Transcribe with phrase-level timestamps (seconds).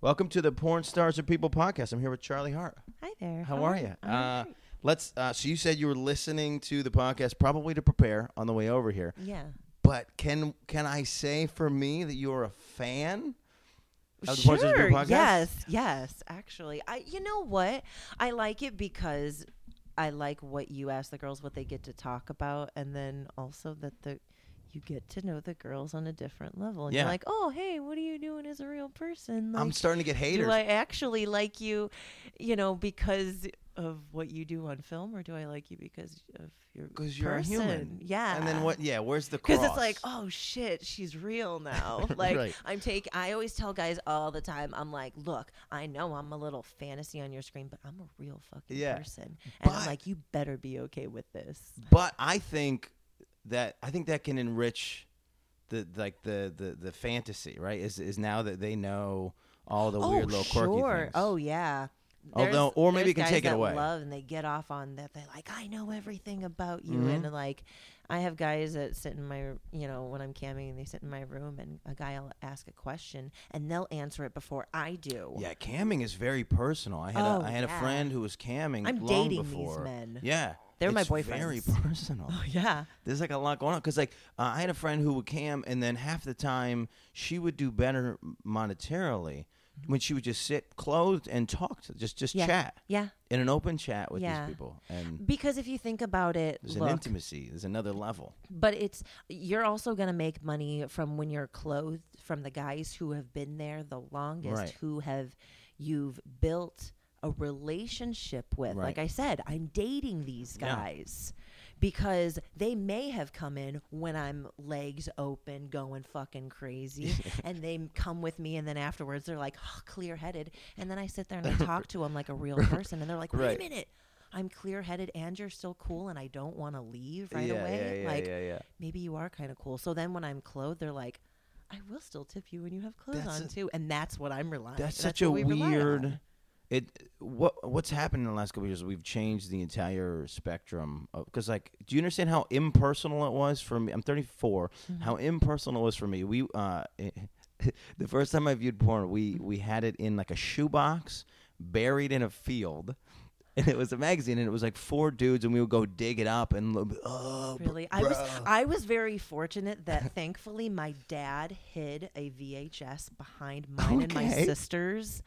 [0.00, 1.92] Welcome to the Porn Stars Are People podcast.
[1.92, 2.78] I'm here with Charley Hart.
[3.02, 3.44] Hi there.
[3.44, 3.94] How are you?
[4.02, 4.56] I'm Uh, great.
[4.82, 5.12] let's.
[5.16, 8.52] Uh, so you said you were listening to the podcast probably to prepare on the
[8.54, 9.14] way over here.
[9.22, 9.44] yeah.
[9.82, 13.34] But can can I say for me that you're a fan
[14.26, 14.90] of the Porn Stars of Sure.
[14.90, 15.08] Podcast?
[15.10, 15.64] Yes.
[15.68, 16.22] Yes.
[16.28, 17.02] Actually, I.
[17.06, 17.82] You know what?
[18.18, 19.44] I like it because
[19.98, 23.26] I like what you ask the girls what they get to talk about, and then
[23.36, 24.20] also that the
[24.72, 26.86] you get to know the girls on a different level.
[26.86, 27.02] And Yeah.
[27.02, 29.54] You're like, oh, hey, what are you doing as a real person?
[29.56, 30.46] I'm starting to get haters.
[30.46, 31.90] Do I actually like you,
[32.38, 33.46] you know, because
[33.76, 37.18] of what you do on film, or do I like you because of your Because
[37.18, 37.98] you're a human.
[38.02, 38.36] Yeah.
[38.36, 38.78] and then what?
[38.78, 42.04] Yeah, where's the Because it's like, oh shit, she's real now.
[42.16, 42.54] Like Right.
[42.66, 44.74] I'm taking, I always tell guys all the time.
[44.76, 48.08] I'm like, look, I know I'm a little fantasy on your screen, but I'm a
[48.22, 48.96] real fucking Yeah.
[48.98, 51.58] person, and But- I'm like, you better be okay with this.
[51.90, 52.90] But I think
[53.46, 55.06] that I think that can enrich
[55.68, 57.80] the like the the the fantasy, right?
[57.80, 59.34] Is is now that they know
[59.68, 60.96] all the weird little quirky sure.
[60.98, 61.12] things.
[61.14, 61.88] Oh yeah.
[62.34, 63.74] Although- There's- or maybe you can take it away.
[63.74, 65.14] Love and they get off on that.
[65.14, 67.14] They're like, I know everything about you, Mhm.
[67.24, 67.64] and like,
[68.10, 71.08] I have guys that sit in my, you know, when I'm camming, they sit in
[71.10, 74.96] my room, and a guy will ask a question, and they'll answer it before I
[74.96, 75.34] do.
[75.38, 77.00] Yeah, camming is very personal.
[77.00, 77.76] I had Oh, a, I had yeah.
[77.76, 79.76] a friend who was camming I'm long dating before.
[79.76, 80.18] these men.
[80.22, 81.40] Yeah, They're my boyfriend.
[81.54, 82.26] it's Very personal.
[82.30, 82.84] Oh yeah.
[83.04, 85.26] There's like a lot going on because like uh, I had a friend who would
[85.26, 89.44] cam, and then half the time she would do better monetarily
[89.86, 92.46] when she would just sit clothed and talk to just just Yeah.
[92.46, 93.08] chat Yeah.
[93.30, 94.46] in an open chat with Yeah.
[94.46, 97.48] these people, and Because if you think about it, there's an intimacy.
[97.48, 98.34] There's another level.
[98.50, 102.94] but it's you're also going to make money from when you're clothed from the guys
[102.94, 104.70] who have been there the longest Right.
[104.80, 105.34] who have
[105.78, 106.92] you've built
[107.22, 108.84] a relationship with Right.
[108.84, 110.74] like i said i'm dating these Yeah.
[110.74, 111.32] guys
[111.80, 117.12] because they may have come in when i'm legs open going fucking crazy
[117.44, 121.06] and they come with me and then afterwards they're like oh, clear-headed and then i
[121.06, 123.40] sit there and i talk to them like a real person and they're like wait
[123.46, 123.56] Right.
[123.56, 123.88] a minute
[124.32, 128.02] i'm clear-headed and you're still cool and i don't want to leave right yeah, away
[128.04, 129.76] yeah, like yeah, maybe you are kind of cool.
[129.78, 131.20] So then when I'm clothed, they're like,
[131.70, 134.18] I will still tip you when you have clothes That's on a- too, and that's
[134.18, 134.76] what I'm relying.
[134.76, 135.72] That's that's such a what we rely on.
[135.72, 136.20] weird.
[136.70, 138.84] It what what's happened in the last couple of years?
[138.84, 143.80] We've changed the entire spectrum because, like, do you understand how impersonal it was for
[143.80, 143.92] me?
[143.92, 144.70] I'm 34.
[144.70, 145.02] Mm-hmm.
[145.02, 146.22] How impersonal it was for me.
[146.22, 146.84] We uh,
[147.98, 151.24] the first time I viewed porn, we we had it in like a shoebox,
[151.58, 152.94] buried in a field.
[153.56, 155.84] And it was a magazine, and it was like four dudes, and we would go
[155.84, 156.96] dig it up and.
[157.04, 158.16] Oh, Really, I was.
[158.46, 164.28] I was very fortunate that thankfully my dad hid a VHS behind mine and my
[164.44, 165.24] sister's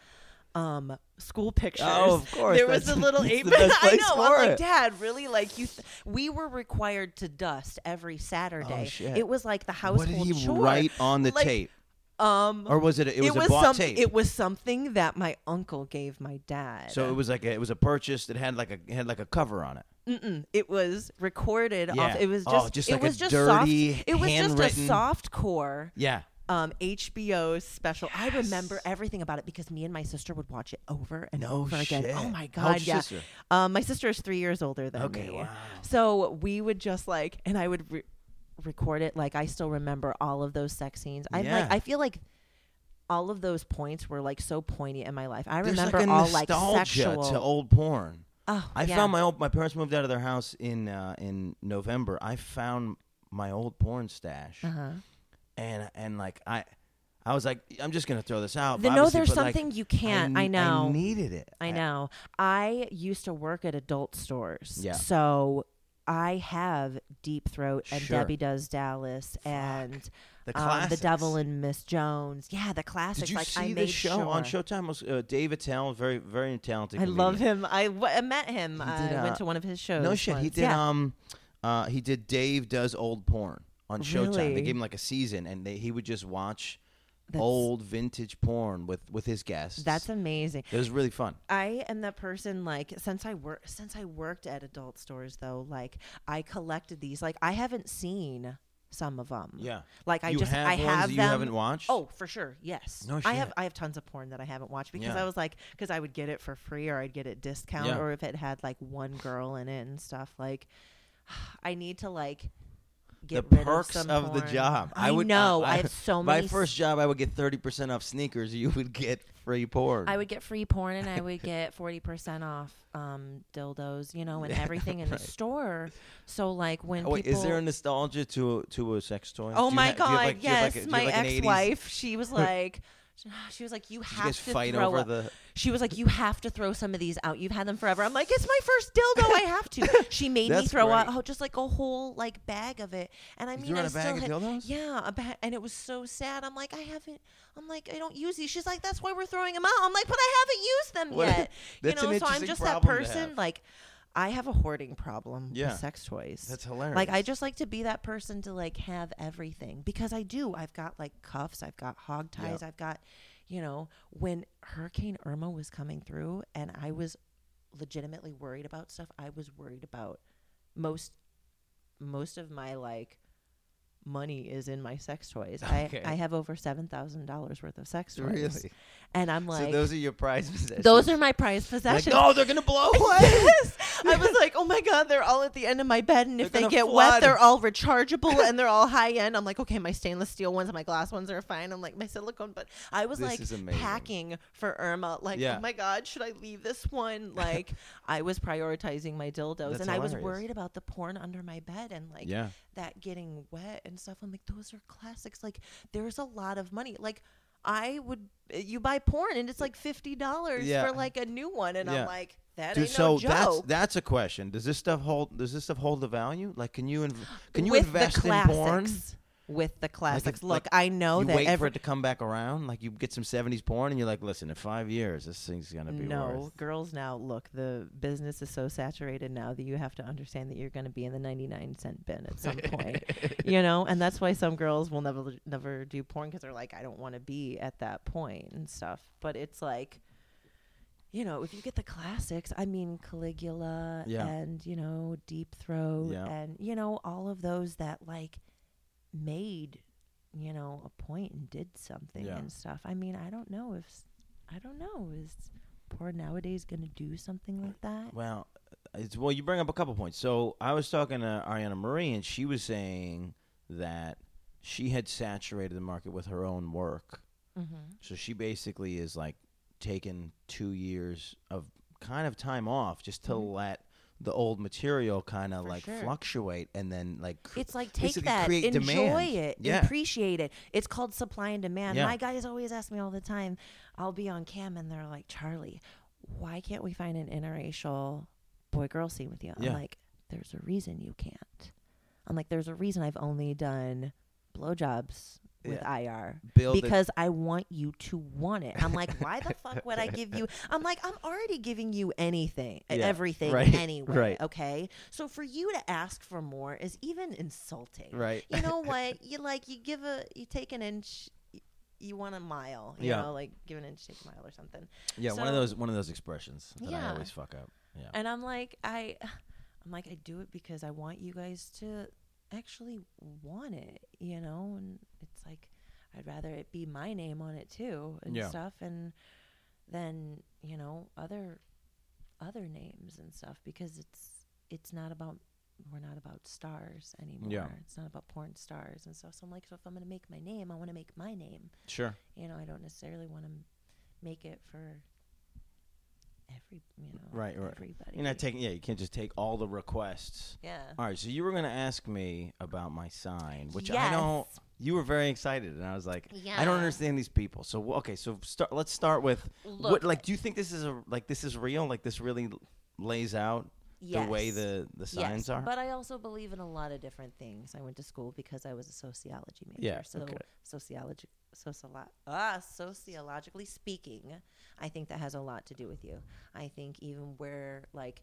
[0.55, 1.87] um school pictures.
[1.89, 3.45] Oh, of course, There was a little eight.
[3.47, 4.23] I know.
[4.23, 4.57] I'm like.
[4.57, 5.27] Dad, really?
[5.27, 5.67] Like you?
[5.67, 8.83] Th- we were required to dust every Saturday.
[8.83, 9.17] Oh, shit.
[9.17, 10.57] It was like the household What did he chore.
[10.59, 11.71] write on the Like, tape,
[12.19, 13.07] Um, or was it?
[13.07, 13.97] A, it was a bought some- tape.
[13.97, 16.91] It was something that my uncle gave my dad.
[16.91, 19.19] So it was like a, it was a purchase that had like a had like
[19.19, 19.85] a cover on it.
[20.07, 20.43] Mm-mm.
[20.51, 22.01] It was recorded Yeah.
[22.01, 22.19] off.
[22.19, 24.03] It was Oh, just, just it like a was just dirty, soft.
[24.05, 26.21] It was just a soft core Yeah.
[26.49, 28.09] Um, HBO special.
[28.13, 31.41] I remember everything about it because me and my sister would watch it over and
[31.41, 32.05] No over again.
[32.15, 32.99] Oh my god, yeah.
[32.99, 33.21] sister?
[33.49, 35.35] Um, my sister is three years older than Okay, me.
[35.35, 35.47] wow.
[35.81, 38.03] So we would just like, and I would re-
[38.63, 39.15] record it.
[39.15, 41.25] Like I still remember all of those sex scenes.
[41.31, 41.59] I Yeah.
[41.61, 41.71] like.
[41.71, 42.19] I feel like.
[43.09, 45.45] All of those points were like so poignant in my life.
[45.47, 47.23] I There's remember like all like nostalgia sexual.
[47.31, 48.23] to old porn.
[48.47, 48.95] oh, I yeah.
[48.95, 49.39] found my old.
[49.41, 52.17] My parents moved out of their house in uh, in November.
[52.21, 52.95] I found
[53.29, 54.91] my old porn stash, Uh-huh.
[55.57, 56.65] And and like I,
[57.25, 58.81] I was like, I'm just gonna throw this out.
[58.81, 60.37] The- no, there's but, like, something you can't.
[60.37, 60.87] I know.
[60.89, 61.49] I needed it.
[61.61, 62.09] I know.
[62.37, 64.79] I used to work at adult stores.
[64.81, 64.93] Yeah.
[64.93, 65.65] So
[66.07, 68.17] I have Deep Throat and Sure.
[68.19, 70.09] Debbie Does Dallas and
[70.45, 70.97] The um, The.
[70.97, 72.47] Devil and Miss Jones.
[72.49, 73.21] Yeah, the classics.
[73.21, 74.43] Did you like see I the show on.
[74.43, 74.85] Showtime?
[74.87, 76.99] Was uh, Dave Attell, very very talented.
[76.99, 77.65] I love him.
[77.71, 78.81] I, w- I met him.
[78.81, 80.03] I did, uh, went to one of his shows.
[80.03, 80.37] No shit.
[80.39, 80.89] He did Yeah.
[80.89, 81.13] um
[81.63, 83.63] uh he did Dave does old porn
[83.93, 84.33] on Showtime.
[84.35, 84.61] They Really?
[84.61, 86.79] gave him like a season and they, he would just watch
[87.27, 89.81] That's- old vintage porn with with his guests.
[89.83, 90.63] That's amazing.
[90.71, 91.35] it was really fun.
[91.49, 95.65] I am that person like since I work since I worked at adult stores though
[95.69, 95.97] like
[96.27, 98.57] I collected these like I haven't seen
[98.91, 99.81] some of them Yeah.
[100.05, 101.87] like I you just have I ones have that you them haven't watched?
[101.89, 102.57] Oh, for sure.
[102.61, 103.05] Yes.
[103.07, 103.35] No I shit.
[103.35, 105.21] have I have tons of porn that I haven't watched because Yeah.
[105.21, 107.87] I was like because I would get it for free or I'd get it discount
[107.87, 107.97] Yeah.
[107.97, 110.67] or if it had like one girl in it and stuff like
[111.63, 112.51] I need to like
[113.27, 114.91] get the perks of, of the job.
[114.95, 115.63] I, would know.
[115.63, 116.45] I, I, have so my many.
[116.45, 118.53] s- first job, I would get thirty percent off sneakers.
[118.63, 120.07] You would get free porn.
[120.07, 124.23] I would get free porn and I would get forty percent off um, dildos, you
[124.25, 125.19] know, and everything in Right.
[125.19, 125.89] the store.
[126.25, 129.31] So like when Oh, wait, people, is there a nostalgia to a, to a sex
[129.31, 129.53] toy?
[129.55, 132.81] oh Do my ha- god, like- yes, like a- my like ex-wife, she was like,
[133.51, 135.31] She was like, "You you have guys to fight throw over a- the?
[135.55, 137.37] She was like, "You have to throw some of these out.
[137.37, 139.33] You've had them forever." I'm like, "It's my first dildo.
[139.33, 142.43] I have to." She made me That's throw out oh, just like a whole like
[142.45, 144.31] bag of it, and I You mean, threw out I a still bag of had,
[144.31, 144.61] dildos?
[144.65, 146.43] yeah, a bag, and it was so sad.
[146.43, 147.21] I'm like, I haven't.
[147.55, 148.49] I'm like, I don't use these.
[148.49, 149.71] She's like, that's why we're throwing them out.
[149.81, 151.51] I'm like, but I haven't used them What- yet.
[151.83, 153.29] that's you know, an so I'm interesting just that problem to person.
[153.29, 153.37] have.
[153.37, 153.63] Like,
[154.15, 155.71] I have a hoarding problem Yeah.
[155.71, 156.45] with sex toys.
[156.49, 156.95] That's hilarious.
[156.95, 160.53] Like I just like to be that person to like have everything because I do.
[160.53, 162.67] I've got like cuffs, I've got hog ties, Yeah.
[162.67, 162.99] I've got,
[163.47, 167.17] you know, when Hurricane Irma was coming through and I was
[167.79, 170.19] legitimately worried about stuff, I was worried about
[170.75, 171.11] most
[171.99, 173.17] most of my like
[174.05, 175.61] money is in my sex toys.
[175.73, 176.01] Okay.
[176.05, 178.25] I I have over seven thousand dollars worth of sex toys.
[178.31, 178.71] really.
[179.15, 180.83] And I'm like so those are your prize possessions.
[180.83, 182.13] those are my prized Like, possessions.
[182.15, 183.17] no, they're gonna blow away.
[183.21, 183.77] Yes.
[184.05, 186.27] I was like, oh my God, they're all at the end of my bed.
[186.27, 186.95] And if They're they get flood.
[186.95, 189.37] wet, they're all rechargeable and they're all high end.
[189.37, 191.71] I'm like, okay, my stainless steel ones and my glass ones are fine.
[191.71, 192.53] I'm like, my silicone.
[192.53, 195.19] But I was This like packing for Irma.
[195.21, 195.57] Like, oh Yeah.
[195.57, 197.35] oh my God, should I leave this one?
[197.35, 197.71] Like,
[198.07, 199.71] I was prioritizing my dildos.
[199.73, 202.49] That's and I was worried about the porn under my bed and like yeah.
[202.75, 204.17] That getting wet and stuff.
[204.23, 205.43] I'm like, those are classics.
[205.43, 205.59] Like,
[205.91, 206.95] there's a lot of money.
[206.99, 207.21] Like,
[207.65, 210.85] I would, eh, you buy porn and it's like fifty dollars Yeah.
[210.85, 212.01] for like a new one, and Yeah.
[212.01, 213.29] I'm like, that Dude, ain't so no joke.
[213.29, 214.49] that's that's a question.
[214.49, 215.37] Does this stuff hold?
[215.37, 216.53] Does this stuff hold the value?
[216.55, 217.15] Like, can you inv-
[217.53, 218.87] can you with invest in porn?
[219.49, 222.21] With the classics, like- look, I know you that wait for it to come back
[222.21, 222.65] around.
[222.65, 225.71] Like you get some '70s porn, and you're like, listen, in five years, this thing's
[225.73, 226.55] gonna be no worth.
[226.55, 227.17] girls now.
[227.17, 230.85] Look, the business is so saturated now that you have to understand that you're going
[230.85, 233.03] to be in the 99 cent bin at some point,
[233.45, 233.85] you know.
[233.85, 236.97] And that's why some girls will never never do porn because they're like, I don't
[236.97, 239.01] want to be at that point and stuff.
[239.19, 239.99] But it's like.
[241.15, 244.25] You know, if you get the classics, I mean Caligula Yeah.
[244.25, 246.25] and you know Deep Throat Yeah.
[246.25, 248.37] and you know all of those that like
[249.13, 249.79] made
[250.33, 252.37] you know a point and did something Yeah.
[252.37, 252.79] and stuff.
[252.83, 253.85] I mean, I don't know if
[254.49, 255.33] i don't know is
[255.89, 258.13] poor nowadays to do something like that?
[258.13, 258.47] Well,
[258.95, 259.31] it's well.
[259.31, 260.17] You bring up a couple points.
[260.17, 263.35] So I was talking to Ariana Marie, and she was saying
[263.69, 264.17] that
[264.61, 267.21] she had saturated the market with her own work.
[267.57, 267.75] Mm-hmm.
[268.01, 269.35] So she basically is like
[269.79, 271.65] taking two years of
[271.99, 273.53] kind of time off just to Mhm.
[273.53, 273.81] let
[274.23, 275.97] the old material kind of like sure.
[275.97, 279.35] fluctuate and then like cr- It's like take that, enjoy demand.
[279.35, 279.83] it, Yeah.
[279.83, 280.51] appreciate it.
[280.71, 281.97] It's called supply and demand.
[281.97, 282.05] Yeah.
[282.05, 283.57] My guys always ask me all the time.
[283.97, 285.81] I'll be on cam and they're like, "Charley,
[286.39, 288.27] why can't we find an interracial
[288.71, 289.97] boy girl scene with you?" I'm like,
[290.29, 291.71] "There's a reason you can't."
[292.25, 294.13] I'm like, "There's a reason I've only done
[294.57, 295.97] blowjobs with Yeah.
[295.99, 299.85] IR build it- because I want you to want it." I'm like, "Why the fuck
[299.85, 304.15] would I give you?" I'm like, "I'm already giving you anything, Yeah, everything right, anyway."
[304.15, 304.41] right.
[304.41, 308.43] Okay, so for you to ask for more is even insulting right.
[308.49, 309.23] you know what?
[309.23, 311.29] You like you give a you take an inch,
[311.99, 312.95] you want a mile.
[312.99, 313.21] You Yeah.
[313.21, 314.87] know, like give an inch, take a mile or something.
[315.17, 317.71] yeah, one of those one of those expressions that I always fuck up.
[317.97, 318.09] Yeah.
[318.13, 319.17] And I'm like, I,
[319.85, 322.07] I'm like, I do it because I want you guys to
[322.51, 323.01] actually
[323.43, 324.01] want it.
[324.19, 324.99] You know, and
[326.17, 328.49] I'd rather it be my name on it too and Yeah.
[328.49, 329.13] stuff, and
[329.91, 331.59] then you know other
[332.41, 335.37] other names and stuff because it's it's not about
[335.91, 337.51] we're not about stars anymore.
[337.51, 337.67] Yeah.
[337.81, 339.33] It's not about porn stars and stuff.
[339.33, 341.33] So I'm like, so if I'm gonna make my name, I want to make my
[341.33, 341.69] name.
[341.87, 342.15] Sure.
[342.35, 343.51] You know, I don't necessarily want to
[344.21, 345.01] make it for
[346.49, 347.73] every you know Right, right.
[347.75, 348.11] everybody.
[348.13, 348.61] You're not taking.
[348.61, 350.57] Yeah, you can't just take all the requests.
[350.61, 350.79] yeah.
[350.99, 354.47] All right, so you were going to ask me about my sign, which I don't.
[354.79, 357.63] You were very excited, and I was like, I don't understand these people.
[357.63, 358.71] So okay, so start.
[358.71, 360.03] Let's start with what.
[360.03, 361.87] Like, do you think this is a like this is real?
[361.87, 362.49] Like this really
[362.99, 363.69] lays out
[364.01, 365.61] the way the the signs yes, are.
[365.61, 367.73] But I also believe in a lot of different things.
[367.77, 369.79] I went to school because I was a sociology major.
[369.79, 370.37] Yeah, So okay.
[370.63, 374.41] sociology, sociolo- ah, sociologically speaking,
[374.79, 376.19] I think that has a lot to do with you.
[376.55, 378.21] I think even where like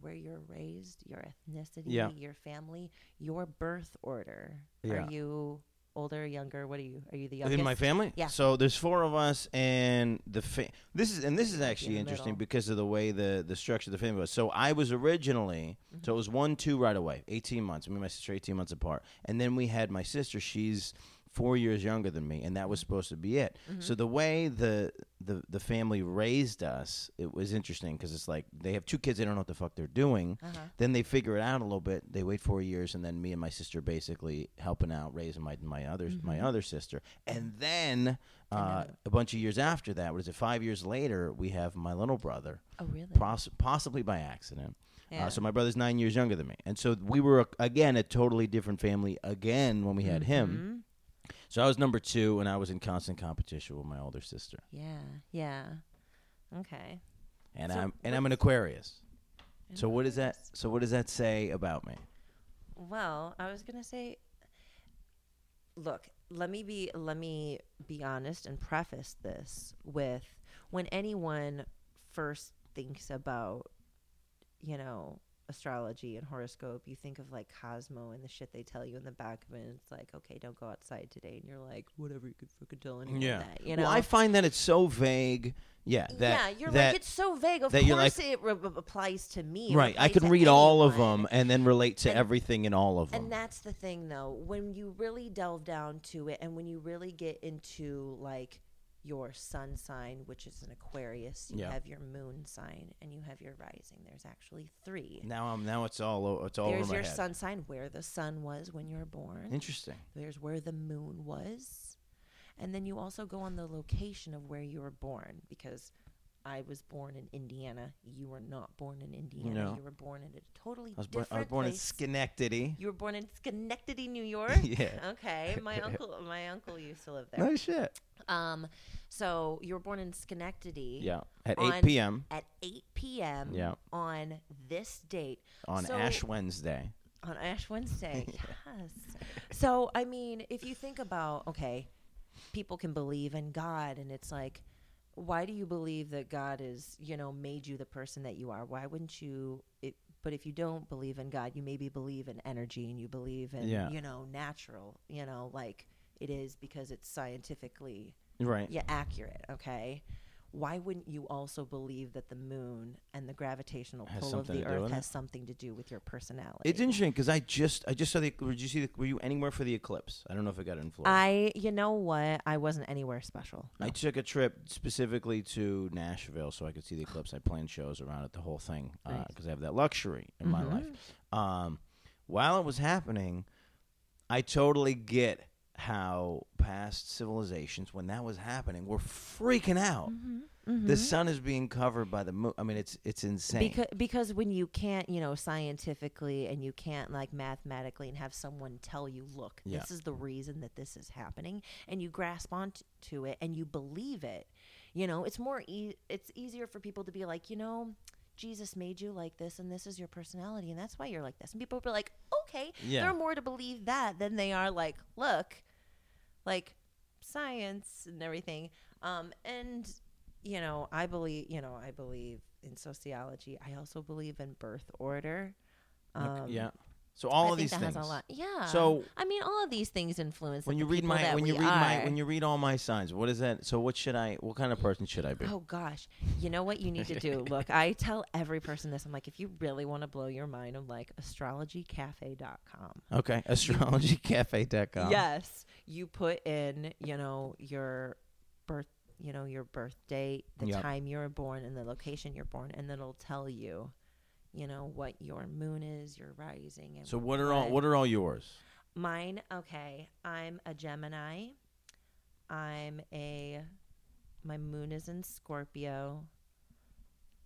[0.00, 2.10] where you're raised, your ethnicity, Yeah.
[2.10, 4.56] your family, your birth order.
[4.82, 4.94] Yeah.
[4.94, 5.60] Are you
[5.94, 6.66] older, younger?
[6.66, 7.02] What are you?
[7.12, 7.58] Are you the youngest?
[7.58, 8.12] in my family.
[8.16, 8.26] Yeah.
[8.28, 12.00] So there's four of us, and the fa- this is and this is actually in
[12.00, 12.38] interesting middle.
[12.38, 14.30] because of the way the the structure of the family was.
[14.32, 16.04] So I was originally Mm-hmm.
[16.04, 17.86] so it was one two right away, eighteen months.
[17.86, 20.40] Me and my sister eighteen months apart, and then we had my sister.
[20.40, 20.94] She's
[21.32, 23.56] four years younger than me, and that was supposed to be it.
[23.70, 23.80] Mm-hmm.
[23.80, 24.92] So the way the
[25.24, 29.18] the the family raised us, it was interesting because it's like they have two kids,
[29.18, 30.38] they don't know what the fuck they're doing.
[30.42, 30.52] Uh-huh.
[30.78, 32.12] Then they figure it out a little bit.
[32.12, 35.56] They wait four years, and then me and my sister basically helping out raising my
[35.62, 36.44] my other my Mhm.
[36.44, 38.18] other sister, and then
[38.50, 40.34] uh, a bunch of years after that, what is it?
[40.34, 43.06] Five years later, we have my little brother, Oh really?
[43.14, 44.76] poss- possibly by accident.
[45.10, 45.26] yeah.
[45.26, 48.02] Uh, so my brother's nine years younger than me, and so we were again a
[48.02, 50.84] totally different family again when we had him.
[51.52, 54.60] So I was number two, and I was in constant competition with my older sister.
[54.70, 55.02] Yeah.
[55.32, 55.64] Yeah.
[56.60, 57.02] Okay.
[57.54, 58.94] And So I'm and I'm an Aquarius.
[59.74, 60.38] So what does that?
[60.54, 61.92] So what does that say about me?
[62.74, 64.16] Well, I was gonna say,
[65.76, 70.24] look, let me be let me be honest and preface this with
[70.70, 71.66] when anyone
[72.12, 73.70] first thinks about,
[74.62, 75.20] you know,
[75.52, 79.04] astrology and horoscope, you think of like Cosmo and the shit they tell you in
[79.04, 79.60] the back of it.
[79.62, 82.80] And it's like, okay, don't go outside today, and you're like, whatever, you could fucking
[82.80, 83.38] tell anyone Yeah.
[83.38, 83.82] that, you know.
[83.84, 85.54] Well, I find that it's so vague.
[85.84, 86.06] Yeah.
[86.18, 87.62] That, yeah, you're that, like it's so vague.
[87.64, 89.74] Of that course, like- it re- applies to me.
[89.74, 89.96] Right.
[89.98, 93.10] I can read all of them and then relate to And- everything in all of
[93.10, 93.24] them.
[93.24, 94.30] And that's the thing, though.
[94.30, 98.60] When you really delve down to it, and when you really get into like
[99.04, 101.72] your sun sign, which is an Aquarius, you Yeah.
[101.72, 103.98] have your moon sign, and you have your rising.
[104.04, 105.20] There's actually three.
[105.24, 107.14] now I'm now it's all o- it's all There's your head.
[107.16, 109.48] sun sign, where the sun was when you were born.
[109.52, 109.98] Interesting.
[110.14, 111.96] There's where the moon was.
[112.58, 115.90] And then you also go on the location of where you were born because
[116.44, 117.92] I was born in Indiana.
[118.04, 119.64] You were not born in Indiana.
[119.64, 119.74] No.
[119.76, 121.72] You were born in a totally I was, born, different I was born in.
[121.72, 122.76] Schenectady.
[122.78, 124.58] You were born in Schenectady, New York.
[124.62, 124.88] yeah.
[125.12, 127.44] Okay, my uncle, my uncle used to live there.
[127.44, 128.00] Nice shit.
[128.28, 128.66] Um,
[129.08, 131.00] so you were born in Schenectady.
[131.02, 131.20] Yeah.
[131.46, 132.24] At On- 8 p.m.
[132.30, 133.50] At 8 p.m.
[133.52, 133.74] Yeah.
[133.92, 134.34] On
[134.68, 136.92] this date, on so- Ash Wednesday.
[137.22, 138.26] on Ash Wednesday.
[138.80, 138.90] yes.
[139.52, 141.88] So I mean, if you think about, okay,
[142.52, 144.62] people can believe in God, and it's like,
[145.14, 148.50] why do you believe that God is, you know, made you the person that you
[148.50, 148.64] are?
[148.64, 149.62] Why wouldn't you?
[149.82, 153.08] It, but if you don't believe in God, you maybe believe in energy, and you
[153.08, 153.90] believe in, Yeah.
[153.90, 155.86] you know, natural, you know, like
[156.20, 158.68] it is because it's scientifically Right.
[158.70, 159.44] yeah accurate.
[159.50, 160.02] Okay.
[160.52, 164.64] Why wouldn't you also believe that the moon and the gravitational Has pull of the
[164.66, 164.94] Earth it?
[164.94, 166.60] has something to do with your personality?
[166.68, 168.30] It's interesting because I just I just saw the.
[168.30, 168.80] Did you see?
[168.80, 170.24] The, were you anywhere for the eclipse?
[170.28, 171.10] I don't know if it got in Florida.
[171.16, 172.42] I, you know what?
[172.44, 173.70] I wasn't anywhere special.
[173.80, 177.32] I took a trip specifically to Nashville so I could see the eclipse.
[177.32, 179.24] I planned shows around it, the whole thing, Nice.
[179.28, 180.72] because I have that luxury in my Mhm.
[180.72, 181.14] life.
[181.32, 181.78] Um,
[182.26, 183.46] while it was happening,
[184.28, 185.46] I totally get
[185.86, 190.10] how past civilizations, when that was happening, were freaking out.
[190.10, 190.86] Mm-hmm.
[190.86, 192.52] The sun is being covered by the moon.
[192.56, 193.60] I mean, it's it's insane.
[193.68, 198.32] because because when you can't, you know, scientifically and you can't like mathematically and have
[198.32, 199.80] someone tell you, look, Yeah.
[199.80, 203.64] this is the reason that this is happening, and you grasp onto it and you
[203.64, 204.46] believe it.
[204.94, 207.96] You know, it's more e- it's easier for people to be like, you know,
[208.36, 211.38] Jesus made you like this, and this is your personality, and that's why you're like
[211.40, 211.50] this.
[211.52, 212.12] And people will be like,
[212.44, 213.02] okay, Yeah.
[213.02, 215.60] they're more to believe that than they are like, look,
[216.44, 216.74] like
[217.20, 218.70] science and everything.
[219.02, 219.88] Um, and
[220.42, 223.58] you know, I believe, you know, I believe in sociology.
[223.64, 225.54] I also believe in birth order.
[226.14, 226.70] Um, yeah.
[227.14, 227.94] So all I of these that things.
[227.94, 228.24] has a lot.
[228.28, 228.64] Yeah.
[228.66, 231.54] So- I mean, all of these things influence When the you read my when you
[231.54, 233.64] read my when you read all my signs, what is that?
[233.66, 234.36] So what should I?
[234.40, 235.44] What kind of person should I be?
[235.46, 236.08] Oh gosh,
[236.40, 237.40] you know what you need to do?
[237.50, 239.04] Look, I tell every person this.
[239.06, 243.02] I'm like, if you really want to blow your mind, I'm like astrologycafe.com.
[243.12, 245.10] Okay, astrologycafe.com.
[245.10, 248.16] Yes, you put in, you know, your
[248.66, 248.86] birth,
[249.18, 250.82] you know, your birth date, the Yep.
[250.82, 253.90] time you were born, and the location you're born, and then it'll tell you,
[254.52, 257.96] you know, what your moon is, your rising, and So what are all what are
[257.96, 258.52] all yours?
[258.94, 259.40] mine?
[259.52, 261.48] Okay, I'm a Gemini.
[262.50, 263.62] I'm a
[264.44, 266.24] my moon is in Scorpio,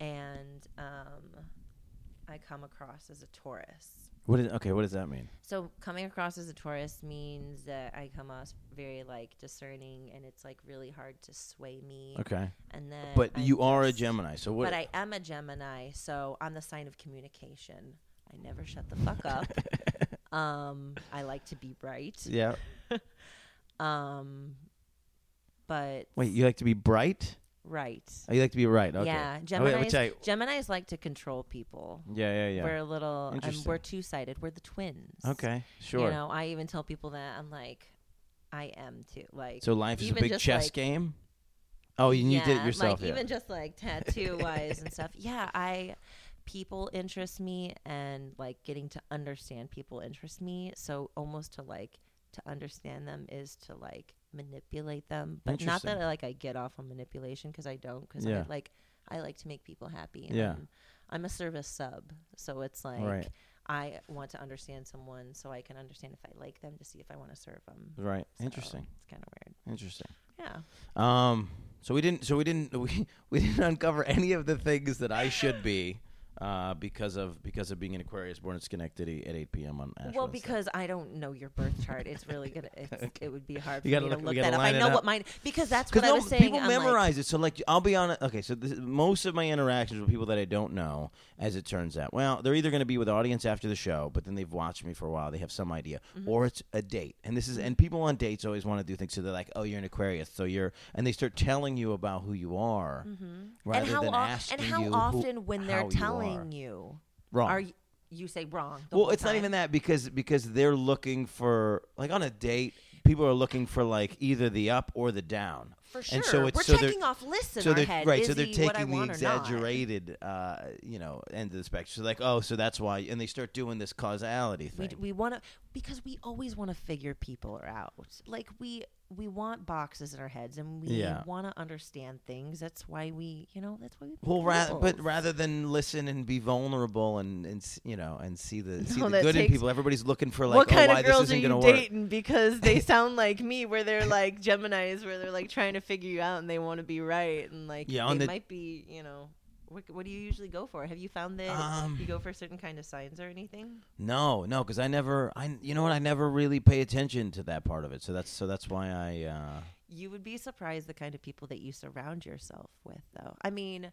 [0.00, 1.44] and um,
[2.28, 4.10] I come across as a Taurus.
[4.24, 4.72] What is okay?
[4.72, 5.28] What does that mean?
[5.42, 10.24] So coming across as a Taurus means that I come off very like discerning, and
[10.24, 12.16] it's like really hard to sway me.
[12.20, 14.36] Okay, And then, but I'm you are a just- Gemini.
[14.36, 14.64] So what?
[14.66, 17.94] But I am a Gemini, so I'm the sign of communication.
[18.32, 19.46] I never shut the fuck up.
[20.36, 22.18] um, I like to be bright.
[22.26, 22.54] yeah.
[23.78, 24.56] Um,
[25.66, 27.36] but Wait, you like to be bright?
[27.64, 28.02] right.
[28.28, 28.94] Oh, you like to be right?
[28.94, 29.04] Okay.
[29.06, 32.02] Yeah, Oh, wait, which Gemini's, I- Gemini's like to control people.
[32.14, 32.64] yeah, yeah, yeah.
[32.64, 33.64] We're a little, um, Interesting.
[33.68, 34.40] we're two sided.
[34.40, 35.16] We're the twins.
[35.26, 36.06] okay, sure.
[36.06, 37.86] You know, I even tell people that I'm like,
[38.56, 39.24] I am too.
[39.32, 41.14] Like, so life is a big chess like- game.
[41.98, 43.00] Oh, you, you did it yourself.
[43.00, 43.14] Like yeah.
[43.14, 45.12] even just like tattoo wise and stuff.
[45.14, 45.96] Yeah, I
[46.44, 50.72] people interest me and like getting to understand people interest me.
[50.76, 51.98] So almost to like
[52.32, 56.54] to understand them is to like manipulate them, but not that I, like I get
[56.54, 58.06] off on manipulation because I don't.
[58.06, 58.40] Because Yeah.
[58.40, 58.70] I like
[59.08, 60.28] I like to make people happy.
[60.30, 60.50] Yeah.
[60.50, 60.68] I'm,
[61.08, 63.00] I'm a service sub, so it's like.
[63.00, 63.28] Right.
[63.68, 67.00] I want to understand someone so I can understand if I like them to see
[67.00, 67.76] if I want to serve them.
[67.96, 68.26] right.
[68.38, 68.86] So Interesting.
[69.02, 69.54] It's kind of weird.
[69.68, 70.08] Interesting.
[70.38, 70.56] Yeah.
[70.94, 71.50] Um.
[71.82, 72.24] So we didn't.
[72.24, 72.72] So we didn't.
[72.78, 75.98] We we didn't uncover any of the things that I should be.
[76.40, 79.80] Uh, because of because of being an Aquarius born in Schenectady at 8 p.m.
[79.80, 80.40] on Ash Well, Wednesday.
[80.40, 82.68] because I don't know your birth chart, it's really gonna.
[82.76, 84.54] It's, It would be hard for You gotta me look- to we look gotta that
[84.54, 84.60] up.
[84.60, 84.92] I line it know up.
[84.94, 86.42] what mine because that's what I was saying.
[86.42, 87.26] people I'm like, memorize it.
[87.26, 88.20] So, like, I'll be honest.
[88.22, 91.64] Okay, so this, most of my interactions with people that I don't know, as it
[91.66, 94.24] turns out, well, they're either going to be with the audience after the show, but
[94.24, 96.28] then they've watched me for a while, they have some idea, Mm-hmm.
[96.28, 97.16] or it's a date.
[97.24, 99.14] And this is, and people on dates always want to do things.
[99.14, 102.22] So they're like, "Oh, you're an Aquarius, so you're," and they start telling you about
[102.22, 103.66] who you are, rather Mm-hmm.
[103.74, 106.25] and how than o- asking and how you who- often when they're how you telling
[106.50, 106.98] you,
[107.32, 107.48] wrong.
[107.50, 107.72] are you,
[108.10, 108.80] you say wrong?
[108.92, 112.74] well, it's not even that because because they're looking for like on a date.
[113.04, 115.76] People are looking for like either the up or the down.
[115.92, 118.04] For sure, And so it's we're so they're- checking off lists in so our head.
[118.04, 118.20] right.
[118.22, 119.36] Is so they're he what I taking the want or not?
[119.46, 122.02] exaggerated, uh, you know, end of the spectrum.
[122.02, 124.98] So like, oh, so that's why, and they start doing this causality We, thing.
[125.00, 125.40] we want to
[125.72, 127.92] because we always want to figure people out.
[128.26, 128.82] Like we
[129.14, 131.22] we want boxes in our heads and we Yeah.
[131.26, 132.58] want to understand things.
[132.58, 134.14] That's why we, you know, that's why we.
[134.22, 138.60] well, ra- but rather than listen and be vulnerable and, and you know and see
[138.60, 141.00] the see No, the good in people, everybody's looking for like, what oh, kind why
[141.00, 141.64] of girls are you to work.
[141.76, 142.08] dating?
[142.08, 146.10] Because they sound like me, where they're like Gemini's, where they're like trying to figure
[146.10, 148.84] you out and they want to be right, and like Yeah, they the- might be,
[148.88, 149.28] you know.
[149.68, 150.86] What, what do you usually go for?
[150.86, 153.82] Have you found that Um, you go for certain kind of signs or anything?
[153.98, 157.42] No, no, because I never, I you know what, I never really pay attention to
[157.44, 158.02] that part of it.
[158.02, 159.24] So that's so that's why I.
[159.24, 163.34] Uh, You would be surprised the kind of people that you surround yourself with, though.
[163.42, 163.92] I mean,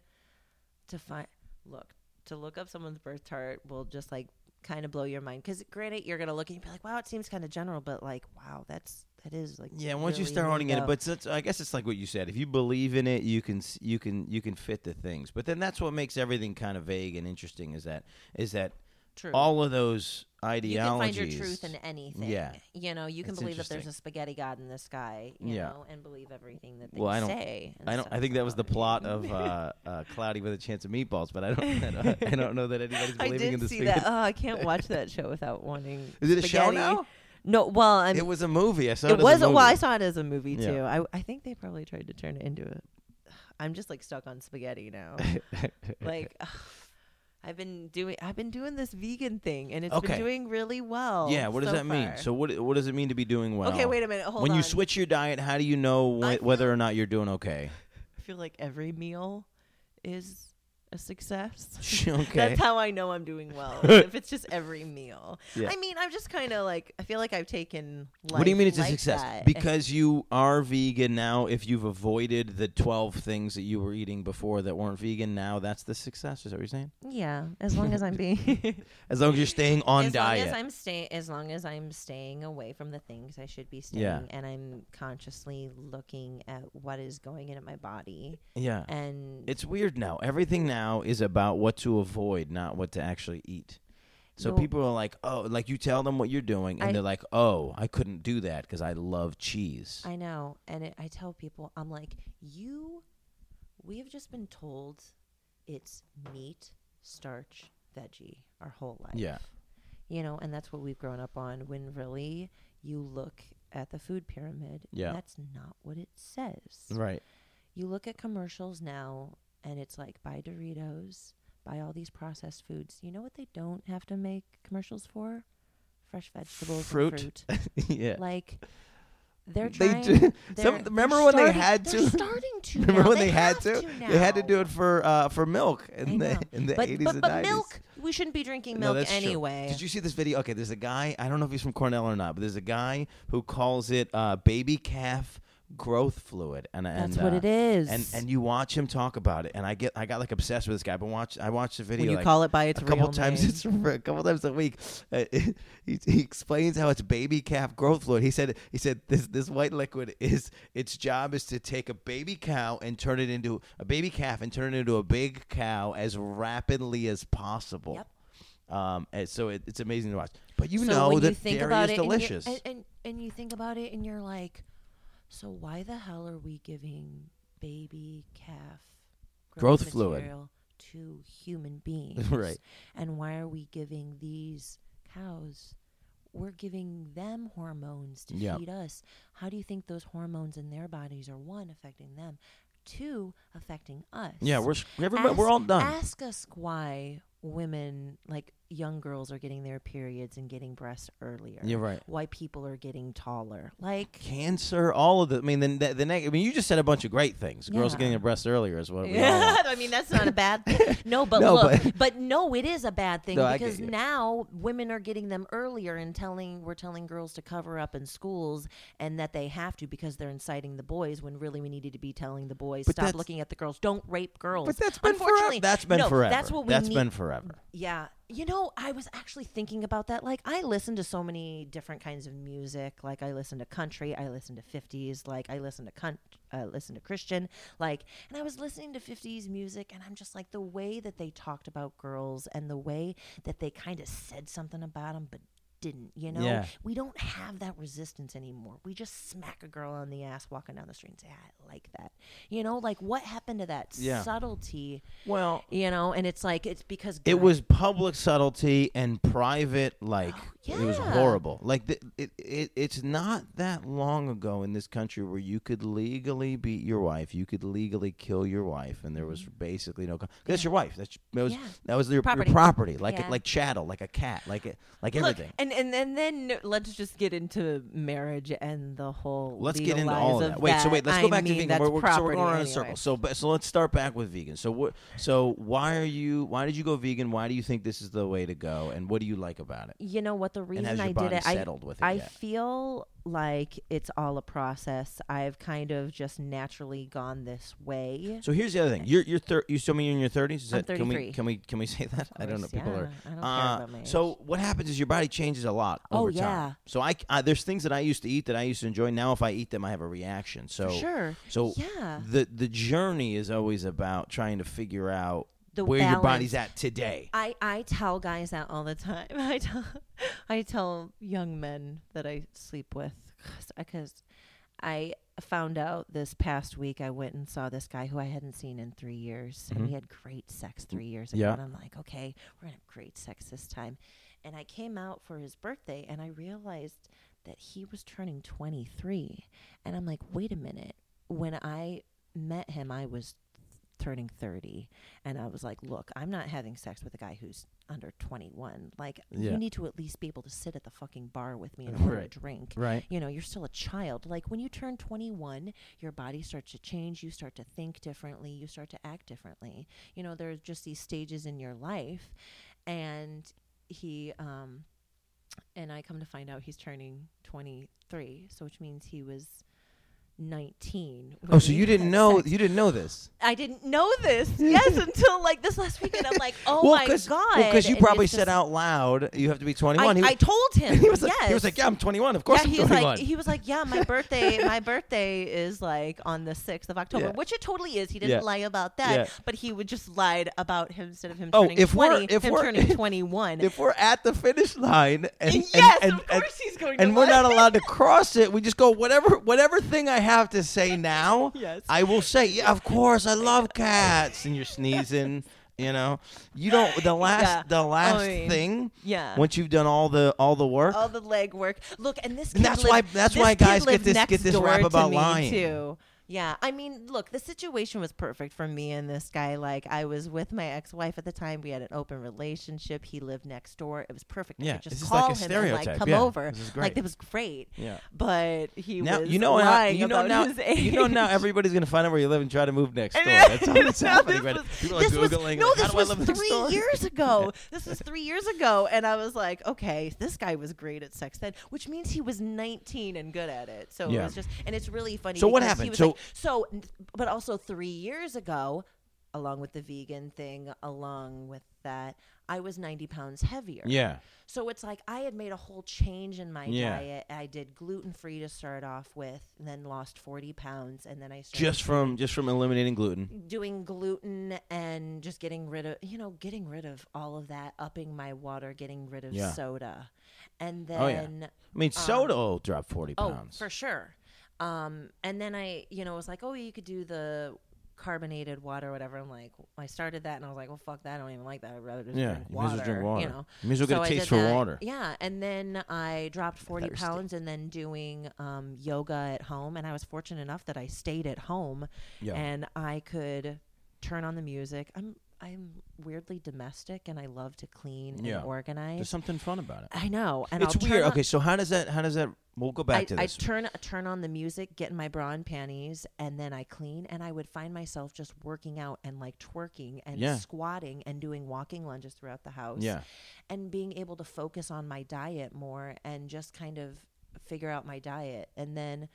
[0.88, 1.26] to find
[1.66, 1.94] look
[2.26, 4.28] to look up someone's birth chart will just like
[4.62, 5.42] kind of blow your mind.
[5.42, 8.02] Because granted, you're gonna look and be like, "Wow, it seems kind of general," but
[8.02, 11.40] like, wow, that's that is like Yeah, once you start owning it, but it's, I
[11.40, 12.28] guess it's like what you said.
[12.28, 15.30] If you believe in it, you can s- you can you can fit the things.
[15.30, 17.72] But then that's what makes everything kind of vague and interesting.
[17.74, 18.04] Is that
[18.34, 18.72] is that
[19.16, 19.30] true.
[19.32, 21.16] all of those ideologies.
[21.16, 22.28] you can find your truth in anything.
[22.30, 22.52] Yeah.
[22.74, 25.32] you know, you can It's believe that there's a spaghetti god in the sky.
[25.40, 25.62] You Yeah.
[25.68, 27.74] know, and believe everything that they Well, I don't- say.
[27.86, 28.08] I don't.
[28.10, 31.32] I think that was the plot of uh, uh, Cloudy with a Chance of Meatballs,
[31.32, 31.82] but I don't.
[31.84, 34.00] I don't, I don't know that anybody's I believing in did the see spaghetti.
[34.00, 34.12] that.
[34.12, 36.12] Oh, I can't watch that show without wanting.
[36.20, 36.76] Is it a show spaghetti.
[36.76, 37.06] now?
[37.44, 38.90] No, well, I'm, it was a movie.
[38.90, 39.12] I saw it.
[39.12, 39.78] it as was a well i movie.
[39.80, 40.66] saw it as a movie Yeah.
[40.70, 42.80] too I, I think they probably tried to turn it into a
[43.60, 45.16] i'm just like stuck on spaghetti now
[46.02, 46.34] like
[47.44, 50.08] i've been doing i've been doing this vegan thing and it's Okay.
[50.14, 51.48] been doing really well yeah.
[51.48, 52.08] What does so that mean?
[52.08, 52.16] far.
[52.16, 53.70] So what what does it mean to be doing well?
[53.72, 54.42] okay wait a minute hold on.
[54.42, 56.94] when on you switch your diet, how do you know I wh- whether or not
[56.96, 57.70] you're doing okay?
[58.18, 59.46] i feel like every meal
[60.02, 60.53] is
[60.94, 61.68] a success
[62.08, 62.24] okay.
[62.34, 63.78] That's how I know I'm doing well.
[63.82, 65.38] if it's just every meal.
[65.54, 65.68] Yeah.
[65.70, 68.08] I mean, I'm just kind of like I feel like I've taken.
[68.30, 69.20] What do you mean it's a success?
[69.20, 69.44] that.
[69.44, 71.46] Because you are vegan now.
[71.46, 75.58] If you've avoided the twelve things that you were eating before that weren't vegan, now
[75.58, 76.46] that's the success.
[76.46, 76.90] Is that what you're saying?
[77.02, 80.38] yeah, as long as I'm being As long as you're staying on as diet.
[80.40, 83.68] long as I'm staying, as long as I'm staying away from the things I should
[83.70, 84.20] be staying, Yeah.
[84.30, 88.84] and I'm consciously looking at what is going into my body, yeah.
[88.88, 90.16] and It's weird now.
[90.22, 93.78] Everything now is about what to avoid, not what to actually eat.
[94.36, 94.56] So No.
[94.56, 97.22] people are like, "Oh, like you tell them what you're doing, and I- they're like,
[97.32, 101.32] "Oh, I couldn't do that because I love cheese." I know, and it, I tell
[101.32, 103.04] people, I'm like, you,
[103.82, 105.04] we have just been told
[105.66, 109.14] it's meat, starch, veggie our whole life.
[109.14, 109.38] yeah,
[110.08, 111.66] you know, and that's what we've grown up on.
[111.68, 112.50] When really
[112.82, 113.40] you look
[113.72, 115.12] at the food pyramid, Yeah.
[115.12, 116.88] that's not what it says.
[116.90, 117.22] right.
[117.76, 121.32] You look at commercials now, and it's like buy Doritos,
[121.64, 122.98] buy all these processed foods.
[123.02, 125.44] You know what they don't have to make commercials for?
[126.10, 127.42] Fresh vegetables Fruit.
[127.48, 127.60] fruit.
[127.88, 128.16] yeah.
[128.18, 128.58] Like
[129.46, 130.02] they're They trying.
[130.02, 132.10] do- they're- some- they're remember when they starting- had they're to?
[132.18, 132.80] starting to.
[132.80, 133.08] Remember now.
[133.08, 133.86] when they, had have to?
[133.98, 137.20] They had to do it for uh, for milk in the in the eighties and
[137.20, 137.52] but nineties.
[137.52, 139.16] milk, we shouldn't be drinking No, milk true.
[139.16, 139.66] anyway.
[139.70, 140.38] Did you see this video?
[140.40, 141.14] Okay, there's a guy.
[141.18, 143.90] I don't know if he's from Cornell or not, but there's a guy who calls
[143.90, 145.40] it uh, baby calf
[145.76, 147.88] growth fluid, and That's and, what uh, it is.
[147.88, 150.68] And and you watch him talk about it, and I get I got like obsessed
[150.68, 150.96] with this guy.
[150.96, 153.08] But watch I watched the video when you like, call it by its a couple
[153.08, 153.42] times.
[153.42, 153.44] name.
[153.54, 154.76] It's a couple times a week.
[155.12, 158.22] Uh, he, he explains how it's baby calf growth fluid.
[158.22, 161.94] He said he said this this white liquid is its job is to take a
[161.94, 165.48] baby cow and turn it into a baby calf and turn it into a big
[165.48, 167.94] cow as rapidly as possible.
[167.94, 168.08] Yep.
[168.70, 170.30] Um, and so it, it's amazing to watch.
[170.56, 172.46] But you so know that you think dairy about is it delicious.
[172.46, 174.64] And, and and you think about it and you're like,
[175.34, 178.80] so why the hell are we giving baby calf
[179.58, 180.22] Growth fluid.
[180.22, 180.50] material
[180.92, 182.28] to human beings?
[182.30, 182.58] Right.
[182.96, 184.78] And why are we giving these
[185.14, 185.74] cows?
[186.32, 188.58] We're giving them hormones to Yep.
[188.58, 189.02] feed us.
[189.34, 192.38] How do you think those hormones in their bodies are one affecting them,
[192.84, 194.34] two affecting us?
[194.40, 195.82] yeah, we're s- everybody, we're all done.
[195.82, 201.60] Ask us why women like young girls are getting their periods and getting breasts earlier.
[201.62, 202.00] You're right.
[202.06, 203.72] Why people are getting taller.
[203.80, 205.38] Like Cancer, all of the.
[205.38, 207.68] I mean, the the, the I mean, you just said a bunch of great things.
[207.68, 207.98] Girls Yeah.
[207.98, 209.56] getting their breasts earlier is what Yeah.
[209.66, 210.96] I mean that's not a bad thing.
[211.06, 214.46] No, but No, look, but- but, no, it is a bad thing No, because now
[214.52, 218.66] women are getting them earlier and telling we're telling girls to cover up in schools
[218.98, 221.98] and that they have to because they're inciting the boys when really we needed to
[221.98, 224.66] be telling the boys But stop looking at the girls, don't rape girls.
[224.66, 225.24] But that's been forever.
[225.24, 226.30] Unfortunately, That's been no, forever.
[226.34, 226.94] That's what we That's need.
[226.94, 227.54] been forever.
[227.72, 228.06] Yeah.
[228.26, 230.24] You know, I was actually thinking about that.
[230.24, 233.04] Like, I listen to so many different kinds of music.
[233.04, 236.16] Like, I listen to country, I listen to 50s, like, I listen to con-
[236.50, 237.50] uh, listen to Christian.
[237.78, 241.18] Like, and I was listening to 50s music, and I'm just like, the way that
[241.18, 245.28] they talked about girls and the way that they kind of said something about them,
[245.30, 245.40] but
[245.84, 246.40] didn't, you know?
[246.40, 246.64] Yeah.
[246.82, 248.76] We don't have that resistance anymore.
[248.84, 251.70] We just smack a girl on the ass walking down the street and say, I
[251.72, 252.10] like that.
[252.48, 254.22] You know, like, what happened to that Yeah.
[254.22, 255.02] subtlety?
[255.26, 260.34] Well, You know, and it's like, it's because it was public subtlety and private like
[260.66, 265.22] it was horrible like the, it, it it's not that long ago in this country
[265.22, 269.26] where you could legally beat your wife you could legally kill your wife and there
[269.26, 271.62] was basically no co- that's your wife that's that was Mm-hmm.
[271.62, 271.68] Yeah.
[271.86, 272.50] that was your Property.
[272.50, 273.28] your property like Yeah.
[273.28, 276.94] like chattel like a cat like it like Look, everything and, and and then let's
[276.94, 279.58] just get into marriage and the whole.
[279.60, 280.60] Let's get into all of that.
[280.60, 281.78] Wait, so wait, let's I go back to mean, vegan.
[281.78, 282.96] We're, we're, so we're going around in a circle.
[282.96, 284.56] So, but, so let's start back with vegan.
[284.56, 284.94] So, what?
[285.16, 286.44] So, why are you?
[286.46, 287.30] Why did you go vegan?
[287.30, 288.90] Why do you think this is the way to go?
[288.94, 289.96] And what do you like about it?
[289.98, 290.53] You know what?
[290.54, 292.30] The reason I did it, I with it I yet?
[292.30, 295.20] feel like it's all a process.
[295.28, 298.38] I've kind of just naturally gone this way.
[298.42, 299.02] So here's the other thing.
[299.06, 300.72] You're you're thir- you still mean you're in your thirties?
[300.72, 302.28] I'm Can we can we can we say that?
[302.36, 302.68] I don't know.
[302.68, 302.98] People yeah.
[302.98, 303.10] are.
[303.26, 304.06] I don't care Uh, about my age.
[304.06, 306.40] so what happens is your body changes a lot over Oh, over yeah.
[306.44, 306.76] time.
[306.86, 309.10] So I, I there's things that I used to eat that I used to enjoy.
[309.10, 310.68] Now if I eat them, I have a reaction.
[310.68, 311.36] So For sure.
[311.48, 312.20] so yeah.
[312.24, 316.76] the the journey is always about trying to figure out The where your body's at
[316.76, 317.30] today.
[317.32, 319.26] I, I tell guys that all the time.
[319.36, 319.84] I tell
[320.48, 323.12] I tell young men that I sleep with
[323.76, 324.22] because
[324.82, 328.54] I found out this past week I went and saw this guy who I hadn't
[328.54, 329.88] seen in three years, and Mhm.
[329.88, 331.40] he had great sex three years ago.
[331.40, 331.52] Yeah.
[331.54, 333.96] And I'm like, okay, we're gonna have great sex this time.
[334.44, 337.08] And I came out for his birthday, and I realized
[337.44, 339.46] that he was turning 23,
[339.84, 340.94] and I'm like, wait a minute.
[341.28, 342.02] When I
[342.34, 343.34] met him, I was
[343.98, 344.88] turning 30
[345.24, 348.92] and i was like look i'm not having sex with a guy who's under 21
[348.98, 349.52] like Yeah.
[349.52, 351.86] you need to at least be able to sit at the fucking bar with me
[351.86, 352.24] and order Right.
[352.36, 353.04] a drink Right.
[353.08, 356.78] you know you're still a child like when you turn 21 your body starts to
[356.78, 360.84] change you start to think differently you start to act differently you know there's just
[360.84, 362.34] these stages in your life
[362.86, 363.52] and
[363.88, 364.84] he um
[365.76, 369.46] and i come to find out he's turning 23 so which means he was
[370.38, 372.50] 19 Oh, so you didn't know sex.
[372.50, 373.30] you didn't know this.
[373.40, 374.50] I didn't know this.
[374.58, 376.26] Yes, until like this last weekend.
[376.26, 377.38] I'm like, oh well, my cause, god.
[377.56, 380.16] Well, because you And probably said out loud you have to be I, 21.
[380.16, 380.98] he, I told him.
[380.98, 382.36] he was like, he was like, yeah, I'm 21.
[382.36, 383.16] Of course, yeah, he was 21.
[383.18, 386.98] like, he was like, yeah, my birthday, my birthday is like on the sixth of
[386.98, 387.30] October, Yeah.
[387.32, 388.10] which it totally is.
[388.10, 388.40] He didn't Yeah.
[388.40, 389.26] lie about that, Yeah.
[389.44, 392.34] but he would just lied about him instead of him Oh, turning if we're- 20,
[392.34, 393.60] if him we're- turning 21.
[393.60, 397.00] if we're at the finish line and and- yes, and, of and, course he's going
[397.00, 400.50] and we're not allowed to cross it, we just go whatever whatever thing I have
[400.50, 401.52] to say now.
[401.64, 401.82] Yes.
[401.88, 405.44] I will say, yeah, of course, I love cats, and you're sneezing.
[405.76, 406.20] You know,
[406.54, 406.94] you don't.
[407.02, 407.62] The oh, last, Yeah.
[407.66, 408.90] the last mean, thing.
[409.02, 409.36] yeah.
[409.36, 411.78] Once you've done all the all the work, all the leg work.
[411.98, 415.10] Look, and this And that's why- that's why guys get this- get this rap about
[415.12, 415.50] lying.
[415.50, 415.96] too.
[416.26, 419.56] Yeah, I mean, look, the situation was perfect for me and this guy.
[419.56, 421.60] Like, I was with my ex-wife at the time.
[421.60, 423.04] We had an open relationship.
[423.04, 424.02] He lived next door.
[424.08, 424.62] It was perfect.
[424.62, 425.86] I Yeah, could just this is call like a him and stereotype.
[425.86, 426.50] like come Yeah, over.
[426.50, 426.98] this is Like, great.
[426.98, 427.68] it was great.
[427.76, 427.98] yeah.
[428.16, 430.78] But he Now was you know how, lying you know about now his age.
[430.78, 433.14] you know now everybody's gonna find out where you live and try to move next
[433.22, 433.24] door.
[433.24, 434.70] That's all that's happening this right was- now.
[434.80, 435.58] People this are was googling.
[435.58, 437.52] no, like, this how do was I live next three years ago.
[437.70, 441.12] This was three years ago, and I was like, okay, this guy was great at
[441.14, 443.92] sex then, which means he was 19 and good at it.
[443.92, 444.20] So Yeah.
[444.20, 445.38] it was just, and it's really funny.
[445.38, 445.84] So what because happened?
[445.84, 446.66] He was So- like, so,
[447.16, 448.84] but also three years ago,
[449.36, 452.14] along with the vegan thing, along with that,
[452.48, 453.82] I was 90 pounds heavier.
[453.84, 454.18] Yeah.
[454.46, 456.98] So it's like I had made a whole change in my Yeah.
[457.00, 457.24] diet.
[457.30, 461.32] I did gluten free to start off with, and then lost 40 pounds, and then
[461.32, 463.44] I started Just from just from eliminating gluten.
[463.48, 467.74] doing gluten and just getting rid of you know getting rid of all of that
[467.78, 469.50] upping my water getting rid of Yeah.
[469.52, 470.10] soda
[470.60, 471.22] and Oh, yeah.
[471.22, 473.58] then I mean, um, soda will drop forty oh, pounds.
[473.58, 474.14] for sure
[474.64, 477.54] um and then i you know was like oh you could do the
[477.96, 481.00] carbonated water or whatever i'm like i started that and i was like well fuck
[481.04, 482.84] that i don't even like that i'd rather just Yeah, drink you may as water
[482.84, 483.20] drink water.
[483.22, 484.54] you know You may as well get so a taste for that.
[484.54, 484.78] water.
[484.80, 487.04] Yeah, and then I dropped 40 Thirsty.
[487.04, 489.76] pounds and then doing um, yoga at home.
[489.76, 491.86] And I was fortunate enough that I stayed at home
[492.20, 492.34] Yeah.
[492.34, 493.60] and I could
[494.00, 494.90] turn on the music.
[494.96, 495.14] I'm
[495.44, 495.70] I'm
[496.02, 498.36] weirdly domestic and I love to clean Yeah.
[498.38, 498.96] and organize.
[498.96, 499.88] There's something fun about it.
[499.92, 501.02] I know, and it's I'll weird.
[501.04, 501.88] Okay, so how does that?
[501.88, 502.30] How does that?
[502.56, 503.36] We'll go back I, to this.
[503.38, 506.64] I turn turn on the music, get in my bra and panties, and then I
[506.64, 507.04] clean.
[507.06, 510.36] And I would find myself just working out and like twerking and Yeah.
[510.36, 512.80] squatting and doing walking lunges throughout the house.
[512.80, 513.02] yeah.
[513.50, 516.98] and being able to focus on my diet more and just kind of
[517.44, 519.08] figure out my diet and then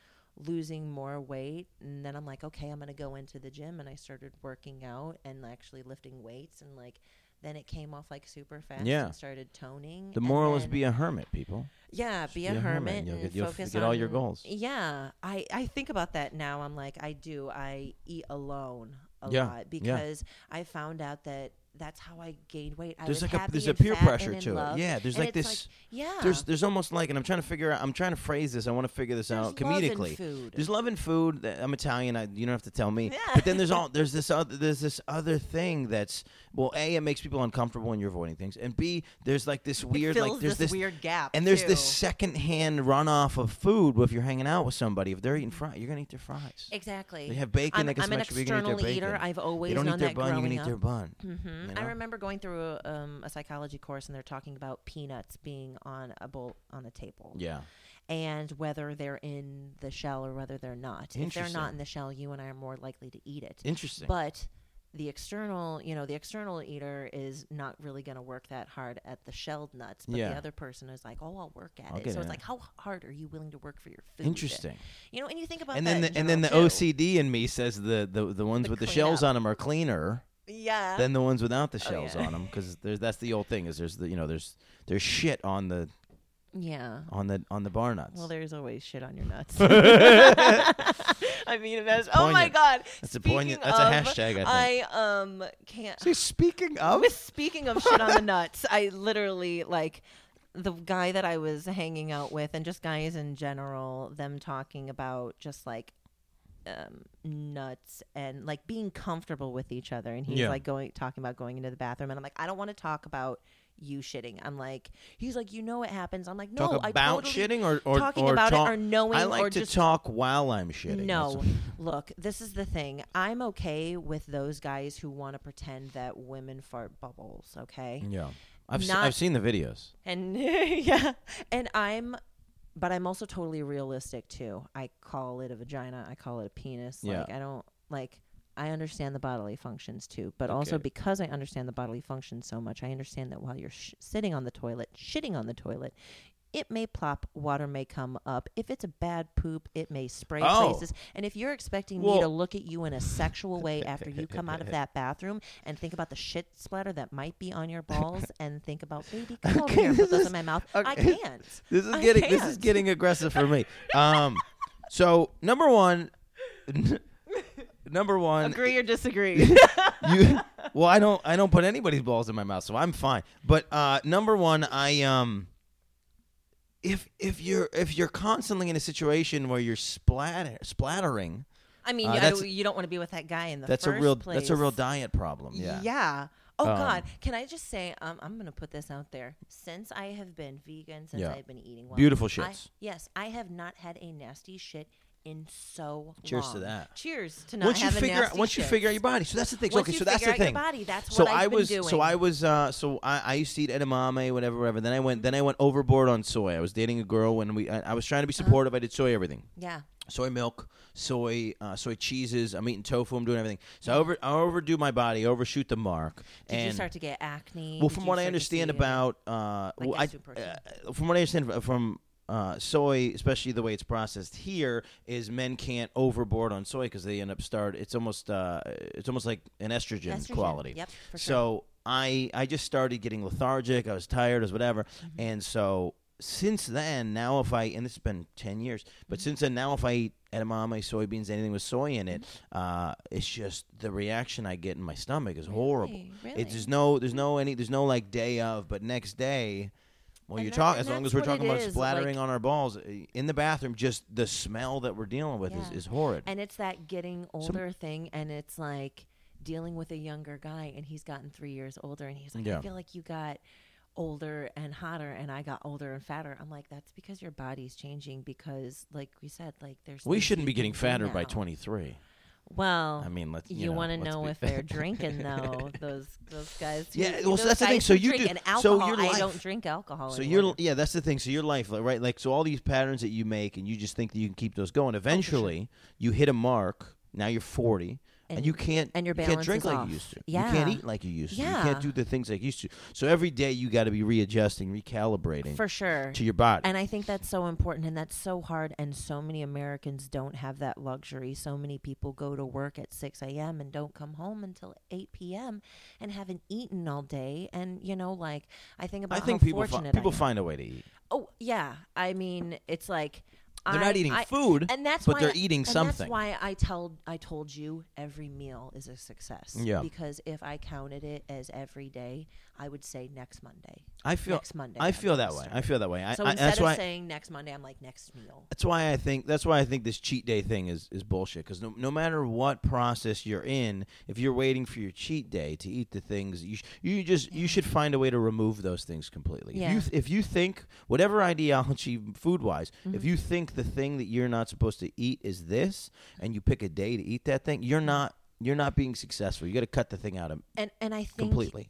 [0.45, 3.79] losing more weight and then I'm like okay I'm going to go into the gym
[3.79, 6.95] and I started working out and actually lifting weights and like
[7.41, 9.05] then it came off like super fast Yeah.
[9.05, 11.65] and started toning The moral is be a hermit, people.
[11.91, 12.93] yeah be be a a hermit.
[12.93, 14.41] hermit You'll and get- focus get all your goals.
[14.45, 19.29] yeah I I think about that now I'm like I do I eat alone a
[19.29, 19.63] Yeah, lot yeah.
[19.69, 22.97] because I found out that that's how I gained weight.
[22.99, 24.81] I There's like a there's a peer pressure to love, it.
[24.81, 25.67] Yeah, there's and like this.
[25.89, 26.19] yeah.
[26.21, 27.81] There's there's almost like, and I'm trying to figure out.
[27.81, 28.67] I'm trying to phrase this.
[28.67, 30.15] I want to figure this There's out comedically.
[30.15, 30.53] food.
[30.53, 31.45] There's love in food.
[31.45, 32.15] I'm Italian.
[32.15, 33.09] I, you don't have to tell me.
[33.11, 33.17] Yeah.
[33.33, 37.01] But then there's all there's this other there's this other thing that's well, a it
[37.01, 40.57] makes people uncomfortable when you're avoiding things, and b there's like this weird like there's
[40.57, 41.31] this, this weird gap.
[41.33, 41.69] and there's too.
[41.69, 45.11] this secondhand runoff of food if you're hanging out with somebody.
[45.11, 46.69] If they're eating fries, you're gonna eat their fries.
[46.71, 47.29] exactly.
[47.29, 47.81] They have bacon.
[47.81, 49.11] I'm, I'm an smash your bacon, you can eat external eater.
[49.13, 49.27] bacon.
[49.27, 50.35] I've always They don't known eat their that bun.
[50.35, 51.15] You can eat their bun.
[51.21, 54.85] hmm you I remember going through a, um, a psychology course, and they're talking about
[54.85, 57.61] peanuts being on a bowl on a table, Yeah.
[58.07, 61.15] and whether they're in the shell or whether they're not.
[61.15, 63.61] If they're not in the shell, you and I are more likely to eat it.
[63.63, 64.07] Interesting.
[64.07, 64.47] But
[64.95, 68.99] the external, you know, the external eater is not really going to work that hard
[69.05, 70.29] at the shelled nuts, but Yeah.
[70.29, 72.29] the other person is like, "Oh, I'll work at I'll it." So in it's it.
[72.29, 74.25] like, how hard are you willing to work for your food?
[74.25, 74.75] Interesting.
[75.11, 76.55] You know, and you think about and that then the, and then the too.
[76.55, 79.29] OCD in me says the the, the ones The with the shells up.
[79.29, 80.97] on them are cleaner Yeah.
[80.97, 82.25] than the ones without the Oh, shells yeah.
[82.25, 84.55] on them because there's that's the old thing is there's the you know there's
[84.87, 85.87] there's shit on the
[86.57, 87.01] yeah.
[87.11, 88.17] on the on the bar nuts.
[88.17, 89.55] Well, there's always shit on your nuts.
[89.61, 92.83] I mean, that's oh my god.
[93.01, 94.95] That's a poignant- that's a hashtag, I think.
[94.95, 95.99] um can't.
[96.01, 100.01] See, speaking of, speaking of shit on the nuts, I literally like
[100.53, 104.89] the guy that I was hanging out with, and just guys in general, them talking
[104.89, 105.93] about just like
[106.69, 110.13] um, nuts and like being comfortable with each other.
[110.13, 110.49] And he's Yeah.
[110.49, 112.73] like going talking about going into the bathroom, and I'm like, I don't want to
[112.75, 113.39] talk about
[113.81, 114.37] you shitting.
[114.41, 116.27] I'm like, he's like, you know what happens.
[116.27, 118.73] I'm like, no, talk I about totally shitting or or talking or about talk, it
[118.73, 121.05] or knowing I like or to just talk while I'm shitting.
[121.05, 121.41] no,
[121.77, 123.03] look, this is the thing.
[123.15, 128.03] I'm okay with those guys who want to pretend that women fart bubbles, okay?
[128.09, 128.29] yeah.
[128.71, 129.91] I've se- Not- I've seen the videos.
[130.05, 131.13] And yeah,
[131.51, 132.15] and I'm
[132.79, 134.65] but I'm also totally realistic too.
[134.73, 136.99] I call it a vagina, I call it a penis.
[137.03, 137.19] Yeah.
[137.21, 138.19] Like I don't like
[138.57, 142.59] I understand the bodily functions too, but also because I understand the bodily functions so
[142.59, 145.93] much, I understand that while you're sh- sitting on the toilet, shitting on the toilet,
[146.53, 148.49] it may plop, water may come up.
[148.55, 150.69] If it's a bad poop, it may spray Oh.
[150.71, 150.93] places.
[151.15, 154.25] And if you're expecting me to look at you in a sexual way after you
[154.27, 157.69] come out of that bathroom and think about the shit splatter that might be on
[157.69, 160.27] your balls and think about, baby, come over Okay, here and put this this is-
[160.27, 161.41] in my mouth, I can't.
[161.69, 163.65] This is I getting this is getting aggressive for me.
[163.93, 164.35] Um,
[164.89, 166.09] so number one,
[167.89, 169.43] number one, Agree or disagree?
[170.09, 170.39] you
[170.73, 173.65] well i don't i don't put anybody's balls in my mouth so i'm fine but
[173.71, 175.47] uh number one i um
[176.83, 181.45] if if you're if you're constantly in a situation where you're splatter splattering
[181.85, 183.67] I mean, Uh, you- I- you don't want to be with that guy in the
[183.67, 184.35] that's a first real place.
[184.35, 186.27] that's a real diet problem yeah Yeah.
[186.61, 187.03] Oh Um, God!
[187.21, 189.37] Can I just say, um, I'm gonna put this out there.
[189.47, 191.31] Since I have been vegan, since Yeah.
[191.33, 194.89] I've been eating well, Beautiful I- yes, I have not had a nasty shit
[195.25, 196.15] in so long.
[196.23, 196.95] Cheers to that.
[196.95, 199.37] Cheers to not once you having figure out once you figure out your body so
[199.37, 201.33] that's the thing so, Once okay you so that's the thing body, that's so what
[201.33, 201.83] I I've been was doing.
[201.83, 204.99] so I was uh so I, I used to eat edamame whatever whatever then I
[204.99, 207.91] went then I went overboard on soy I was dating a girl when we I,
[207.91, 208.45] I was trying to be Uh-huh.
[208.45, 209.81] supportive I did soy everything yeah.
[210.07, 212.53] soy milk, soy, uh, soy cheeses.
[212.55, 213.15] I'm eating tofu.
[213.15, 213.59] I'm doing everything.
[213.79, 216.23] So I over, I overdo my body, overshoot the mark.
[216.47, 217.77] Did and you start to get acne?
[217.79, 221.63] well, from what I understand about, uh, like well, I, uh, from what I understand
[221.63, 221.99] from
[222.29, 227.03] uh, soy, especially the way it's processed here, is men can't overboard on soy because
[227.03, 227.75] they end up start.
[227.75, 230.33] It's almost uh, it's almost like an estrogen, Estrogen.
[230.35, 230.73] quality.
[230.77, 231.33] Yep, for sure.
[231.33, 233.87] So I I just started getting lethargic.
[233.87, 235.21] I was tired, I was whatever, Mm-hmm.
[235.21, 239.23] and so since then, now if I and this has been ten years, but Mm-hmm.
[239.23, 242.57] since then, now if I eat edamame, soybeans, anything with soy in it, Mm-hmm.
[242.57, 246.03] uh, it's just the reaction I get in my stomach is horrible.
[246.23, 246.41] Really?
[246.41, 249.71] It's there's no there's no any there's no like day of, but next day.
[250.29, 252.77] Well, talking and as long as we're talking about is, splattering like- on our balls
[252.77, 252.81] uh,
[253.13, 253.75] in the bathroom.
[253.75, 255.77] Just the smell that we're dealing with is, Yeah.
[255.77, 256.23] is horrid.
[256.27, 259.05] And it's that getting older thing, and it's like
[259.41, 262.59] dealing with a younger guy, and he's gotten three years older, and he's like, Yeah.
[262.59, 263.39] I feel like you got
[263.95, 266.37] older and hotter, and I got older and fatter.
[266.39, 268.21] I'm like, that's because your body's changing.
[268.21, 271.97] Because, like we said, like there's we shouldn't be getting fatter by 23.
[272.55, 273.49] Well, I mean, let's.
[273.49, 274.49] you, You, want to know if fair.
[274.49, 275.69] they're drinking though.
[275.79, 276.87] those those guys.
[276.93, 277.81] who- Yeah, well, so that's the thing.
[277.81, 278.87] So you do- and so alcohol.
[279.03, 280.11] your I don't drink alcohol.
[280.11, 280.41] So anymore.
[280.43, 281.19] you're yeah, that's the thing.
[281.19, 282.01] So your life, right?
[282.01, 284.35] Like so, all these patterns that you make, and you just think that you can
[284.35, 284.95] keep those going.
[284.95, 286.95] Oh, eventually, you hit a mark.
[287.13, 287.99] Now you're 40,
[288.29, 289.87] and, And- you can't and your you can't drink like off.
[289.87, 290.21] you used to.
[290.27, 290.47] Yeah.
[290.47, 291.41] You can't eat like you used to.
[291.41, 291.57] Yeah.
[291.57, 292.69] You can't do the things like you used to.
[292.93, 296.11] So every day you got to be readjusting, recalibrating for sure.
[296.13, 296.61] to your body.
[296.65, 298.73] And I think that's so important and that's so hard.
[298.77, 301.33] And so many Americans don't have that luxury.
[301.33, 303.59] So many people go to work at 6 a.m.
[303.59, 305.61] and don't come home until 8 p.m.
[305.99, 307.49] and haven't eaten all day.
[307.53, 308.43] And, you know, like,
[308.79, 310.85] I think about I think how people fi- people find a way to eat.
[311.11, 311.73] Oh, yeah.
[311.95, 313.23] I mean, it's like.
[313.65, 315.97] They're I- not eating I- food, and that's but why they're eating and something.
[315.97, 319.55] That's why I told I told you every meal is a success.
[319.59, 319.81] Yeah.
[319.81, 322.27] Because if I counted it as every day,
[322.59, 323.83] I would say next Monday.
[324.03, 324.79] I feel next Monday.
[324.81, 325.43] I feel that way.
[325.43, 325.51] start.
[325.55, 326.03] I feel that way.
[326.03, 328.45] I, So I, instead that's of why saying next Monday, I'm like next meal.
[328.49, 331.45] That's why I think that's why I think this cheat day thing is is bullshit.
[331.45, 335.55] Because no, no matter what process you're in, if you're waiting for your cheat day
[335.57, 338.61] to eat the things you sh- you just you should find a way to remove
[338.61, 339.53] those things completely.
[339.55, 339.73] If Yeah.
[339.73, 342.95] you th- if you think whatever ideology food wise, Mm-hmm.
[342.95, 346.41] if you think the thing that you're not supposed to eat is this, and you
[346.41, 349.47] pick a day to eat that thing, you're not you're not being successful.
[349.47, 351.69] You got to cut the thing out of And and I think completely.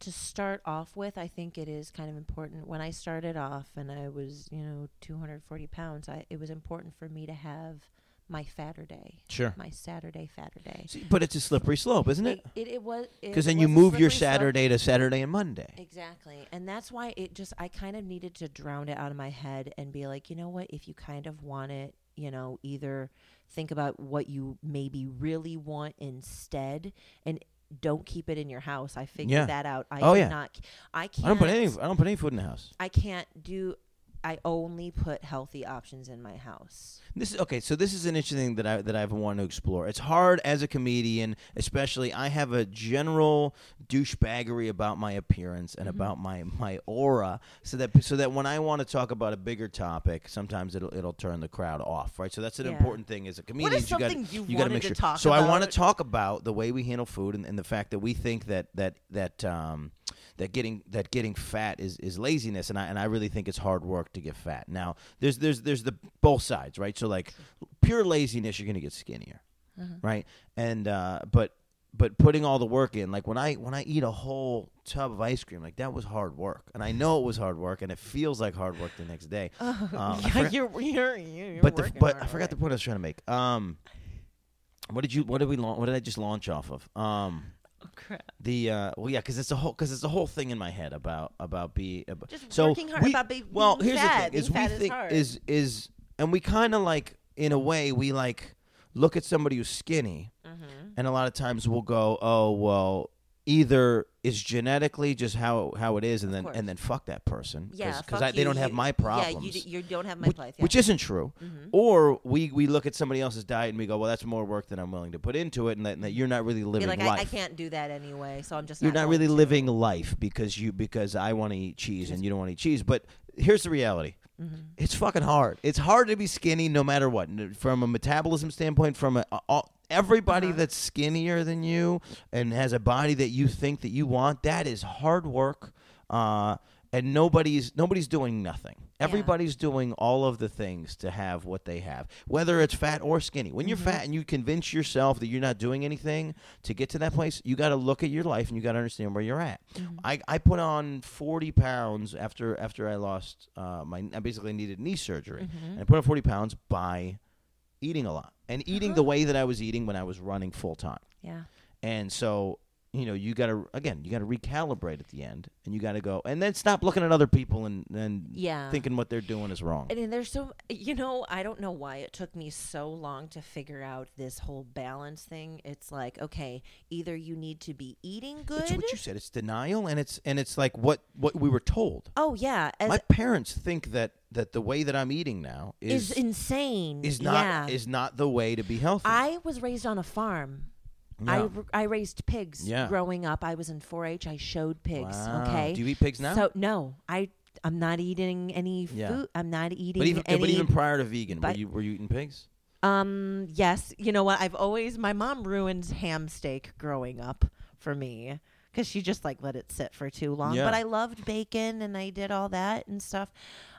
[0.00, 2.66] To start off with, I think it is kind of important.
[2.66, 6.94] When I started off and I was, you know, 240 pounds, I, it was important
[6.98, 7.76] for me to have
[8.28, 9.52] my fatter day, Sure.
[9.56, 10.84] my Saturday fatter day.
[10.88, 12.40] See, but it's a slippery slope, isn't it?
[12.54, 14.32] It, it, it was Because then was you move your slippery slope.
[14.34, 15.74] Saturday to Saturday and Monday.
[15.76, 16.46] Exactly.
[16.52, 19.30] And that's why it just, I kind of needed to drown it out of my
[19.30, 20.68] head and be like, you know what?
[20.70, 23.10] If you kind of want it, you know, either
[23.50, 26.92] think about what you maybe really want instead
[27.26, 27.44] and
[27.80, 28.96] don't keep it in your house.
[28.96, 29.46] I figured Yeah.
[29.46, 29.86] that out.
[29.90, 30.24] I Oh, yeah.
[30.28, 30.58] cannot,
[30.92, 32.72] I can't, I don't put any I don't put any food in the house.
[32.80, 33.76] I can't do,
[34.22, 37.00] I only put healthy options in my house.
[37.16, 37.58] This is okay.
[37.60, 39.88] So this is an interesting thing that I that I've wanted to explore.
[39.88, 42.12] It's hard as a comedian, especially.
[42.12, 43.54] I have a general
[43.88, 48.58] douchebaggery about my appearance and about my my aura, so that so that when I
[48.58, 52.32] want to talk about a bigger topic, sometimes it'll it'll turn the crowd off, right?
[52.32, 52.72] So that's an Yeah.
[52.72, 53.74] important thing as a comedian.
[53.82, 54.94] is you got something you've you got to wanted make to sure.
[54.94, 57.64] talk so I want to talk about the way we handle food and, and the
[57.64, 59.92] fact that we think that that that um
[60.40, 63.58] that getting that getting fat is, is laziness and I and I really think it's
[63.58, 64.68] hard work to get fat.
[64.68, 66.96] Now, there's there's there's the both sides, right?
[66.98, 67.32] So like
[67.80, 69.40] pure laziness you're going to get skinnier.
[70.02, 70.26] Right?
[70.56, 71.54] And uh but
[71.94, 75.10] but putting all the work in like when I when I eat a whole tub
[75.12, 76.64] of ice cream like that was hard work.
[76.74, 79.26] And I know it was hard work and it feels like hard work the next
[79.26, 79.50] day.
[79.58, 79.74] Uh,
[80.24, 82.96] I forgot- you're, you're, you're but the, but I forgot the point I was trying
[82.96, 83.28] to make.
[83.28, 83.78] Um
[84.90, 86.88] what did you what did we launch what did I just launch off of?
[87.00, 87.44] Um
[87.96, 88.32] crap.
[88.40, 90.70] the uh, well, yeah, because it's a whole because it's a whole thing in my
[90.70, 93.76] head about about be about, Just so working hard we- about being- well.
[93.76, 94.32] being here's fat.
[94.32, 97.16] the thing: is Being we fat is think is is and we kind of like
[97.36, 98.54] in a way we like
[98.94, 100.88] look at somebody who's skinny, Mm-hmm.
[100.96, 103.10] and a lot of times we'll go, oh well,
[103.46, 107.70] either is genetically just how how it is, and then and then fuck that person,
[107.72, 109.34] Yeah, because they you, don't have you- my problems.
[109.34, 110.54] Yeah, you, d- you don't have my which, life.
[110.58, 110.62] Yeah.
[110.62, 111.32] which isn't true.
[111.42, 111.68] Mhm.
[111.72, 114.68] Or we, we look at somebody else's diet and we go, well, that's more work
[114.68, 116.88] than I'm willing to put into it, and that, and that you're not really living
[116.88, 117.18] like, life.
[117.18, 119.32] I, I can't do that anyway, so I'm just You're not, not really to.
[119.32, 122.52] living life because you because I want to eat cheese and you don't want to
[122.52, 122.82] eat cheese.
[122.82, 123.04] But
[123.36, 124.54] here's the reality: Mm-hmm.
[124.78, 125.58] it's fucking hard.
[125.62, 127.28] It's hard to be skinny no matter what.
[127.56, 130.56] From a metabolism standpoint, from a, a- everybody Uh-huh.
[130.56, 132.00] that's skinnier than you
[132.32, 135.72] and has a body that you think that you want, that is hard work.
[136.08, 136.56] Uh,
[136.92, 138.76] and nobody's nobody's doing nothing.
[138.98, 143.18] Everybody's doing all of the things to have what they have, whether it's fat or
[143.20, 143.50] skinny.
[143.50, 143.84] When you're Mm-hmm.
[143.86, 147.40] fat and you convince yourself that you're not doing anything to get to that place,
[147.44, 149.60] you got to look at your life and you got to understand where you're at.
[149.74, 150.00] Mm-hmm.
[150.04, 154.78] I, I put on 40 pounds after after I lost uh, my I basically needed
[154.78, 155.64] knee surgery, Mm-hmm.
[155.72, 157.18] and I put on 40 pounds by
[157.80, 158.96] eating a lot and eating Uh-huh.
[158.96, 160.98] the way that I was eating when I was running full time.
[161.22, 161.42] Yeah.
[161.82, 162.58] And so,
[162.92, 165.80] you know, you got to again, you got to recalibrate at the end, and you
[165.80, 168.70] got to go, and then stop looking at other people and and Yeah.
[168.70, 169.86] thinking what they're doing is wrong.
[169.90, 173.28] And then there's so you know I don't know why it took me so long
[173.28, 175.60] to figure out this whole balance thing.
[175.64, 178.62] It's like okay, either you need to be eating good.
[178.62, 179.14] It's what you said.
[179.14, 182.10] It's denial, and it's and it's like what what we were told.
[182.16, 186.16] oh yeah, My parents think that that the way that I'm eating now is is
[186.16, 187.04] insane.
[187.04, 187.66] is not yeah.
[187.68, 189.04] is not the way to be healthy.
[189.06, 190.64] I was raised on a farm.
[191.26, 191.48] I, Yeah.
[191.56, 192.88] r- I raised pigs Yeah.
[192.88, 193.44] growing up.
[193.44, 194.26] I was in 4-H.
[194.26, 195.16] I showed pigs.
[195.16, 195.42] Wow.
[195.46, 195.74] Okay.
[195.74, 196.34] Do you eat pigs now?
[196.34, 197.30] So no, I
[197.64, 199.08] I'm not eating any Yeah.
[199.08, 199.28] food.
[199.34, 200.40] I'm not eating but even any.
[200.40, 202.46] but even prior to vegan, were you were you eating pigs?
[202.82, 203.92] Um, yes.
[203.98, 204.40] You know what?
[204.40, 207.44] I've always my mom ruined ham steak growing up
[207.76, 208.40] for me
[208.70, 210.54] because she just like let it sit for too long.
[210.54, 210.64] Yeah.
[210.64, 213.30] But I loved bacon and I did all that and stuff.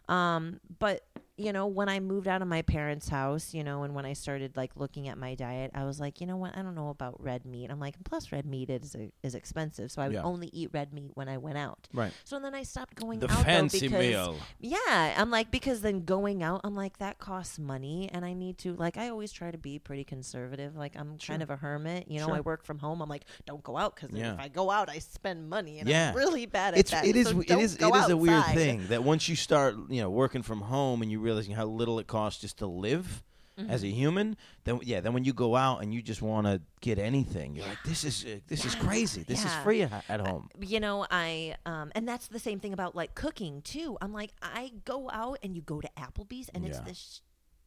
[0.08, 1.04] Um, but
[1.38, 4.14] you know, when I moved out of my parents' house, you know, and when I
[4.14, 6.56] started like looking at my diet, I was like, you know what?
[6.56, 7.72] I don't know about red meat.
[7.72, 10.24] I'm like, plus red meat is is expensive, so I would Yeah.
[10.24, 11.88] only eat red meat when I went out.
[11.94, 12.12] Right.
[12.26, 14.36] So then I stopped going The out fancy though, because meal.
[14.60, 18.58] yeah, I'm like because then going out, I'm like that costs money, and I need
[18.60, 20.76] to like I always try to be pretty conservative.
[20.76, 21.34] Like I'm Sure.
[21.34, 22.28] kind of a hermit, you know.
[22.28, 22.36] Sure.
[22.36, 23.02] I work from home.
[23.02, 24.34] I'm like, don't go out because Yeah.
[24.34, 26.10] if I go out, I spend money, and Yeah.
[26.10, 27.06] I'm really bad at It's that.
[27.06, 30.02] it is so it is it is a weird thing that once you start you
[30.02, 33.24] know working from home and you realize how little it costs just to live
[33.70, 33.96] as a Mm-hmm.
[33.96, 37.56] human, then yeah, then when you go out and you just want to get anything,
[37.56, 39.24] you're like, this is uh, this is crazy.
[39.24, 40.50] This is free at, at home.
[40.60, 44.32] you know i um and that's the same thing about like cooking too i'm like
[44.42, 46.84] i go out and you go to applebee's and it's Yeah.
[46.86, 47.22] this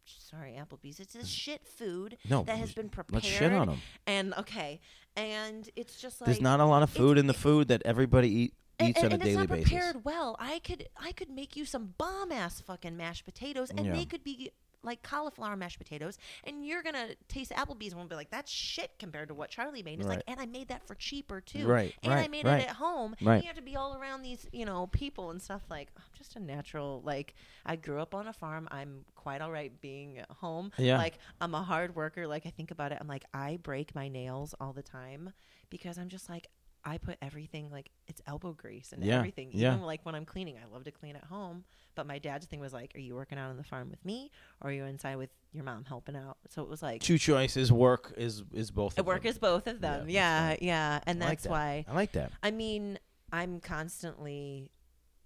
[0.05, 3.81] sorry applebee's it's this shit food No, that has been prepared let's shit on them.
[4.07, 4.81] and okay
[5.17, 8.29] and it's just like There's not a lot of food in the food that everybody
[8.41, 9.69] eat, eats and- on a and daily it's not basis.
[9.71, 13.87] prepared well i could i could make you some bomb ass fucking mashed potatoes and
[13.87, 13.93] Yeah.
[13.95, 14.51] they could be
[14.83, 18.91] like cauliflower mashed potatoes and you're gonna taste applebee's and we'll be like that's shit
[18.99, 20.17] compared to what Charley made it's Right.
[20.17, 22.61] like and i made that for cheaper too Right, and i right, made right.
[22.65, 23.35] it at home Right.
[23.37, 26.03] And you have to be all around these you know people and stuff like i'm
[26.19, 30.19] just a natural like i grew up on a farm i'm quite all right being
[30.19, 30.99] at home Yeah.
[30.99, 34.09] like i'm a hard worker like i think about it i'm like i break my
[34.09, 35.33] nails all the time
[35.71, 36.49] because i'm just like
[36.85, 39.49] I put everything like it's elbow grease and Yeah, everything.
[39.49, 39.77] Even yeah.
[39.77, 41.65] like when I'm cleaning, I love to clean at home.
[41.95, 44.31] But my dad's thing was like, "Are you working out on the farm with me,
[44.61, 47.71] or are you inside with your mom helping out?" So it was like, Two choices.
[47.73, 48.99] Work is is both.
[48.99, 49.31] of work them.
[49.31, 50.09] is both of them.
[50.09, 51.51] Yeah, Yeah, yeah, and I like that's that.
[51.51, 51.85] why.
[51.89, 52.33] I like that.
[52.43, 52.99] I mean,
[53.33, 54.71] I'm constantly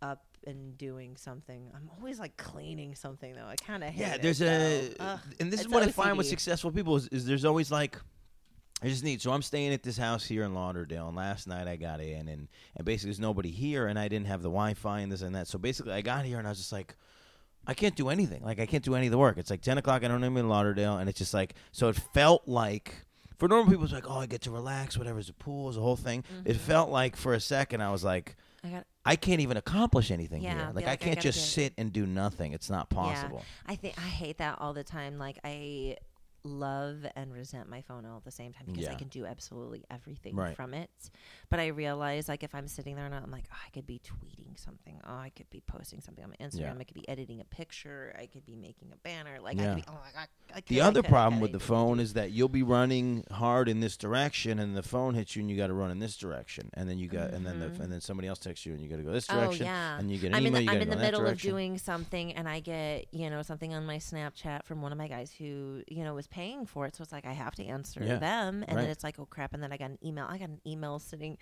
[0.03, 1.71] up and doing something.
[1.75, 3.47] I'm always like cleaning something though.
[3.47, 4.95] I kind of hate Yeah, it, there's a.
[5.01, 7.99] Ugh, and this is what I find with successful people is, is there's always like,
[8.83, 9.21] I just need.
[9.21, 12.29] So I'm staying at this house here in Lauderdale, and last night I got in,
[12.29, 15.35] and and basically there's nobody here, and I didn't have the Wi-Fi and this and
[15.35, 15.49] that.
[15.49, 16.95] So basically I got here, and I was just like.
[17.67, 18.43] I can't do anything.
[18.43, 19.37] Like I can't do any of the work.
[19.37, 20.03] It's like ten o'clock.
[20.03, 21.89] I don't even in Lauderdale, and it's just like so.
[21.89, 22.95] It felt like
[23.37, 24.97] for normal people, it's like oh, I get to relax.
[24.97, 26.25] Whatever, it's a pool, it's a whole thing.
[26.47, 26.63] It Mm-hmm.
[26.63, 30.41] felt like for a second I was like, I got I can't even accomplish anything
[30.43, 30.73] Yeah, here.
[30.75, 32.53] Like I like, I can't gotta just sit and do nothing.
[32.55, 33.45] It's not possible.
[33.67, 35.19] I think I hate that all the time.
[35.19, 35.99] Like I
[36.49, 39.85] love and resent my phone all at the same time because I can do absolutely
[39.91, 40.57] everything Right.
[40.57, 40.91] from it.
[41.51, 44.01] But I realize like if I'm sitting there and I'm like, oh, I could be
[44.01, 45.01] tweeting something.
[45.07, 46.61] Oh, I could be posting something on my Instagram.
[46.61, 46.81] Yeah.
[46.81, 48.15] I could be editing a picture.
[48.19, 49.39] I could be making a banner.
[49.41, 49.73] Like Yeah.
[49.73, 49.85] I could be.
[49.89, 50.29] Oh my god.
[50.51, 53.25] I The could, I other could, problem with the phone is that you'll be running
[53.31, 55.99] hard in this direction, and the phone hits you, and you got to run in
[55.99, 57.83] this direction, and then you got, and then the, mm-hmm.
[57.83, 59.99] and then somebody else texts you, and you got to go this Oh direction, yeah.
[59.99, 62.33] and you get an I'm email, in the, I'm in the middle of doing something,
[62.33, 65.83] and I get you know something on my Snapchat from one of my guys who
[65.87, 66.97] you know was paying for it.
[66.97, 68.83] So it's like I have to answer Yeah, them, and right.
[68.83, 70.27] then it's like oh crap, and then I got an email.
[70.29, 71.37] I got an email sitting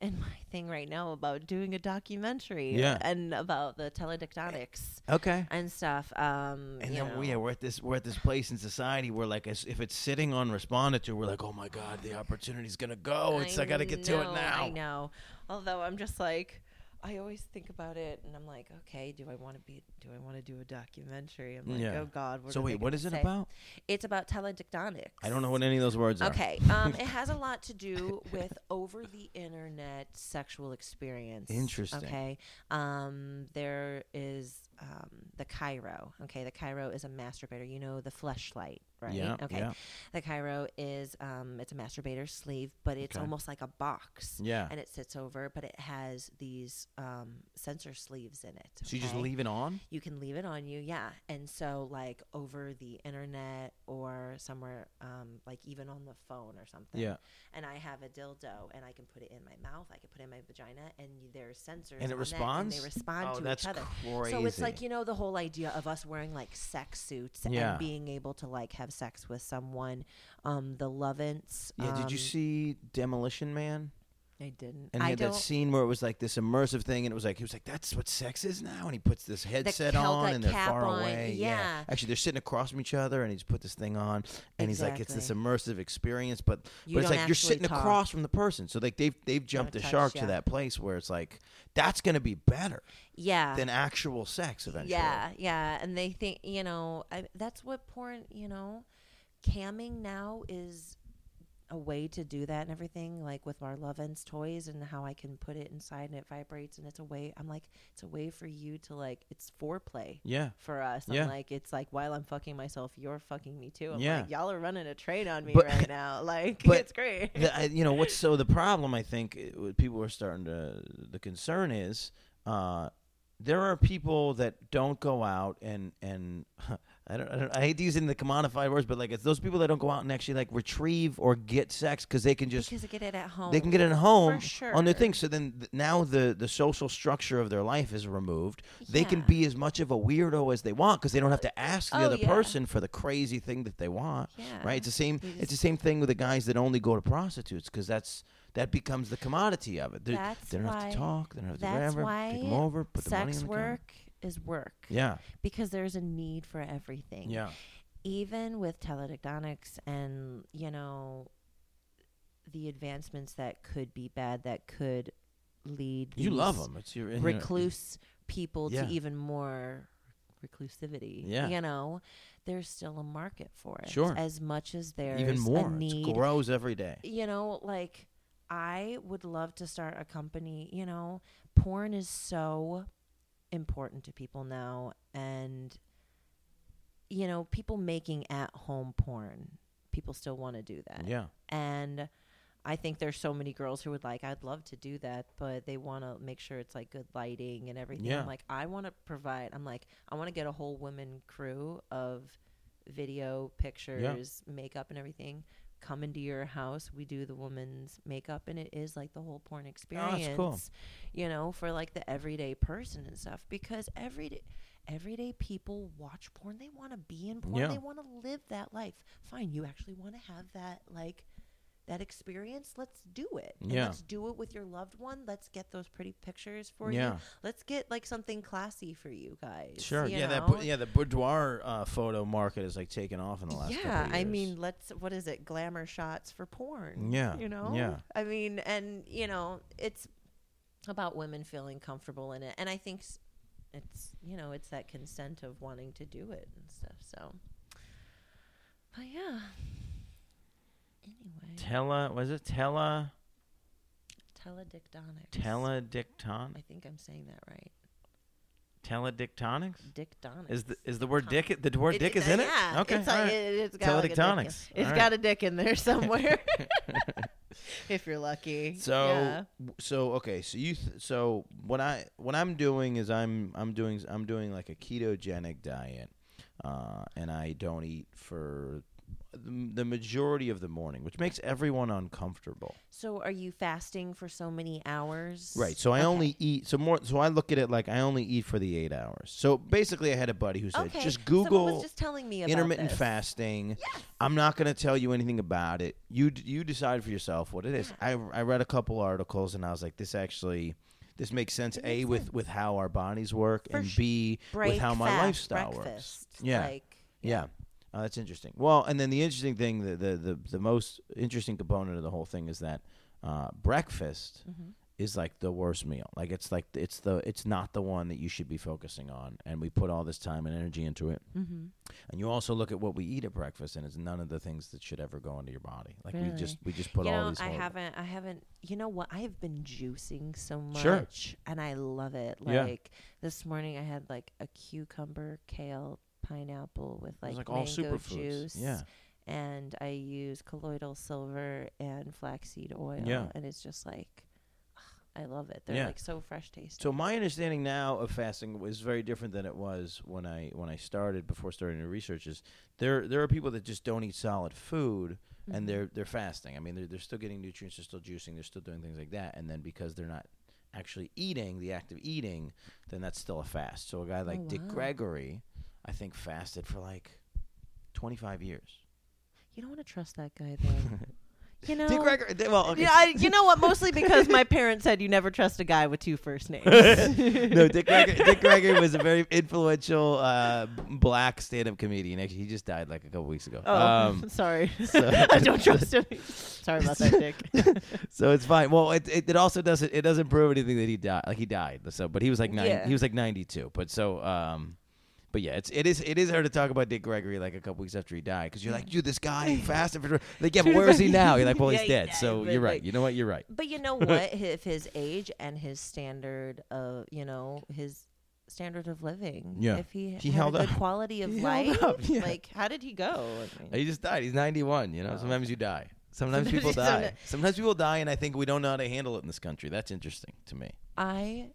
[0.00, 2.98] in my thing right now about doing a documentary, Yeah.
[3.00, 5.46] and about the teledictonics Okay.
[5.50, 6.12] and stuff.
[6.16, 7.22] Um, And then know.
[7.22, 9.94] yeah, we're at this we're at this place in society where like as, if it's
[9.94, 13.40] sitting on responded to, we're like, oh my god, the opportunity's gonna go.
[13.40, 14.64] It's I, got to get to it now.
[14.64, 15.10] I know.
[15.48, 16.60] Although I'm just like,
[17.04, 19.82] I always think about it, and I'm like, okay, do I want to be?
[20.00, 21.56] Do I want to do a documentary?
[21.56, 22.00] I'm like, Yeah.
[22.00, 22.44] oh God.
[22.44, 23.20] What So wait, what gonna it say?
[23.20, 23.48] about?
[23.88, 25.10] It's about teledictonics.
[25.22, 26.28] I don't know what any of those words are.
[26.30, 31.50] Okay, um, it has a lot to do with over the internet sexual experience.
[31.50, 32.04] Interesting.
[32.04, 32.38] Okay,
[32.70, 36.12] um, there is um, the Kiiroo.
[36.24, 37.68] Okay, the Kiiroo is a masturbator.
[37.68, 39.12] You know the fleshlight, right?
[39.14, 39.36] Yeah.
[39.42, 39.72] Okay, Yeah.
[40.12, 43.22] the Kiiroo is um, it's a masturbator sleeve, but it's Okay.
[43.22, 44.40] almost like a box.
[44.42, 44.66] Yeah.
[44.70, 48.68] And it sits over, but it has these um, sensor sleeves in it.
[48.82, 49.80] So you just leave it on?
[49.90, 54.88] you can leave it on you yeah and so like over the internet or somewhere
[55.00, 57.16] um, like even on the phone or something Yeah.
[57.54, 60.08] and i have a dildo and i can put it in my mouth i can
[60.12, 62.74] put it in my vagina and there's sensors And it on that, responds?
[62.74, 64.30] and they respond oh, to that's each other crazy.
[64.30, 67.70] so it's like you know the whole idea of us wearing like sex suits Yeah.
[67.70, 70.04] and being able to like have sex with someone
[70.44, 73.90] um the Lovense Yeah, did you um, see Demolition Man?
[74.42, 76.82] I didn't And he i had don't that scene where it was like this immersive
[76.82, 78.98] thing, and it was like he was like, "That's what sex is now." And he
[78.98, 81.34] puts this headset on, that and they're cap far on, away.
[81.36, 81.84] yeah.
[81.88, 84.24] actually, they're sitting across from each other, and he's put this thing on,
[84.58, 87.48] and he's like, "It's this immersive experience." But You but it's don't like you're actually
[87.54, 87.78] sitting talk.
[87.78, 90.22] across from the person, so like they've they've jumped the touch, shark yeah.
[90.22, 91.40] to that place where it's like
[91.74, 92.82] that's gonna be better
[93.14, 94.92] yeah than actual sex eventually.
[94.92, 98.24] Yeah, yeah, and they think you know I, that's what porn.
[98.30, 98.84] You know,
[99.46, 100.96] camming now is
[101.72, 103.24] a way to do that and everything.
[103.24, 106.78] Like with our Lovense toys and how I can put it inside and it vibrates
[106.78, 107.32] and it's a way.
[107.36, 109.24] I'm like, it's a way for you to like.
[109.30, 110.50] It's foreplay yeah.
[110.58, 111.06] for us.
[111.08, 111.22] Yeah.
[111.24, 113.92] I'm like, it's like while I'm fucking myself, you're fucking me too.
[113.94, 114.20] I'm Yeah.
[114.20, 116.22] like, y'all are running a trade on me But- right now.
[116.22, 117.34] Like, it's great.
[117.34, 120.44] the, I, you know what's so the problem I think uh, what people are starting
[120.44, 122.12] to the concern is
[122.46, 122.88] uh
[123.40, 126.44] there are people that don't go out and and
[127.08, 129.10] I don't, I don't I hate to use it in the commodified words, but like
[129.10, 132.22] it's those people that don't go out and actually like retrieve or get sex because
[132.22, 133.50] they can just because they get it at home.
[133.50, 134.98] they can get it at home For on their sure.
[135.00, 135.14] thing.
[135.14, 138.62] So then th- now the the social structure of their life is removed.
[138.88, 141.40] They can be as much of a weirdo as they want because they don't have
[141.40, 142.28] to ask the Oh, other yeah.
[142.28, 144.30] person for the crazy thing that they want.
[144.38, 144.44] Yeah.
[144.64, 144.76] Right?
[144.76, 145.20] It's the same.
[145.40, 148.22] It's the same thing with the guys that only go to prostitutes because that's
[148.54, 150.04] that becomes the commodity of it.
[150.04, 151.34] That's they don't have to talk.
[151.34, 152.04] They don't have to whatever.
[152.04, 152.84] why Take them over.
[152.84, 153.80] Put the money sex on the counter.
[154.24, 154.86] Is work.
[154.88, 155.18] Yeah.
[155.42, 157.30] Because there's a need for everything.
[157.30, 157.50] Yeah.
[158.04, 161.30] Even with teledictonics and, you know,
[162.50, 165.12] the advancements that could be bad, that could
[165.64, 166.76] lead You love them.
[166.76, 168.86] It's your recluse people Yeah.
[168.86, 169.88] to even more
[170.44, 171.22] reclusivity.
[171.24, 171.48] Yeah.
[171.48, 172.00] You know,
[172.44, 173.88] there's still a market for it.
[173.88, 174.14] Sure.
[174.16, 175.68] As much as there's even more.
[175.68, 176.98] a need It grows every day.
[177.04, 178.08] you know, like
[178.50, 181.22] I would love to start a company, you know,
[181.54, 182.84] porn is so
[183.52, 185.78] important to people now and
[187.12, 189.58] you know, people making at home porn.
[189.92, 191.04] People still want to do that.
[191.06, 191.26] Yeah.
[191.50, 192.08] And
[192.64, 195.66] I think there's so many girls who would like I'd love to do that, but
[195.66, 198.06] they want to make sure it's like good lighting and everything.
[198.06, 198.20] Yeah.
[198.20, 201.20] I'm like I want to provide I'm like I want to get a whole women
[201.26, 202.22] crew of
[202.88, 205.44] video, pictures, makeup and everything
[205.82, 206.90] come into your house.
[206.94, 210.30] We do the woman's makeup and it is like the whole porn oh, experience.
[210.32, 210.60] Oh, cool.
[211.12, 214.40] You know, for like the everyday person and stuff because every
[214.88, 216.58] everyday people watch porn.
[216.58, 217.56] They want to be in porn.
[217.56, 217.68] Yeah.
[217.68, 218.94] They want to live that life.
[219.30, 221.24] Fine, you actually want to have that like
[221.86, 223.56] that experience, let's do it.
[223.60, 223.86] And Yeah.
[223.86, 225.24] let's do it with your loved one.
[225.26, 227.14] Let's get those pretty pictures for Yeah.
[227.14, 227.18] you.
[227.42, 229.82] Let's get like something classy for you guys.
[229.82, 230.06] Sure.
[230.06, 230.28] you Yeah.
[230.28, 230.54] That know?
[230.58, 233.72] bu- yeah the boudoir uh, photo market is like taken off in the last.
[233.74, 235.44] couple yeah, of I mean, let's what is it?
[235.44, 237.10] Glamour shots for porn.
[237.10, 237.72] Yeah, You know?
[237.74, 237.98] yeah.
[238.14, 240.06] I mean, and you know, it's
[240.86, 242.54] about women feeling comfortable in it.
[242.58, 243.18] And I think s-
[243.74, 246.96] it's, you know, it's that consent of wanting to do it and stuff.
[247.00, 247.34] So
[248.96, 249.40] But yeah.
[251.06, 252.12] Anyway, Tele.
[252.12, 253.12] Was it tele?
[254.44, 255.30] teledictonics.
[255.30, 256.56] Teledicton.
[256.56, 257.70] I think I'm saying that right.
[258.84, 259.76] Teledictonics.
[259.94, 260.50] Dictonics.
[260.50, 261.56] Is the is the word dick?
[261.60, 262.48] The word dick is in it.
[262.48, 262.96] yeah, Okay.
[262.96, 263.32] It's, all right.
[263.32, 264.46] it, has got like a dick in-
[264.82, 266.40] It's All got a dick in there somewhere.
[267.88, 268.76] if you're lucky.
[268.78, 269.42] So yeah.
[269.78, 274.02] so okay, so you th- so what I what I'm doing is I'm I'm doing
[274.08, 276.10] I'm doing like a ketogenic diet,
[276.64, 278.82] uh, and I don't eat for
[279.34, 282.74] the, majority of the morning, which makes everyone uncomfortable.
[282.90, 285.54] So are you fasting for so many hours?
[285.58, 285.76] Right.
[285.76, 286.06] So I Okay.
[286.06, 286.98] only eat so more.
[287.02, 289.32] So I look at it like I only eat for the eight hours.
[289.34, 291.02] So basically, I had a buddy who said, Okay.
[291.02, 292.98] just Google just telling me intermittent this.
[292.98, 293.76] fasting.
[294.20, 295.96] I'm not going to tell you anything about it.
[296.08, 297.92] You d- you decide for yourself what it is.
[298.00, 300.74] I I read a couple articles and I was like, this actually.
[301.18, 301.76] This makes sense.
[301.76, 304.80] It a makes with with how our bodies work, For and sh- b Break with
[304.80, 306.26] how my fast lifestyle works.
[306.40, 306.60] Yeah.
[306.66, 307.46] Like, Yeah.
[307.94, 308.52] Uh, that's interesting.
[308.56, 312.10] Well, and then the interesting thing, the, the the the most interesting component of the
[312.10, 312.80] whole thing is that
[313.22, 314.72] uh, breakfast Mhm.
[314.98, 316.08] is like the worst meal.
[316.16, 319.36] Like it's like it's the it's not the one that you should be focusing on.
[319.44, 321.20] And we put all this time and energy into it.
[321.36, 321.68] Mhm.
[322.10, 324.40] And you also look at what we eat at breakfast, and it's none of the
[324.40, 325.96] things that should ever go into your body.
[326.04, 327.40] Like we just we just put you all know, these.
[327.40, 327.94] I haven't.
[327.96, 328.42] I haven't.
[328.62, 329.08] You know what?
[329.10, 331.06] I have been juicing so much, Sure.
[331.46, 332.38] and I love it.
[332.46, 332.64] Yeah.
[332.64, 332.90] Like
[333.20, 338.56] this morning, I had like a cucumber, kale, pineapple with like, like all mango juice.
[338.56, 338.80] Yeah.
[339.26, 343.02] and I use colloidal silver and flaxseed oil.
[343.04, 343.26] Yeah.
[343.34, 344.24] and it's just like,
[345.14, 345.62] I love it.
[345.66, 345.86] They're Yeah.
[345.86, 346.82] like so fresh tasting.
[346.82, 350.70] So my understanding now of fasting is very different than it was when I when
[350.70, 352.26] I started before starting to research.
[352.26, 352.42] Is
[352.78, 355.18] there there are people that just don't eat solid food
[355.50, 355.54] Mhm.
[355.56, 356.56] and they're they're fasting.
[356.56, 359.10] I mean they're they're still getting nutrients, they're still juicing, they're still doing things like
[359.10, 359.36] that.
[359.36, 360.24] And then because they're not
[360.72, 362.50] actually eating the act of eating,
[362.88, 363.90] then that's still a fast.
[363.90, 364.72] So a guy like Dick Oh, wow.
[364.72, 365.42] Gregory,
[365.84, 367.10] I think fasted for like
[367.94, 368.68] twenty five years.
[369.54, 370.70] you don't want to trust that guy though.
[371.68, 371.88] you know.
[371.88, 372.34] Dick Gregory.
[372.48, 372.82] Well, okay.
[372.82, 373.58] Yeah, I, you know what?
[373.60, 376.64] Mostly because my parents said you never trust a guy with two first names.
[377.56, 382.18] no, Dick Gregory, Dick Gregory was a very influential uh, black stand-up comedian.
[382.18, 383.62] Actually, he just died like a couple weeks ago.
[383.64, 384.70] Oh, Um, sorry.
[384.84, 386.04] so- I don't trust him.
[386.26, 387.10] Sorry about that,
[387.52, 387.82] Dick.
[388.10, 388.70] so it's fine.
[388.70, 391.24] Well, it, it it also doesn't it doesn't prove anything that he died.
[391.26, 391.80] Like he died.
[391.90, 392.66] So, but he was like nine.
[392.66, 392.86] Yeah.
[392.86, 393.70] He was like ninety two.
[393.74, 394.76] But so um.
[395.32, 397.60] But yeah, it's it is it is hard to talk about Dick Gregory like a
[397.60, 400.62] couple weeks after he died because you're like, dude, this guy fast for like, yeah,
[400.62, 401.36] but where is he now?
[401.36, 402.14] You're like, well, he's dead.
[402.14, 402.74] So you're right.
[402.74, 403.14] like- You know what?
[403.14, 403.44] You're right.
[403.48, 404.34] But you know what?
[404.34, 408.04] If his age and his standard of, you know, his
[408.48, 409.56] standard of living.
[409.60, 409.76] Yeah.
[409.78, 410.76] If he, He had held a good up.
[410.76, 412.20] quality of He life, yeah.
[412.22, 413.26] like how did he go?
[413.58, 414.22] I mean, He just died.
[414.24, 414.92] He's 91.
[414.92, 415.16] You know, Oh.
[415.18, 415.86] sometimes you die.
[416.10, 416.92] Sometimes Sometimes people die.
[416.92, 419.26] sometimes- Sometimes people die, and I think we don't know how to handle it in
[419.28, 419.70] this country.
[419.70, 420.70] That's interesting to me.
[420.98, 421.46] I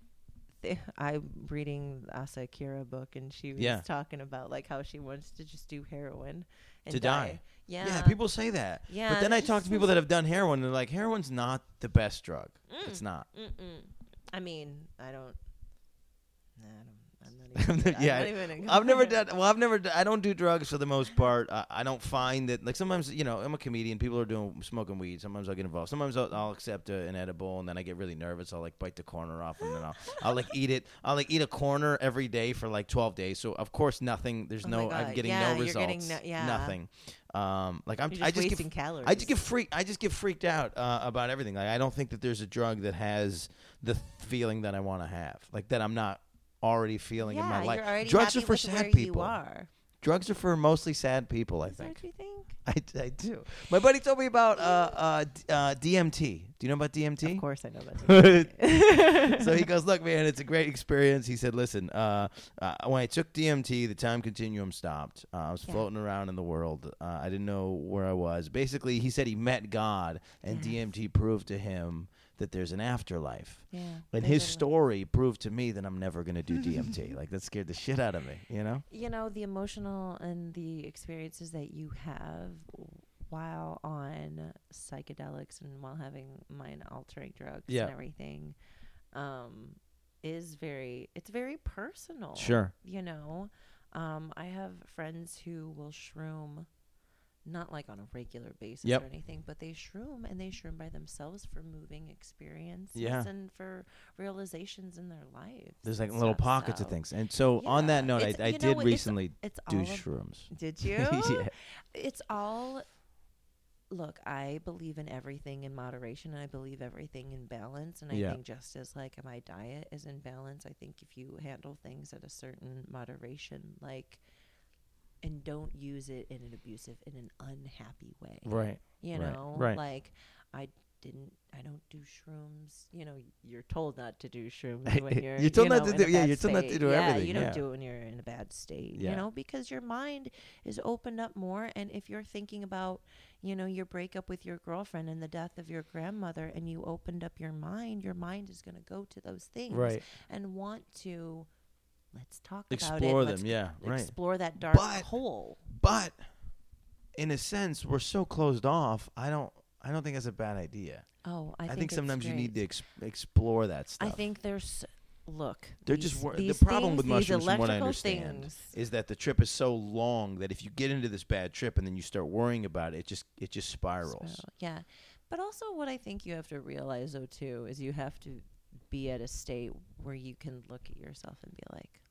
[0.61, 3.81] th- I'm reading the Asa Akira book, and she was Yeah.
[3.81, 6.45] talking about like how she wants to just do heroin
[6.85, 7.39] and To die.
[7.67, 7.85] Yeah.
[7.85, 8.83] Yeah, people say that.
[8.89, 10.89] Yeah, but then I talk just to people that have done heroin, and they're like,
[10.89, 12.47] heroin's not the best drug.
[12.87, 13.27] It's mm, not.
[13.37, 13.81] Mm-mm.
[14.31, 15.35] I mean, I don't.
[16.61, 17.27] Nah, I don't.
[17.31, 17.46] I'm not even.
[17.99, 19.27] Yeah, I'm not even gonna I've never done.
[19.33, 19.79] Well, I've never.
[19.79, 21.49] Done, I don't do drugs for the most part.
[21.51, 22.63] I, I don't find that.
[22.63, 23.97] Like sometimes, you know, I'm a comedian.
[23.99, 25.21] People are doing smoking weed.
[25.21, 25.89] Sometimes I'll get involved.
[25.89, 28.53] Sometimes I'll, I'll accept a, an edible, and then I get really nervous.
[28.53, 30.85] I'll like bite the corner off, and then I'll, I'll like eat it.
[31.03, 33.39] I'll like eat a corner every day for like 12 days.
[33.39, 34.47] So of course, nothing.
[34.47, 34.91] There's Oh no.
[34.91, 36.09] I'm getting Yeah, no you're getting results.
[36.23, 36.45] no- yeah.
[36.45, 36.89] Nothing.
[37.33, 38.11] Um, like I'm.
[38.11, 38.75] You're I just just wasting get.
[38.83, 39.05] calories.
[39.07, 39.67] I just get freak.
[39.71, 41.55] I just get freaked out uh, about everything.
[41.55, 43.49] Like I don't think that there's a drug that has
[43.83, 45.37] the feeling that I want to have.
[45.51, 46.19] Like that I'm not
[46.67, 48.09] already feeling yeah, in my life.
[48.09, 49.21] Drugs are for sad people.
[49.21, 49.67] Are.
[50.01, 51.63] Drugs are for mostly sad people.
[51.63, 51.99] I Is think.
[52.03, 52.29] you think?
[52.67, 53.43] I, I do.
[53.71, 54.61] My buddy told me about uh,
[54.95, 56.41] uh, uh, DMT.
[56.59, 57.35] Do you know about DMT?
[57.35, 59.41] Of course, I know about that.
[59.43, 62.27] so he goes, "Look, man, it's a great experience." He said, "Listen, uh,
[62.61, 65.25] uh, when I took DMT, the time continuum stopped.
[65.33, 65.73] Uh, I was Yeah.
[65.73, 66.93] floating around in the world.
[66.99, 68.49] Uh, I didn't know where I was.
[68.49, 70.83] Basically, he said he met God, and Yeah.
[70.85, 72.07] DMT proved to him
[72.37, 73.63] that there's an afterlife.
[73.71, 73.81] yeah.
[74.13, 77.15] And his story proved to me that I'm never going to do DMT.
[77.15, 78.39] like that scared the shit out of me.
[78.49, 78.83] You know?
[78.91, 82.51] You know the emotional and the experiences that you have
[83.29, 87.83] while on psychedelics and while having mind altering drugs Yeah.
[87.83, 88.55] and everything
[89.13, 89.75] um,
[90.23, 92.35] is very it's very personal.
[92.35, 92.73] Sure.
[92.83, 93.49] You know,
[93.93, 96.65] um, I have friends who will shroom.
[97.49, 99.03] Not like on a regular basis Yep.
[99.03, 103.23] or anything, but they shroom and they shroom by themselves for moving experiences Yeah.
[103.25, 103.85] and for
[104.17, 105.75] realizations in their lives.
[105.83, 107.13] There's like little pockets of things.
[107.13, 109.83] And so on that note, I, it's- I know, did it's- recently It's do all
[109.83, 110.57] of- shrooms.
[110.57, 110.97] did you?
[110.97, 111.47] yeah.
[111.93, 112.83] It's all.
[113.89, 118.01] Look, I believe in everything in moderation, and I believe everything in balance.
[118.01, 118.33] And I Yeah.
[118.33, 122.11] think just as like my diet is in balance, I think if you handle things
[122.11, 124.19] at a certain moderation, like,
[125.23, 128.77] and don't use it in an abusive, in an unhappy way, Right.
[129.01, 129.77] you right, know, right.
[129.77, 130.11] like
[130.53, 130.69] I
[131.01, 132.87] didn't, I don't do shrooms.
[132.91, 135.37] You know, you're told not to do shrooms when you're.
[135.37, 137.33] You're told you not to do, yeah, you're told not to do yeah, everything, You
[137.35, 137.51] don't yeah.
[137.51, 138.95] do it when you're in a bad state.
[138.99, 139.11] Yeah.
[139.11, 140.29] You know, because your mind
[140.65, 143.01] is opened up more, and if you're thinking about,
[143.43, 146.83] you know, your breakup with your girlfriend and the death of your grandmother, and you
[146.83, 150.01] opened up your mind, your mind is going to go to those things Right.
[150.31, 151.45] and want to.
[152.17, 153.05] Let's talk Explore about it.
[153.05, 153.31] Explore them.
[153.35, 153.69] Let's yeah.
[153.81, 153.99] Right.
[153.99, 155.57] Explore that dark But- hole.
[155.81, 156.11] But
[157.17, 159.09] in a sense, we're so closed off.
[159.15, 159.51] I don't.
[159.81, 161.05] I don't think that's a bad idea.
[161.23, 164.09] Oh, I, I, think, think, it's sometimes you need to ex- explore that stuff.
[164.09, 164.85] I think there's
[165.27, 165.67] look.
[165.85, 168.41] They're these, just wor- the problem things, with these mushrooms, from what I electrical understand,
[168.43, 171.53] things, is that the trip is so long that if you get into this bad
[171.53, 174.33] trip and then you start worrying about it, it just it just spirals.
[174.33, 174.53] spiral.
[174.59, 174.79] Yeah,
[175.29, 178.41] but also what I think you have to realize though too is you have to
[178.89, 182.06] be at a state where you can look at yourself and be like, look,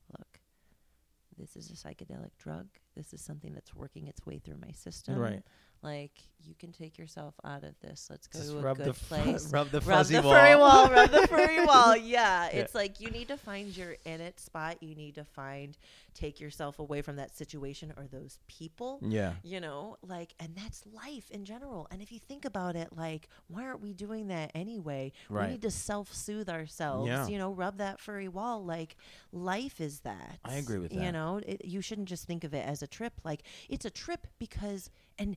[1.39, 2.67] this is a psychedelic drug.
[2.97, 5.19] This is something that's working its way through my system.
[5.19, 5.43] Right.
[5.87, 6.11] Like
[6.45, 8.07] you can take yourself out of this.
[8.11, 9.51] Let's go Just to a rub good the f- place.
[9.53, 11.97] rub the rub the furry wall, rub the furry wall.
[11.97, 12.59] Yeah, Yeah.
[12.61, 14.77] it's like you need to find your in it spot.
[14.81, 15.77] You need to find,
[16.15, 19.01] take yourself away from that situation or those people.
[19.03, 19.33] Yeah.
[19.43, 21.89] You know, like, and that's life in general.
[21.91, 25.13] And if you think about it, like, why aren't we doing that anyway?
[25.29, 25.47] Right.
[25.47, 27.09] We need to self soothe ourselves.
[27.09, 27.27] Yeah.
[27.27, 28.65] You know, rub that furry wall.
[28.65, 28.97] Like,
[29.33, 30.39] life is that.
[30.45, 31.13] I agree with You that.
[31.13, 33.15] know, it, you shouldn't just think of it as a trip.
[33.25, 35.37] Like, it's a trip because, and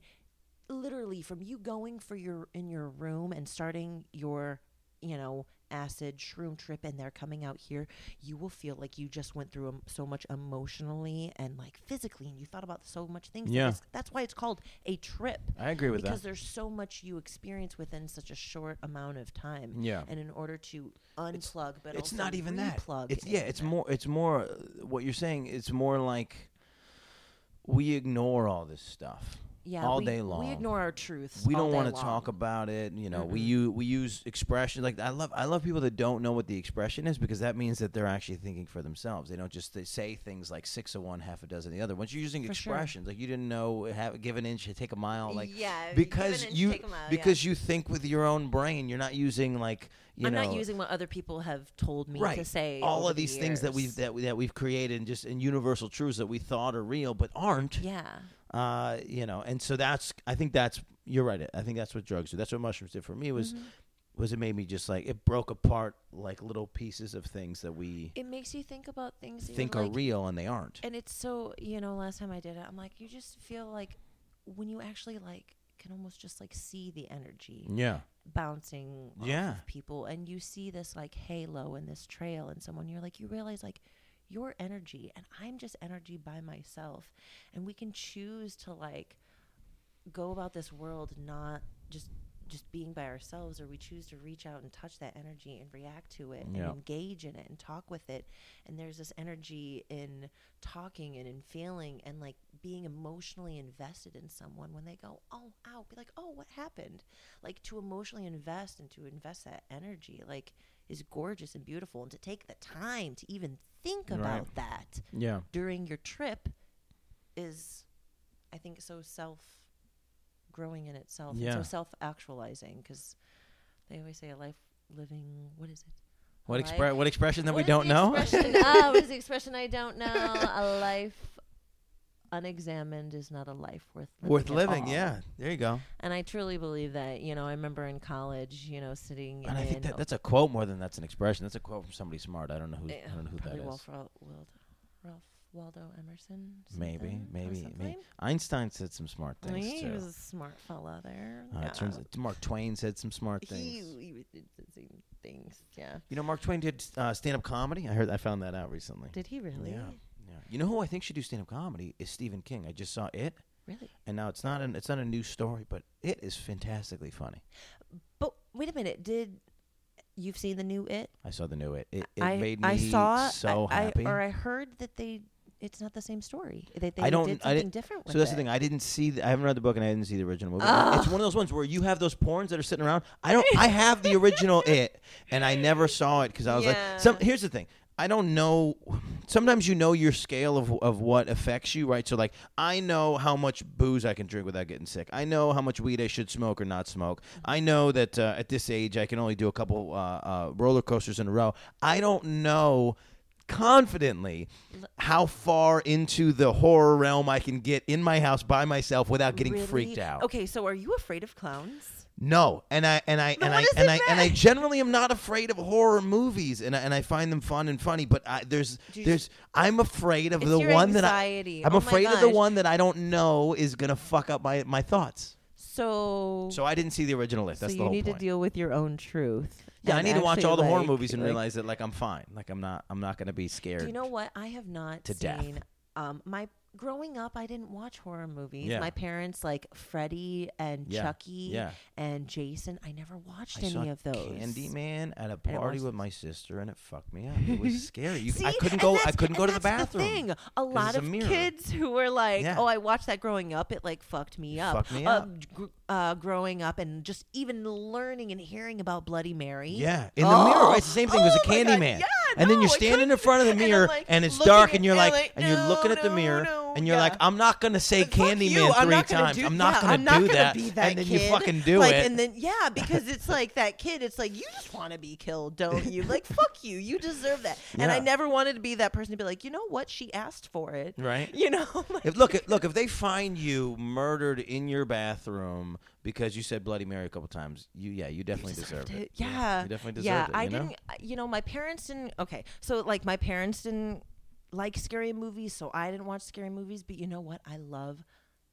[0.70, 4.60] literally from you going for your in your room and starting your
[5.02, 7.86] you know acid shroom trip and they're coming out here
[8.20, 12.26] you will feel like you just went through um, so much emotionally and like physically
[12.26, 13.68] and you thought about so much things Yeah.
[13.68, 16.08] It's- that's why it's called a trip I agree with that.
[16.08, 20.02] because there's so much you experience within such a short amount of time Yeah.
[20.08, 22.78] and in order to unplug but it's also not even that.
[22.80, 23.40] replug It's yeah.
[23.40, 23.66] It's that.
[23.66, 23.84] more.
[23.88, 24.42] It's more.
[24.42, 24.54] uh,
[24.84, 25.46] What you're saying.
[25.46, 26.50] It's more like
[27.66, 29.38] we ignore all this stuff.
[29.64, 30.46] Yeah, all we, day long.
[30.46, 33.46] we ignore our truths we don't want to talk about it you know we Mm-mm.
[33.46, 36.56] use we use expressions like i love i love people that don't know what the
[36.56, 39.84] expression is because that means that they're actually thinking for themselves they don't just they
[39.84, 42.46] say things like six of one half a dozen of the other once you're using
[42.46, 42.72] For sure.
[42.74, 46.44] expressions like you didn't know have, give an inch take a mile like yeah because
[46.44, 46.96] inch, you mile, yeah.
[47.10, 50.54] because you think with your own brain you're not using like you I'm know not
[50.54, 52.80] using what other people have told me right to say.
[52.82, 55.42] all of the these things that we've that, we, that we've created and just and
[55.42, 58.06] universal truths that we thought are real but aren't yeah,
[58.52, 61.48] uh, you know, and so that's I think that's you're right.
[61.54, 62.36] I think that's what drugs do.
[62.36, 63.62] That's what mushrooms did for me was Mhm.
[64.16, 67.72] was it made me just like it broke apart like little pieces of things that
[67.72, 70.80] we it makes you think about things that think are like, real and they aren't.
[70.82, 71.96] and it's so you know.
[71.96, 73.98] Last time I did it, I'm like, you just feel like
[74.44, 78.00] when you actually like can almost just like see the energy Yeah.
[78.26, 79.52] bouncing off Yeah.
[79.58, 83.18] of people and you see this like halo and this trail and someone you're like
[83.20, 83.80] you realize like
[84.30, 87.12] your energy and I'm just energy by myself
[87.52, 89.16] and we can choose to like
[90.12, 91.60] go about this world not
[91.90, 92.08] just
[92.48, 95.68] just being by ourselves or we choose to reach out and touch that energy and
[95.72, 96.62] react to it Yeah.
[96.62, 98.26] and engage in it and talk with it
[98.66, 100.28] and there's this energy in
[100.60, 105.52] talking and in feeling and like being emotionally invested in someone when they go oh
[105.68, 107.04] ow be like oh what happened
[107.42, 110.52] like to emotionally invest and to invest that energy like
[110.90, 114.18] is gorgeous and beautiful and to take the time to even think Right.
[114.20, 115.40] about that Yeah.
[115.52, 116.48] during your trip
[117.36, 117.84] is
[118.52, 119.40] i think so self
[120.52, 121.54] growing in itself and Yeah.
[121.54, 123.16] so self actualizing because
[123.88, 124.56] they always say a life
[124.94, 125.92] living what is it
[126.46, 128.14] What expre- What expression that we don't know?
[128.16, 130.06] ah, what is the expression I don't know?
[130.08, 131.38] A life
[132.32, 134.32] unexamined is not a life worth living.
[134.32, 134.84] Worth living.
[134.84, 134.90] all.
[134.90, 135.20] Yeah.
[135.38, 135.80] There you go.
[136.00, 137.20] And I truly believe that.
[137.20, 140.18] You know, I remember in college, you know, sitting And I think that, that's a
[140.18, 141.44] quote more than that's an expression.
[141.44, 142.50] That's a quote from somebody smart.
[142.50, 142.88] I don't know who.
[142.90, 143.60] eh, I don't know who that probably.
[143.66, 144.46] Ralph, Ralph, Waldo,
[145.04, 145.22] Ralph
[145.52, 146.52] Waldo Emerson.
[146.76, 147.98] Maybe, maybe, maybe.
[148.20, 149.92] Einstein said some smart things he too.
[149.92, 151.44] was a smart fella there.
[151.56, 153.60] Uh, it turns out Mark Twain said some smart things.
[153.60, 155.56] he, he did the same things.
[155.76, 155.96] Yeah.
[156.08, 157.88] You know, Mark Twain did uh, stand-up comedy.
[157.88, 158.10] I heard.
[158.10, 159.10] I found that out recently.
[159.12, 159.72] Did he really?
[159.72, 159.90] Yeah.
[160.30, 160.36] Yeah.
[160.48, 162.64] You know who I think should do stand-up comedy is Stephen King.
[162.68, 163.34] I just saw it,
[163.66, 163.90] Really?
[164.06, 167.42] and now it's not an it's not a new story, but it is fantastically funny.
[168.18, 169.02] But wait a minute.
[169.02, 169.36] Did
[170.16, 171.10] you've seen the new It?
[171.24, 171.88] I saw the new it.
[171.92, 174.06] It, it I, made me I saw so I, happy.
[174.06, 175.22] I, or I heard that they
[175.60, 176.66] it's not the same story.
[176.80, 178.34] That they I don't- did I something didn't- different with So that's it.
[178.34, 178.48] the thing.
[178.48, 179.10] I didn't see.
[179.10, 180.64] The, I haven't read the book, and I didn't see the original movie.
[180.64, 183.02] It's one of those ones where you have those porns that are sitting around.
[183.22, 183.46] I don't.
[183.58, 187.18] I have the original it, and I never saw it because I was like, some.
[187.20, 187.66] Here's the thing.
[188.00, 188.78] I don't know.
[189.26, 192.08] Sometimes you know your scale of of what affects you, right?
[192.08, 195.10] So like, I know how much booze I can drink without getting sick.
[195.12, 197.20] I know how much weed I should smoke or not smoke.
[197.44, 200.52] I know that uh, at this age I can only do a couple uh, uh,
[200.56, 201.52] roller coasters in a row.
[201.82, 202.96] I don't know
[203.48, 204.48] confidently
[204.98, 209.36] how far into the horror realm I can get in my house by myself without
[209.36, 209.66] getting Really?
[209.66, 210.22] freaked out.
[210.22, 211.99] Okay, so are you afraid of clowns?
[212.22, 215.10] No, and I and I Then and I and I and I generally am not
[215.10, 218.04] afraid of horror movies, and I, and I find them fun and funny.
[218.04, 222.06] But I, there's you there's I'm afraid of the one that I, I'm Oh afraid
[222.06, 225.36] of the one that I don't know is gonna fuck up my my thoughts.
[225.56, 227.60] So So I didn't see the original list.
[227.60, 228.18] so That's the you whole need point.
[228.18, 229.64] to deal with your own truth.
[229.82, 231.92] yeah, I need to watch all the horror movies and like, realize that like I'm
[231.92, 232.24] fine.
[232.34, 233.80] Like I'm not I'm not gonna be scared.
[233.80, 234.30] Do you know what?
[234.36, 235.40] I have not to death.
[235.42, 235.60] seen
[235.96, 238.66] um my growing up I didn't watch horror movies.
[238.68, 238.80] Yeah.
[238.80, 241.70] My parents like Freddy and Yeah, Chucky yeah.
[241.96, 242.78] and Jason.
[242.84, 244.16] I never watched I any of those.
[244.16, 247.34] Candyman at a party with my sister, and it fucked me up.
[247.46, 248.18] It was scary.
[248.20, 248.96] You, See, I couldn't go.
[249.04, 250.04] I couldn't go to the bathroom.
[250.04, 250.32] thing.
[250.56, 252.46] A lot it's a of kids who were like.
[252.46, 253.72] "Oh, I watched that growing up.
[253.72, 255.28] It like fucked me up." Fucked me Uh, up.
[255.54, 259.70] gr- uh, growing up and just even learning and hearing about Bloody Mary.
[259.70, 260.44] Yeah, in the Oh.
[260.48, 260.76] mirror.
[260.76, 261.20] It's the same thing.
[261.20, 261.98] It was a Oh God, Candyman.
[262.00, 262.06] yeah,
[262.36, 264.84] and then you're standing in front of the and mirror, like, and it's dark, and
[264.84, 266.46] you're like, like, and you're looking at the no, mirror,
[266.76, 267.02] and you're yeah.
[267.02, 269.36] like, I'm not gonna say Fuck you, Candyman I'm three not gonna times.
[269.36, 270.54] do- I'm not yeah, gonna I'm not do gonna that.
[270.54, 271.30] be that and then you kid.
[271.30, 272.06] fucking do like, it.
[272.06, 274.02] And then yeah, because it's like that kid.
[274.02, 276.02] It's like you just want to be killed, don't you?
[276.04, 277.58] Like fuck you, you deserve that.
[277.78, 278.02] And I Yeah.
[278.04, 279.88] never wanted to be that person to be like, you know what?
[279.90, 280.94] She asked for it.
[280.98, 281.28] right?
[281.40, 281.66] You know.
[281.90, 286.64] like- If look, look, if they find you murdered in your bathroom because you said
[286.64, 289.10] Bloody Mary a couple times, you yeah, you definitely deserved deserved it.
[289.16, 289.62] Yeah.
[289.62, 290.36] you definitely yeah, deserved it.
[290.38, 290.58] I you know?
[290.58, 290.76] didn't.
[291.00, 292.12] You know, my parents didn't.
[292.18, 294.02] Okay, so like my parents didn't
[294.52, 296.82] like scary movies, so I didn't watch scary movies.
[296.82, 297.40] But you know what?
[297.46, 298.04] I love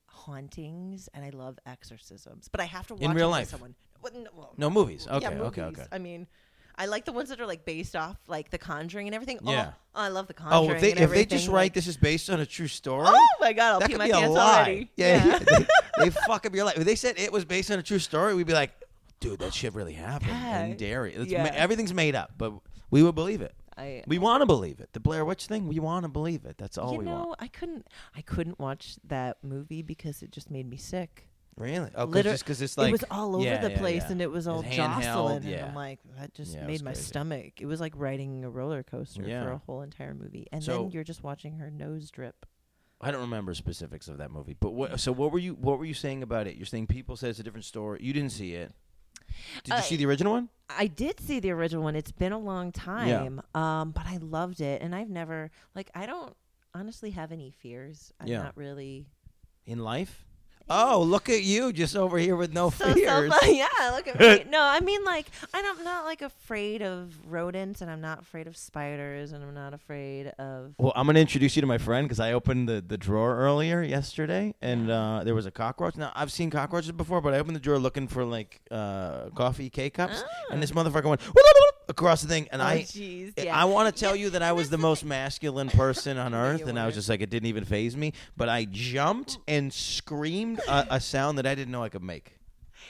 [0.07, 2.47] hauntings and I love exorcisms.
[2.47, 3.49] But I have to watch In real life?
[3.49, 3.75] Someone.
[4.01, 5.07] Well, no, well, No movies.
[5.07, 5.79] Okay, yeah, okay, movies.
[5.79, 5.87] okay.
[5.91, 6.27] I mean.
[6.79, 9.39] I like the ones that are like based off like The Conjuring and everything.
[9.43, 9.71] Oh, yeah.
[9.95, 10.69] Oh, I love The oh, Conjuring.
[10.69, 13.07] Oh, if they if they just write like- this is based on a true story,
[13.09, 14.55] Oh my god, I'll that pee could my be a pants lie.
[14.59, 14.91] already.
[14.95, 15.65] Yeah, they,
[15.97, 16.77] they fuck up your life.
[16.77, 18.69] If they said it was based on a true story, we'd be like,
[19.19, 20.65] dude, that shit really happened Yeah.
[20.65, 21.15] in Derry.
[21.15, 21.45] It's Yeah.
[21.45, 22.53] ma- everything's made up, but
[22.91, 23.55] we would believe it.
[23.77, 24.89] I, We want to believe it.
[24.93, 26.57] The Blair Witch thing, we want to believe it.
[26.57, 27.35] That's all you we know, want.
[27.39, 27.87] I couldn't.
[28.15, 31.29] I couldn't watch that movie because it just made me sick.
[31.57, 31.89] Really?
[31.95, 34.11] Oh, Liter- just because it's like it was all over yeah, the yeah, place yeah.
[34.11, 35.65] and it was all jostling and.
[35.65, 37.03] I'm like that just made my crazy.
[37.03, 37.61] stomach.
[37.61, 40.47] It was like riding a roller coaster for a whole entire movie.
[40.51, 42.45] And So- then you're just watching her nose drip.
[42.99, 44.99] I don't remember specifics of that movie, but what?
[44.99, 45.53] So what were you?
[45.53, 46.55] What were you saying about it?
[46.55, 47.99] You're saying people say it's a different story.
[48.01, 48.71] You didn't see it.
[49.63, 50.49] Did you Uh, see the original one?
[50.69, 51.95] I did see the original one.
[51.95, 53.41] It's been a long time.
[53.55, 56.35] Um, but I loved it and I've never like I don't
[56.73, 58.11] honestly have any fears.
[58.19, 58.43] I'm Yeah.
[58.43, 59.07] not really
[59.65, 60.25] In life?
[60.69, 63.31] Oh, look at you, just over here with no So fears.
[63.31, 64.45] self- yeah, look at me.
[64.49, 68.57] No, I mean like I'm not like afraid of rodents, and I'm not afraid of
[68.57, 70.73] spiders, and I'm not afraid of.
[70.77, 73.81] Well, I'm gonna introduce you to my friend because I opened the, the drawer earlier
[73.81, 75.95] yesterday, and uh, there was a cockroach.
[75.95, 79.69] Now I've seen cockroaches before, but I opened the drawer looking for like uh, coffee
[79.69, 81.21] K cups, and this motherfucker went
[81.89, 82.79] across the thing, and oh, I.
[82.81, 83.55] jeez, I- yeah.
[83.57, 85.09] I want to tell Yeah, you that I was the the most thing.
[85.09, 88.11] masculine person on earth, and I was just like, it didn't even phase me.
[88.35, 92.33] But I jumped and screamed a, a sound that I didn't know I could make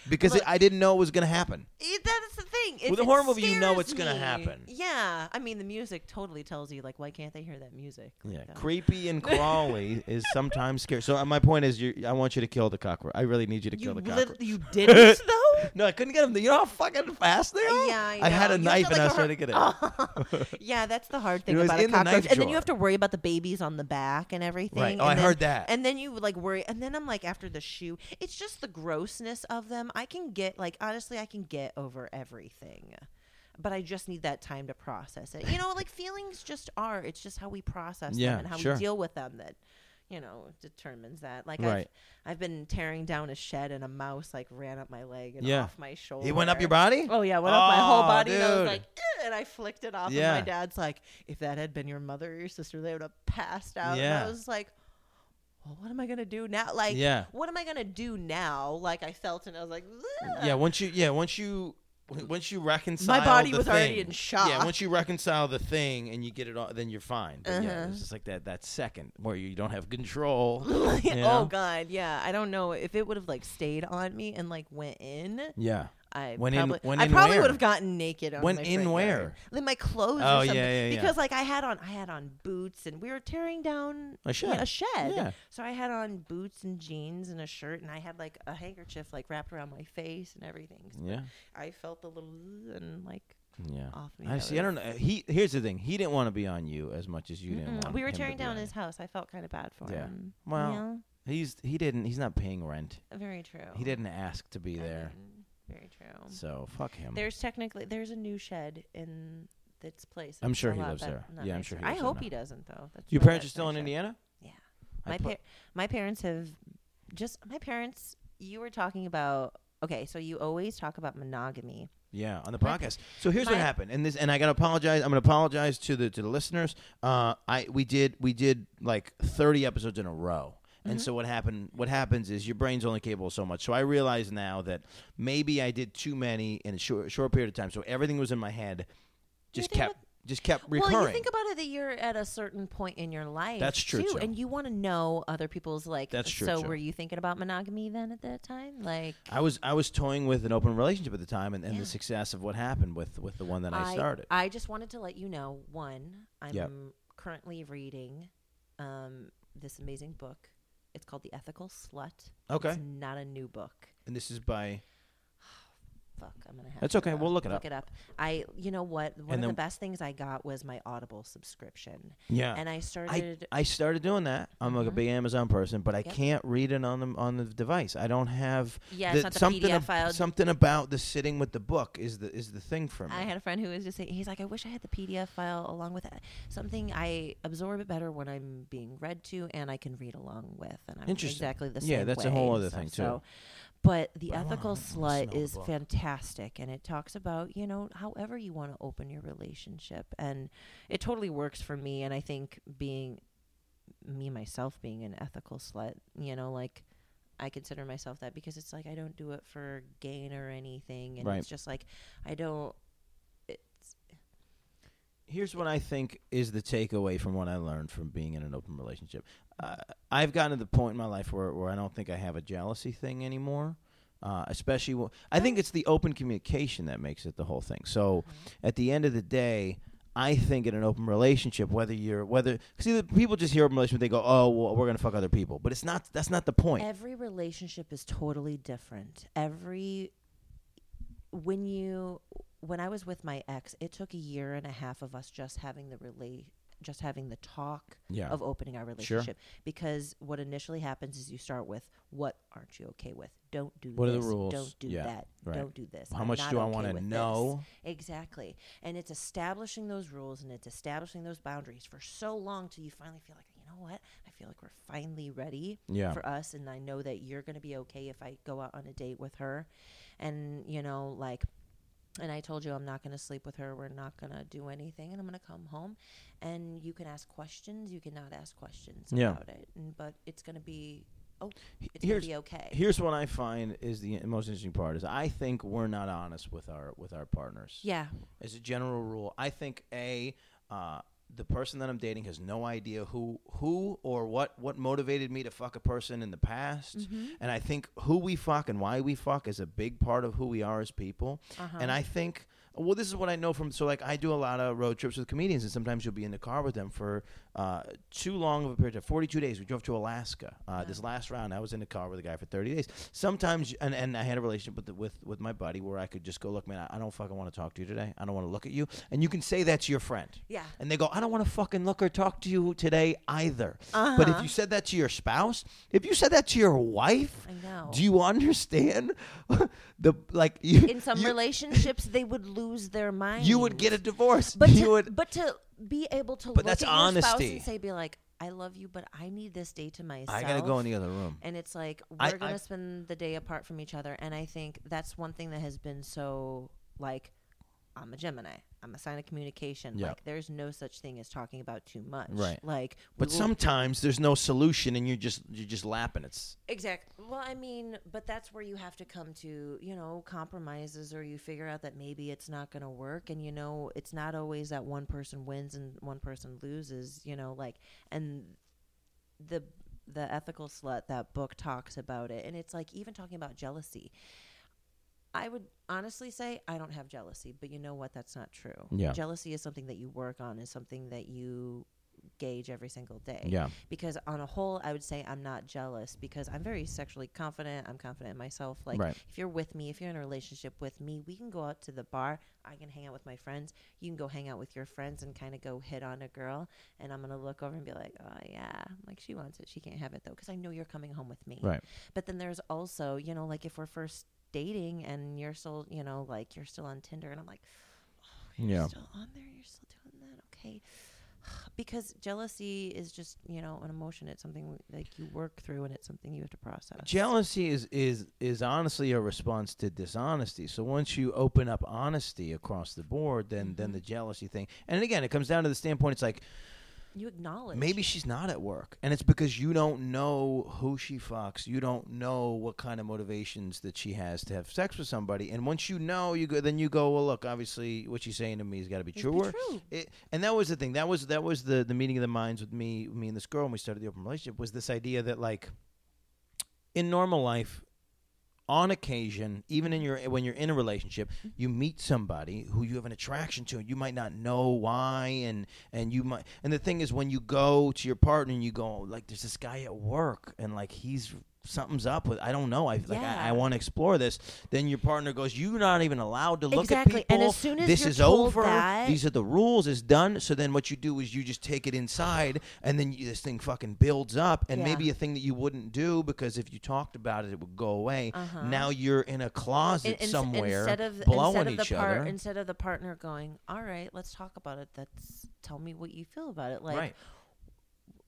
[0.09, 1.65] because it, I didn't know it was going to happen.
[1.80, 2.80] That's the thing.
[2.82, 4.61] If With a horror movie, you know scares it's gonna happen.
[4.68, 8.11] Yeah, I mean the music totally tells you like why can't they hear that music?
[8.24, 11.01] Like, Yeah, uh, creepy and crawly is sometimes scary.
[11.01, 13.13] So uh, my point is, you, I want you to kill the cockroach.
[13.15, 14.41] I really need you to You kill the lit- cockroach.
[14.41, 15.13] you didn't though.
[15.76, 16.36] no, I couldn't get them.
[16.38, 17.88] You know how fucking fast they uh, are.
[17.88, 19.49] Yeah, I, I had a You knife to, and I like, was trying to get
[19.49, 19.55] it.
[19.55, 19.58] it.
[20.39, 22.49] Oh, yeah, that's the hard thing It about a in the knife cockroach, and then
[22.49, 24.82] you have to worry about the babies on the back and everything.
[24.82, 24.97] Right.
[24.99, 25.70] Oh, and Oh, I then- heard that.
[25.70, 28.68] And then you like worry, and then I'm like, after the shoe, it's just the
[28.68, 29.91] grossness of them.
[29.95, 32.93] I can get like honestly, I can get over everything.
[33.60, 35.49] But I just need that time to process it.
[35.49, 36.99] You know, like feelings just are.
[37.01, 38.74] It's just how we process Yeah, them and how sure.
[38.74, 39.55] we deal with them that,
[40.10, 41.45] you know, determines that.
[41.45, 41.89] Like Right.
[42.26, 45.36] I've, I've been tearing down a shed and a mouse like ran up my leg
[45.36, 45.64] and Yeah.
[45.64, 46.26] off my shoulder.
[46.26, 47.08] He went up your body.
[47.10, 48.68] Oh yeah, went up my whole Oh, body, and I was dude.
[48.68, 50.12] like, "Eh," and I flicked it off.
[50.12, 50.36] Yeah.
[50.36, 53.01] And my dad's like, if that had been your mother or your sister, they would
[53.01, 53.97] have passed out.
[53.97, 54.16] Yeah.
[54.22, 54.68] And I was like,
[55.66, 56.74] well, what am I gonna do now?
[56.74, 57.26] Like, Yeah.
[57.34, 58.72] what am I gonna do now?
[58.74, 60.53] Like I felt, and I was like, "Ugh." Yeah.
[60.53, 61.76] Once you, yeah, once you,
[62.28, 63.20] once you reconcile.
[63.20, 64.49] My body the was already thing- in shock.
[64.49, 64.64] Yeah.
[64.64, 67.39] Once you reconcile the thing and you get it all, then you're fine.
[67.43, 67.88] But yeah, Uh-huh.
[67.89, 68.45] it's just like that.
[68.45, 70.64] That second where you don't have control.
[70.68, 71.45] oh you know?
[71.49, 72.22] god, yeah.
[72.24, 75.41] I don't know if it would have like stayed on me and like went in.
[75.55, 75.88] Yeah.
[76.12, 78.34] I Went in- probably, I probably would have gotten naked.
[78.34, 79.36] On my in where?
[79.51, 80.22] Like my clothes.
[80.24, 80.55] Oh, or yeah, something.
[80.55, 80.95] yeah, yeah.
[80.95, 84.34] Because like I had on, I had on boots, and we were tearing down A
[84.34, 84.60] shed.
[84.62, 85.14] a shed.
[85.16, 85.32] Yeah.
[85.49, 88.53] So I had on boots and jeans and a shirt, and I had like a
[88.53, 90.80] handkerchief like wrapped around my face and everything.
[90.93, 91.22] So Yeah.
[91.55, 92.30] I felt a little
[92.74, 93.36] and like
[93.66, 93.89] Yeah.
[93.93, 94.28] off me.
[94.28, 94.58] I see.
[94.60, 94.82] I don't know.
[94.97, 95.78] He here's the thing.
[95.78, 97.84] He didn't want to be on you as much as you didn't Mm-mm.
[97.84, 97.93] want.
[97.93, 98.99] We were tearing down his house.
[98.99, 100.03] I felt kind of bad for Yeah.
[100.05, 100.34] him.
[100.45, 100.95] Well, Yeah.
[101.34, 102.05] He's he didn't.
[102.05, 102.99] He's not paying rent.
[103.14, 103.60] very true.
[103.76, 105.12] He didn't ask to be I there.
[105.14, 105.36] mean,
[105.70, 106.07] very true.
[106.30, 107.13] So fuck him.
[107.15, 109.47] There's technically there's a new shed in
[109.84, 110.39] its place.
[110.41, 111.26] I'm It's sure a he lot lives bet- there.
[111.36, 111.70] not Yeah, I'm nicer.
[111.70, 112.22] sure he I lives there hope now.
[112.24, 112.89] he doesn't though.
[112.95, 113.80] That's Your really parents are nice still in shed.
[113.80, 114.15] Indiana?
[114.41, 114.49] Yeah.
[115.05, 115.38] I My put- par-
[115.76, 116.47] my parents have
[117.13, 118.15] just my parents.
[118.39, 121.89] You were talking about okay, so you always talk about monogamy.
[122.11, 122.97] Yeah, on the My- podcast.
[123.20, 125.01] So here's what my- happened, and this, and I gotta apologize.
[125.03, 126.76] I'm gonna apologize to the to the listeners.
[127.03, 130.55] Uh, I we did we did like 30 episodes in a row,
[130.88, 130.91] Mm-hmm.
[130.91, 131.69] and so what happened?
[131.73, 133.63] What happens is your brain's only capable of so much.
[133.63, 134.81] So I realize now that
[135.17, 137.71] maybe I did too many in a short short period of time.
[137.71, 138.85] So everything was in my head,
[139.53, 140.93] just kept just kept recurring.
[140.93, 143.61] Well, you think about it that you're at a certain point in your life.
[143.61, 144.17] That's true, too, too.
[144.17, 146.09] and you want to know other people's like.
[146.09, 146.67] That's true, So too.
[146.67, 148.81] were you thinking about monogamy then at that time?
[148.81, 151.75] Like I was I was toying with an open relationship at the time, and, and
[151.75, 151.79] Yeah.
[151.79, 154.25] the success of what happened with with the one that I, started.
[154.29, 155.59] I just wanted to let you know.
[155.71, 156.71] One, I'm Yep.
[157.15, 158.27] currently reading
[158.79, 160.49] um, this amazing book.
[160.93, 162.31] It's called The Ethical Slut.
[162.49, 163.89] okay, It's not a new book.
[164.05, 164.81] and this is by
[166.20, 166.82] Fuck, I'm gonna have.
[166.82, 167.65] That's to, okay, uh, we'll look it Look up.
[167.65, 167.91] it up.
[168.18, 169.15] I, you know what?
[169.18, 172.55] One And of the best things I got was my Audible subscription, yeah.
[172.57, 173.47] and I I, started.
[173.51, 174.49] I started doing that.
[174.59, 176.13] I'm like a big Amazon person, but I Yep.
[176.13, 177.95] can't read it on the on the device.
[177.95, 180.13] I don't have yeah, the- it's not the something PDF ab- file.
[180.13, 183.13] something about the sitting with the book is the is the thing for me.
[183.15, 184.88] I had a friend who was just saying, he's like, I wish I had the
[184.88, 186.22] PDF file along with it.
[186.49, 190.55] Something I absorb it better when I'm being read to and I can read along
[190.57, 190.78] with.
[190.88, 191.38] And I'm Interesting.
[191.38, 192.95] exactly the same Yeah, that's a whole other so- thing, too.
[192.95, 193.22] so-
[193.84, 195.65] but the But ethical slut is book.
[195.65, 200.07] fantastic and it talks about, you know, however you want to open your relationship.
[200.17, 200.49] And
[200.89, 202.03] it totally works for me.
[202.03, 203.19] And I think being
[204.05, 206.84] me myself being an ethical slut, you know, like
[207.39, 211.19] I consider myself that because it's like I don't do it for gain or anything.
[211.19, 211.38] And Right.
[211.39, 211.86] it's just like
[212.25, 212.75] I don't
[213.47, 213.95] it's
[215.30, 218.55] Here's what I think is the takeaway from what I learned from being in an
[218.55, 219.25] open relationship.
[219.60, 219.76] Uh,
[220.12, 222.36] I've gotten to the point in my life where where I don't think I have
[222.36, 223.76] a jealousy thing anymore.
[224.22, 227.82] Uh, especially, wh- I think it's the open communication that makes it the whole thing.
[227.86, 228.24] So,
[228.64, 229.78] at the end of the day,
[230.16, 233.99] I think in an open relationship, whether you're whether because people just hear open relationship,
[233.99, 236.03] they go, "Oh, well, we're gonna fuck other people," but it's not.
[236.14, 236.84] That's not the point.
[236.84, 239.26] Every relationship is totally different.
[239.36, 240.12] Every
[241.32, 242.22] when you
[242.62, 245.30] when I was with my ex, it took a year and a half of us
[245.30, 246.47] just having the relate
[246.82, 248.28] just having the talk yeah.
[248.30, 252.88] of opening our relationship because what initially happens is you start with what aren't you
[252.89, 253.30] okay with?
[253.51, 254.53] Don't do What are the rules?
[254.53, 255.28] Don't do Yeah, that.
[255.43, 255.55] right.
[255.57, 256.09] Don't do this.
[256.13, 257.09] How I'm much do I okay want to with this.
[257.11, 257.61] know?
[257.84, 258.55] Exactly.
[258.84, 262.91] And it's establishing those rules and it's establishing those boundaries for so long till you
[262.91, 263.99] finally feel like, you know what?
[264.28, 266.13] I feel like we're finally ready Yeah.
[266.13, 268.86] for us, and I know that you're gonna be okay if I go out on
[268.86, 269.65] a date with her,
[270.19, 271.43] and you know, like,
[272.20, 273.76] and I told you I'm not gonna sleep with her.
[273.76, 275.97] We're not gonna do anything, and I'm gonna come home,
[276.41, 277.91] and you can ask questions.
[277.91, 279.32] You cannot ask questions Yeah.
[279.32, 281.05] about it, and, but it's gonna be
[281.39, 281.51] oh,
[281.93, 282.70] it's Here's- gonna be okay.
[282.72, 286.51] Here's what I find is the most interesting part is I think we're not honest
[286.51, 287.80] with our with our partners.
[287.84, 288.07] yeah,
[288.41, 290.34] As a general rule, I think a
[290.72, 291.01] uh,
[291.36, 295.43] the person that I'm dating has no idea who who or what what motivated me
[295.43, 297.25] to fuck a person in the past, Mm-hmm.
[297.41, 300.36] and I think who we fuck and why we fuck is a big part of
[300.36, 301.41] who we are as people.
[301.59, 301.78] Uh-huh.
[301.80, 302.47] And I think
[302.80, 304.97] well, this is what I know from so like I do a lot of road
[304.99, 307.23] trips with comedians, and sometimes you'll be in the car with them for
[307.58, 307.82] uh,
[308.12, 309.60] too long of a period of 42 days.
[309.60, 310.55] We drove to Alaska.
[310.68, 312.88] Uh, This last round, I was in the car with a guy for 30 days.
[313.12, 316.05] Sometimes, and, and I had a relationship with the, with with my buddy where I
[316.08, 318.14] could just go, look, man, I, I don't fucking want to talk to you today.
[318.18, 320.30] I don't want to look at you, and you can say that to your friend.
[320.47, 320.64] yeah.
[320.80, 323.78] And they go, I don't want to fucking look or talk to you today either.
[323.93, 324.16] Uh-huh.
[324.18, 324.43] But if Uh-huh.
[324.43, 327.89] you said that to your spouse, if you said that to your wife, I know.
[327.91, 329.14] do you understand
[329.99, 333.45] the like you, in some you, relationships they would lose their mind.
[333.47, 334.55] you would get a divorce.
[334.55, 335.55] but you to, would but to
[335.86, 337.53] be able to But look that's at your spouse honesty.
[337.57, 340.30] and say, be like, I love you, but I need this day to myself.
[340.38, 341.38] I gotta go in the other room.
[341.41, 344.45] and it's like we're gonna I- spend the day apart from each other and i
[344.45, 346.69] think that's one thing that has been so
[346.99, 347.32] like
[347.95, 348.57] i'm a gemini
[348.95, 350.07] a sign of communication Yeah.
[350.09, 352.59] like there's no such thing as talking about too much Right.
[352.63, 356.23] like But will- sometimes there's no solution, and you're just you're just lapping.
[356.23, 357.13] It's Exactly.
[357.27, 361.23] Well, I mean, but that's where you have to come to, you know, compromises or
[361.23, 363.29] you figure out that maybe it's not going to work.
[363.29, 367.35] And, you know, it's not always that one person wins and one person loses, you
[367.35, 367.75] know, like,
[368.11, 368.43] and
[369.45, 369.63] the,
[370.11, 372.45] the ethical slut, that book talks about it.
[372.45, 374.11] And it's like, even talking about jealousy.
[375.38, 378.13] I would honestly say I don't have jealousy, but you know what?
[378.13, 378.88] That's not true.
[378.91, 379.13] Yeah.
[379.13, 381.85] Jealousy is something that you work on, is something that you
[382.39, 386.15] gauge every single day yeah, because on a whole i would say i'm not jealous
[386.19, 389.15] because i'm very sexually confident i'm confident in myself like Right.
[389.29, 391.81] if you're with me if you're in a relationship with me we can go out
[391.83, 394.59] to the bar i can hang out with my friends you can go hang out
[394.59, 396.67] with your friends and kind of go hit on a girl
[396.99, 399.79] and i'm gonna look over and be like oh yeah like she wants it she
[399.79, 401.83] can't have it though because i know you're coming home with me right.
[402.13, 406.04] but then there's also you know like if we're first dating and you're still you
[406.04, 407.62] know like you're still on tinder and i'm like
[408.24, 408.28] oh
[408.58, 408.88] you're Yeah.
[408.88, 410.82] still on there you're still doing that okay
[411.78, 415.93] because jealousy is just you know an emotion it's something like you work through and
[415.93, 420.68] it's something you have to process Jealousy is is is honestly a response to dishonesty.
[420.68, 423.93] So once you open up honesty across the board, then then Mhm.
[423.93, 424.68] the jealousy thing.
[424.88, 426.14] And again, it comes down to the standpoint.
[426.14, 426.41] It's like
[427.20, 431.18] you acknowledge maybe she's not at work, and it's because you don't know who she
[431.20, 431.68] fucks.
[431.68, 435.51] You don't know what kind of motivations that she has to have sex with somebody.
[435.51, 437.11] And once you know, you go then you go.
[437.11, 439.34] Well, look, obviously, what she's saying to me has got to be It'd true.
[439.34, 439.82] be true.
[439.91, 440.93] It, and that was the thing.
[440.93, 443.45] That was that was the the meeting of the minds with me, me and this
[443.45, 444.59] girl when we started the open relationship.
[444.59, 445.70] Was this idea that like
[446.95, 447.82] in normal life,
[448.70, 452.95] on occasion, even in your when you're in a relationship, you meet somebody who you
[452.95, 456.43] have an attraction to, and you might not know why, and and you might.
[456.63, 459.43] And the thing is, when you go to your partner and you go like, "There's
[459.43, 461.34] this guy at work, and like he's."
[461.68, 463.41] Something's up with I don't know I like Yeah.
[463.43, 464.39] I, I want to explore this.
[464.70, 467.22] Then your partner goes, "You're not even allowed to look Exactly.
[467.22, 467.36] at people.
[467.43, 468.63] And as soon as this is over.
[468.63, 469.86] that- These are the rules.
[469.88, 470.39] It's done.
[470.39, 473.41] So then what you do is you just take it inside, and then you, this
[473.41, 474.86] thing fucking builds up, and Yeah.
[474.86, 477.76] maybe a thing that you wouldn't do because if you talked about it, it would
[477.76, 478.32] go away.
[478.34, 478.63] Uh-huh.
[478.63, 482.24] Now you're in a closet In- in- somewhere, instead of blowing instead of each other.
[482.24, 486.11] instead of the partner going all right let's talk about it that's tell me what
[486.13, 487.15] you feel about it like right.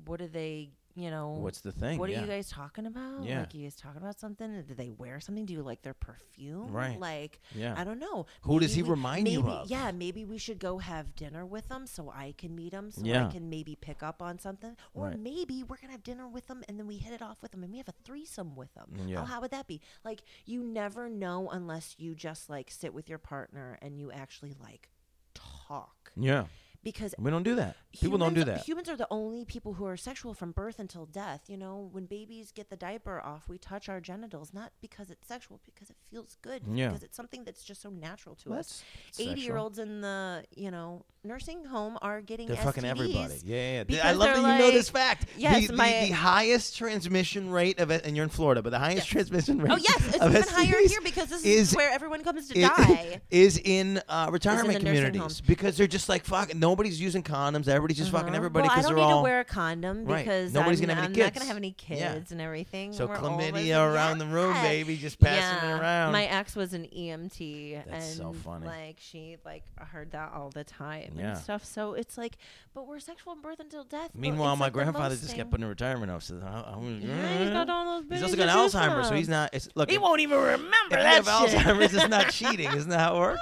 [0.06, 0.70] what are they
[1.00, 1.98] you know What's the thing?
[2.00, 2.20] what yeah.
[2.20, 3.40] are you guys talking about Yeah.
[3.42, 6.72] like you guys talking about something do they wear something do you like their perfume
[6.72, 7.00] Right.
[7.00, 7.74] like yeah.
[7.78, 8.26] I don't know.
[8.42, 9.70] Who does he we- remind you of?
[9.70, 13.02] Yeah, maybe we should go have dinner with them so I can meet them, so
[13.04, 13.28] Yeah.
[13.28, 14.76] I can maybe pick up on something.
[14.94, 15.20] Or Right.
[15.20, 17.64] maybe we're gonna have dinner with them and then we hit it off with them
[17.64, 18.90] and we have a threesome with them.
[18.96, 19.22] Mm, yeah.
[19.22, 19.82] Oh, how would that be?
[20.04, 24.54] Like you never know unless you just like sit with your partner and you actually
[24.62, 24.90] like
[25.34, 26.46] talk yeah.
[26.84, 27.76] Because We don't do that.
[28.00, 28.64] People don't do that.
[28.66, 31.42] Humans are the only people who are sexual from birth until death.
[31.48, 35.28] You know, when babies get the diaper off, we touch our genitals not because it's
[35.28, 36.62] sexual, because it feels good.
[36.72, 36.88] Yeah.
[36.90, 38.56] Because it's something that's just so natural to us.
[38.56, 38.84] That's
[39.18, 43.40] that's Eighty year olds in the you know nursing home are getting They're fucking everybody.
[43.44, 43.84] Yeah, yeah.
[43.90, 44.08] yeah.
[44.08, 45.26] I love that they're you know this fact.
[45.36, 48.70] Yes, the, my- the, the highest transmission rate of it, and you're in Florida, but
[48.70, 49.06] the highest Yes.
[49.08, 49.72] transmission rate.
[49.72, 53.20] Oh yes, it's even higher here because this is- is, where everyone comes to die.
[53.32, 55.42] is in uh, retirement nursing communities homes.
[55.42, 56.54] because they're just like fuck.
[56.56, 57.68] No nobody's using condoms.
[57.68, 58.38] Everybody's just fucking Uh-huh.
[58.38, 60.24] everybody Well, I don't need all to wear a condom Right.
[60.24, 61.40] because Nobody's I'm, gonna have any I'm not kids.
[61.40, 62.20] gonna have any kids Yeah.
[62.32, 62.94] and everything.
[62.94, 65.76] so We're chlamydia around the room, baby, just passing yeah.
[65.78, 66.12] it around.
[66.12, 68.68] My ex was an EMT, That's and so funny.
[68.68, 71.30] like she like heard that all the time Yeah.
[71.30, 71.66] and stuff.
[71.66, 72.38] So it's like,
[72.74, 74.12] but we're sexual from birth until death.
[74.14, 76.22] Meanwhile, my like, grandfather just kept putting a retirement home.
[76.22, 78.10] So Yeah, he's got all those.
[78.12, 79.50] He's also got Alzheimer's, so he's not.
[79.54, 81.24] It's, look, He won't even remember that.
[81.26, 82.72] Alzheimer's, it's not cheating.
[82.72, 83.42] Isn't that how it works?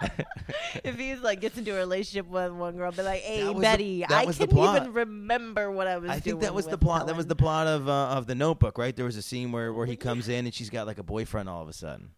[0.84, 3.60] if he's like gets into a relationship with one girl, be like, "Hey, was the-
[3.60, 6.10] Betty, I couldn't even remember what I was doing.
[6.10, 7.06] I doing." think that was the plot.
[7.06, 8.94] That was the plot of uh, of the Notebook, right?
[8.94, 11.48] There was a scene where, where he comes in and she's got like a boyfriend
[11.48, 12.10] all of a sudden.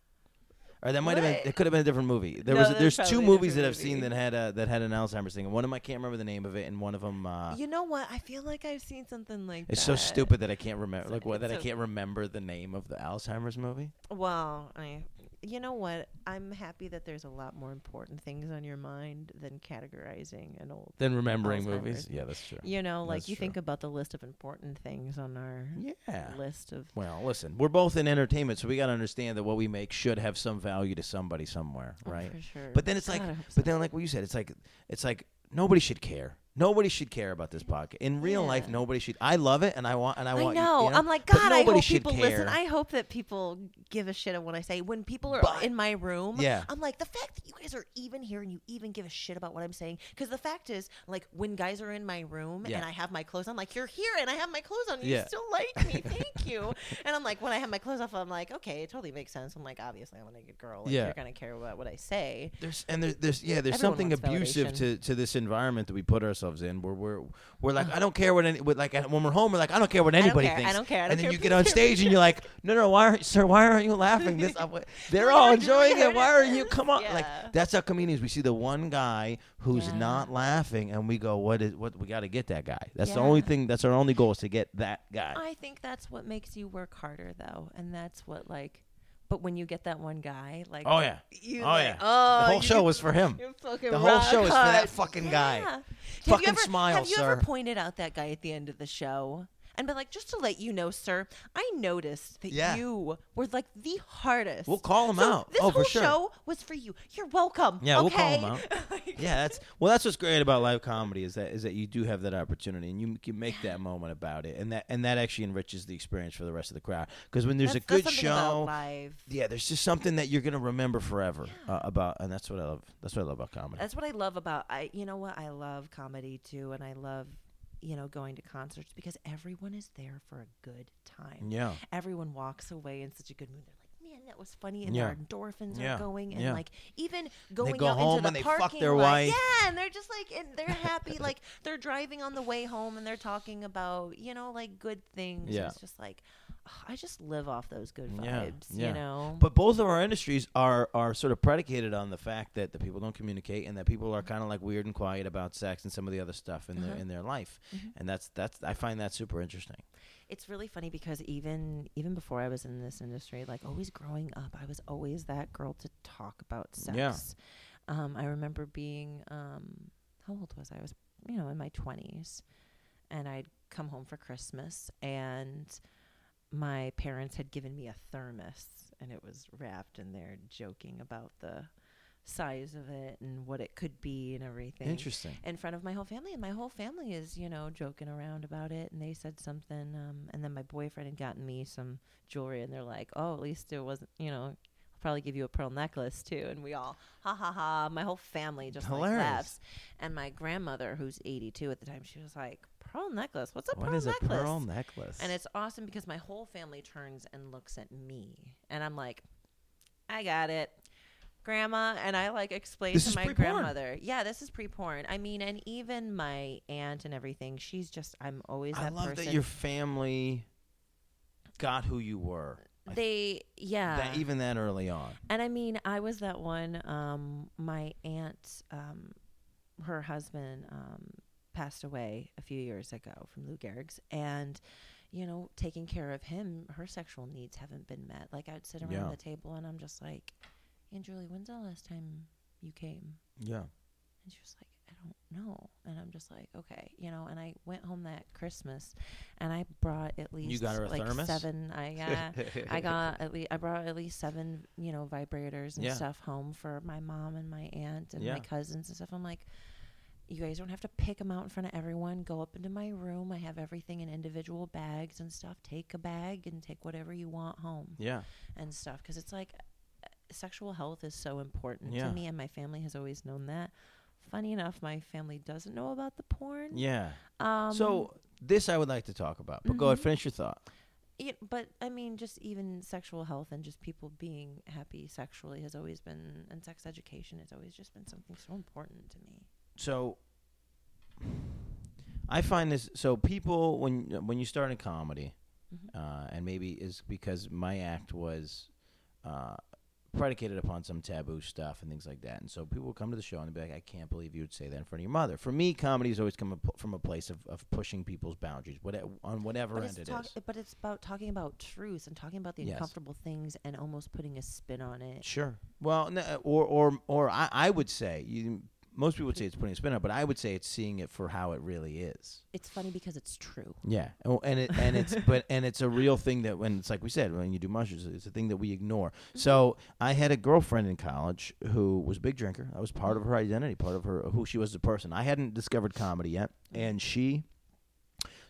[0.80, 1.40] Or that might have been.
[1.48, 2.40] It could have been a different movie.
[2.40, 2.78] There No, was.
[2.78, 5.44] There's two movies that I've seen that had a, that had an Alzheimer's thing.
[5.46, 7.26] And one of them I can't remember the name of it, and one of them.
[7.26, 8.06] Uh, You know what?
[8.12, 9.86] I feel like I've seen something like it's that.
[9.86, 11.10] so stupid that I can't remember.
[11.10, 11.40] Like what?
[11.40, 13.90] That I can't remember the name of the Alzheimer's movie.
[14.08, 15.02] Well, I,
[15.42, 16.08] you know what?
[16.26, 20.70] I'm happy that there's a lot more important things on your mind than categorizing an
[20.72, 20.92] old.
[20.98, 21.66] Than remembering Alzheimer's.
[21.84, 22.08] movies.
[22.10, 22.58] Yeah, that's true.
[22.62, 23.44] You know, like That's you true.
[23.44, 26.32] think about the list of important things on our Yeah.
[26.36, 26.88] list of.
[26.94, 29.92] Well, listen, we're both in entertainment, so we got to understand that what we make
[29.92, 32.32] should have some value to somebody somewhere, Oh, right?
[32.32, 32.70] for sure.
[32.74, 33.60] But then it's like, God, hope but so.
[33.62, 34.52] then like what you said, it's like,
[34.88, 36.36] it's like nobody should care.
[36.58, 37.98] Nobody should care about this podcast.
[38.00, 39.16] In real life, nobody should.
[39.20, 40.56] I love it, and I want, and I I want.
[40.56, 40.84] you- know.
[40.84, 40.96] You, know.
[40.96, 42.20] I'm like, God, I hope people care.
[42.20, 42.48] listen.
[42.48, 43.58] I hope that people
[43.90, 44.80] give a shit of what I say.
[44.80, 46.64] When people are But- in my room, Yeah.
[46.68, 49.08] I'm like, the fact that you guys are even here and you even give a
[49.08, 49.98] shit about what I'm saying.
[50.10, 52.78] Because the fact is, like, when guys are in my room Yeah.
[52.78, 55.00] and I have my clothes on, like, you're here and I have my clothes on.
[55.02, 55.26] You Yeah.
[55.26, 56.00] still like me.
[56.04, 56.72] Thank you.
[57.04, 59.32] And I'm like, when I have my clothes off, I'm like, okay, it totally makes
[59.32, 59.54] sense.
[59.56, 60.82] I'm like, obviously, I'm a naked girl.
[60.84, 61.04] Like, Yeah.
[61.04, 62.50] You're going to care about what I say.
[62.60, 64.76] There's and there's, there's yeah there's Everyone something abusive validation.
[64.78, 66.82] to, to this environment that we put ourselves in.
[66.82, 67.20] Where we're
[67.60, 67.96] we're like uh-huh.
[67.96, 70.14] I don't care what any like when we're home we're like I don't care what
[70.14, 72.10] anybody care, I don't care, I and don't then care, you get on stage and
[72.10, 74.36] you're like no no why aren't sir why aren't you laughing?
[74.38, 74.54] This
[75.10, 76.14] they're all enjoying it.
[76.14, 76.64] Why are you?
[76.76, 77.02] Come on.
[77.12, 79.98] Like that's how comedians we see the one guy who's Yeah.
[79.98, 82.78] not laughing and we go what is what we got to get that guy.
[82.94, 85.34] That's the only thing that's our only goal is to get that guy.
[85.36, 88.82] I think that's what makes you work harder, though, and that's what like.
[89.28, 92.40] But when you get that one guy, like, oh yeah you oh like, yeah oh,
[92.40, 94.88] the whole show was for him you fucking The whole rock show is for that
[94.88, 95.58] fucking guy.
[95.58, 95.70] Yeah.
[95.70, 95.84] Have
[96.24, 97.32] Fucking you ever, smile, Have you sir.
[97.32, 99.46] ever pointed out that guy at the end of the show?
[99.78, 102.74] And been like, just to let you know, sir, I noticed that Yeah.
[102.76, 104.68] you were like the hardest.
[104.68, 105.50] We'll call him So out.
[105.52, 106.02] This Oh, for whole sure.
[106.02, 106.94] show was for you.
[107.12, 107.78] You're welcome.
[107.82, 108.38] Yeah, we'll call okay?
[108.38, 108.60] him out.
[108.90, 109.90] Like- yeah, that's well.
[109.92, 112.90] That's what's great about live comedy is that is that you do have that opportunity
[112.90, 115.94] and you can make that moment about it, and that and that actually enriches the
[115.94, 117.06] experience for the rest of the crowd.
[117.30, 119.14] Because when there's That's- a good something about show, live.
[119.28, 122.64] yeah, there's just something that you're gonna remember forever uh, about, and that's what I
[122.64, 122.82] love.
[123.00, 123.80] That's what I love about comedy.
[123.80, 124.90] That's what I love about I.
[124.92, 125.38] You know what?
[125.38, 127.26] I love comedy too, and I love
[127.80, 131.46] you know going to concerts because everyone is there for a good time.
[131.50, 133.62] yeah, Everyone walks away in such a good mood.
[133.62, 133.77] They're like, "Man,
[134.28, 135.06] that was funny," and Yeah.
[135.06, 135.96] their endorphins Yeah.
[135.96, 136.52] are going, and Yeah.
[136.52, 139.02] like even going go out home into the and they fuck parking their lot.
[139.02, 139.34] wife.
[139.34, 141.18] Yeah, and they're just like, and they're happy.
[141.18, 145.02] like they're driving on the way home, and they're talking about you know like good
[145.14, 145.50] things.
[145.50, 145.66] Yeah.
[145.68, 146.22] It's just like
[146.86, 148.66] I just live off those good vibes.
[148.70, 149.36] You know.
[149.40, 152.78] But both of our industries are are sort of predicated on the fact that the
[152.78, 155.84] people don't communicate and that people are kind of like weird and quiet about sex
[155.84, 157.00] and some of the other stuff in their Uh-huh.
[157.00, 157.92] in their life, Mhm.
[157.96, 159.82] and that's that's I find that super interesting.
[160.28, 164.30] It's really funny because even even before I was in this industry, like always growing
[164.36, 166.96] up, I was always that girl to talk about sex.
[166.96, 167.14] Yeah.
[167.88, 169.90] Um, I remember being um,
[170.26, 170.78] how old was I?
[170.78, 170.94] I was
[171.28, 172.42] you know in my twenties,
[173.10, 175.66] and I'd come home for Christmas, and
[176.50, 178.66] my parents had given me a thermos,
[179.00, 181.64] and it was wrapped in there, joking about the
[182.28, 184.88] size of it and what it could be and everything.
[184.88, 185.36] Interesting.
[185.44, 188.44] in front of my whole family and my whole family is you know joking around
[188.44, 191.98] about it and they said something um, and then my boyfriend had gotten me some
[192.28, 194.56] jewelry and they're like oh at least it wasn't you know I'll
[195.00, 196.48] probably give you a pearl necklace too.
[196.50, 199.60] And we all ha ha ha my whole family just like laughs.
[200.00, 203.50] And my grandmother who's 82 at the time she was like pearl necklace?
[203.54, 205.18] What's a What pearl is a pearl necklace?
[205.22, 208.56] and it's awesome because my whole family turns and looks at me.
[208.68, 209.22] And i'm like
[210.10, 210.70] i got it
[211.48, 213.52] grandma and i like explained This to my pre-porn.
[213.52, 218.14] grandmother yeah this is pre-porn i mean and even my aunt and everything she's just
[218.20, 220.44] i'm always I that love person that your family
[221.58, 222.58] got who you were.
[222.94, 225.10] They yeah that even that early on.
[225.28, 226.80] and I mean, I was that one.
[226.86, 229.12] Um, my aunt, um,
[229.84, 231.02] her husband, um,
[231.52, 234.58] passed away a few years ago from Lou Gehrig's, and
[235.10, 238.28] you know, taking care of him, her sexual needs haven't been met.
[238.32, 239.08] Like I'd sit around Yeah.
[239.10, 240.32] the table, and I'm just like,
[240.92, 242.26] "Aunt Julie, when's the last time
[242.60, 243.62] you came?" Yeah.
[244.24, 245.70] And she was like, I don't know.
[245.86, 247.28] And I'm just like, okay, you know.
[247.30, 248.94] And I went home that Christmas,
[249.38, 251.26] and I brought at least you got her a like thermos?
[251.26, 251.72] seven.
[251.74, 252.32] I yeah,
[252.70, 255.94] I got at least I brought at least seven, you know, vibrators and Yeah.
[255.94, 258.34] stuff home for my mom and my aunt and Yeah.
[258.34, 259.10] my cousins and stuff.
[259.12, 259.46] I'm like,
[260.28, 262.22] you guys don't have to pick them out in front of everyone.
[262.22, 263.32] Go up into my room.
[263.32, 265.56] I have everything in individual bags and stuff.
[265.62, 268.22] Take a bag and take whatever you want home Yeah.
[268.56, 269.54] and stuff because it's like
[270.30, 272.08] sexual health is so important Yeah.
[272.08, 273.70] to me and my family has always known that
[274.30, 277.12] funny enough my family doesn't know about the porn Yeah.
[277.40, 280.02] um so this I would like to talk about, but go ahead, Mhm.
[280.02, 280.60] finish your thought.
[281.18, 285.74] yeah, but i mean just even sexual health and just people being happy sexually has
[285.74, 289.46] always been and sex education has always just been something so important to me
[289.76, 290.18] So
[292.28, 295.32] I find this so people when when you start in comedy,
[295.74, 295.94] Mhm.
[295.94, 298.68] uh, and maybe is because my act was
[299.24, 299.56] uh,
[300.16, 303.16] predicated upon some taboo stuff and things like that, and so people will come to
[303.16, 305.02] the show and be like, "I can't believe you would say that in front of
[305.02, 308.36] your mother." For me, comedy has always come from a place of, of pushing people's
[308.36, 310.32] boundaries, whatever on whatever but end it talk- is.
[310.46, 312.74] but it's about talking about truth and talking about the Yes.
[312.74, 315.58] uncomfortable things and almost putting a spin on it Sure.
[315.80, 318.62] Well, uh, or or or I, I would say you.
[318.98, 320.66] Most people would say it's putting a spin on, it, but I would say it's
[320.66, 322.42] seeing it for how it really is.
[322.52, 325.88] it's funny because it's true Yeah, oh, and it and it's but and it's a
[325.88, 328.48] real thing that when it's like we said when you do mushrooms, it's a thing
[328.48, 329.10] that we ignore.
[329.10, 329.38] Mm-hmm.
[329.38, 332.68] So I had a girlfriend in college who was a big drinker.
[332.72, 335.12] That was part of her identity, part of her who she was as a person.
[335.12, 336.82] I hadn't discovered comedy yet, mm-hmm.
[336.82, 337.44] and she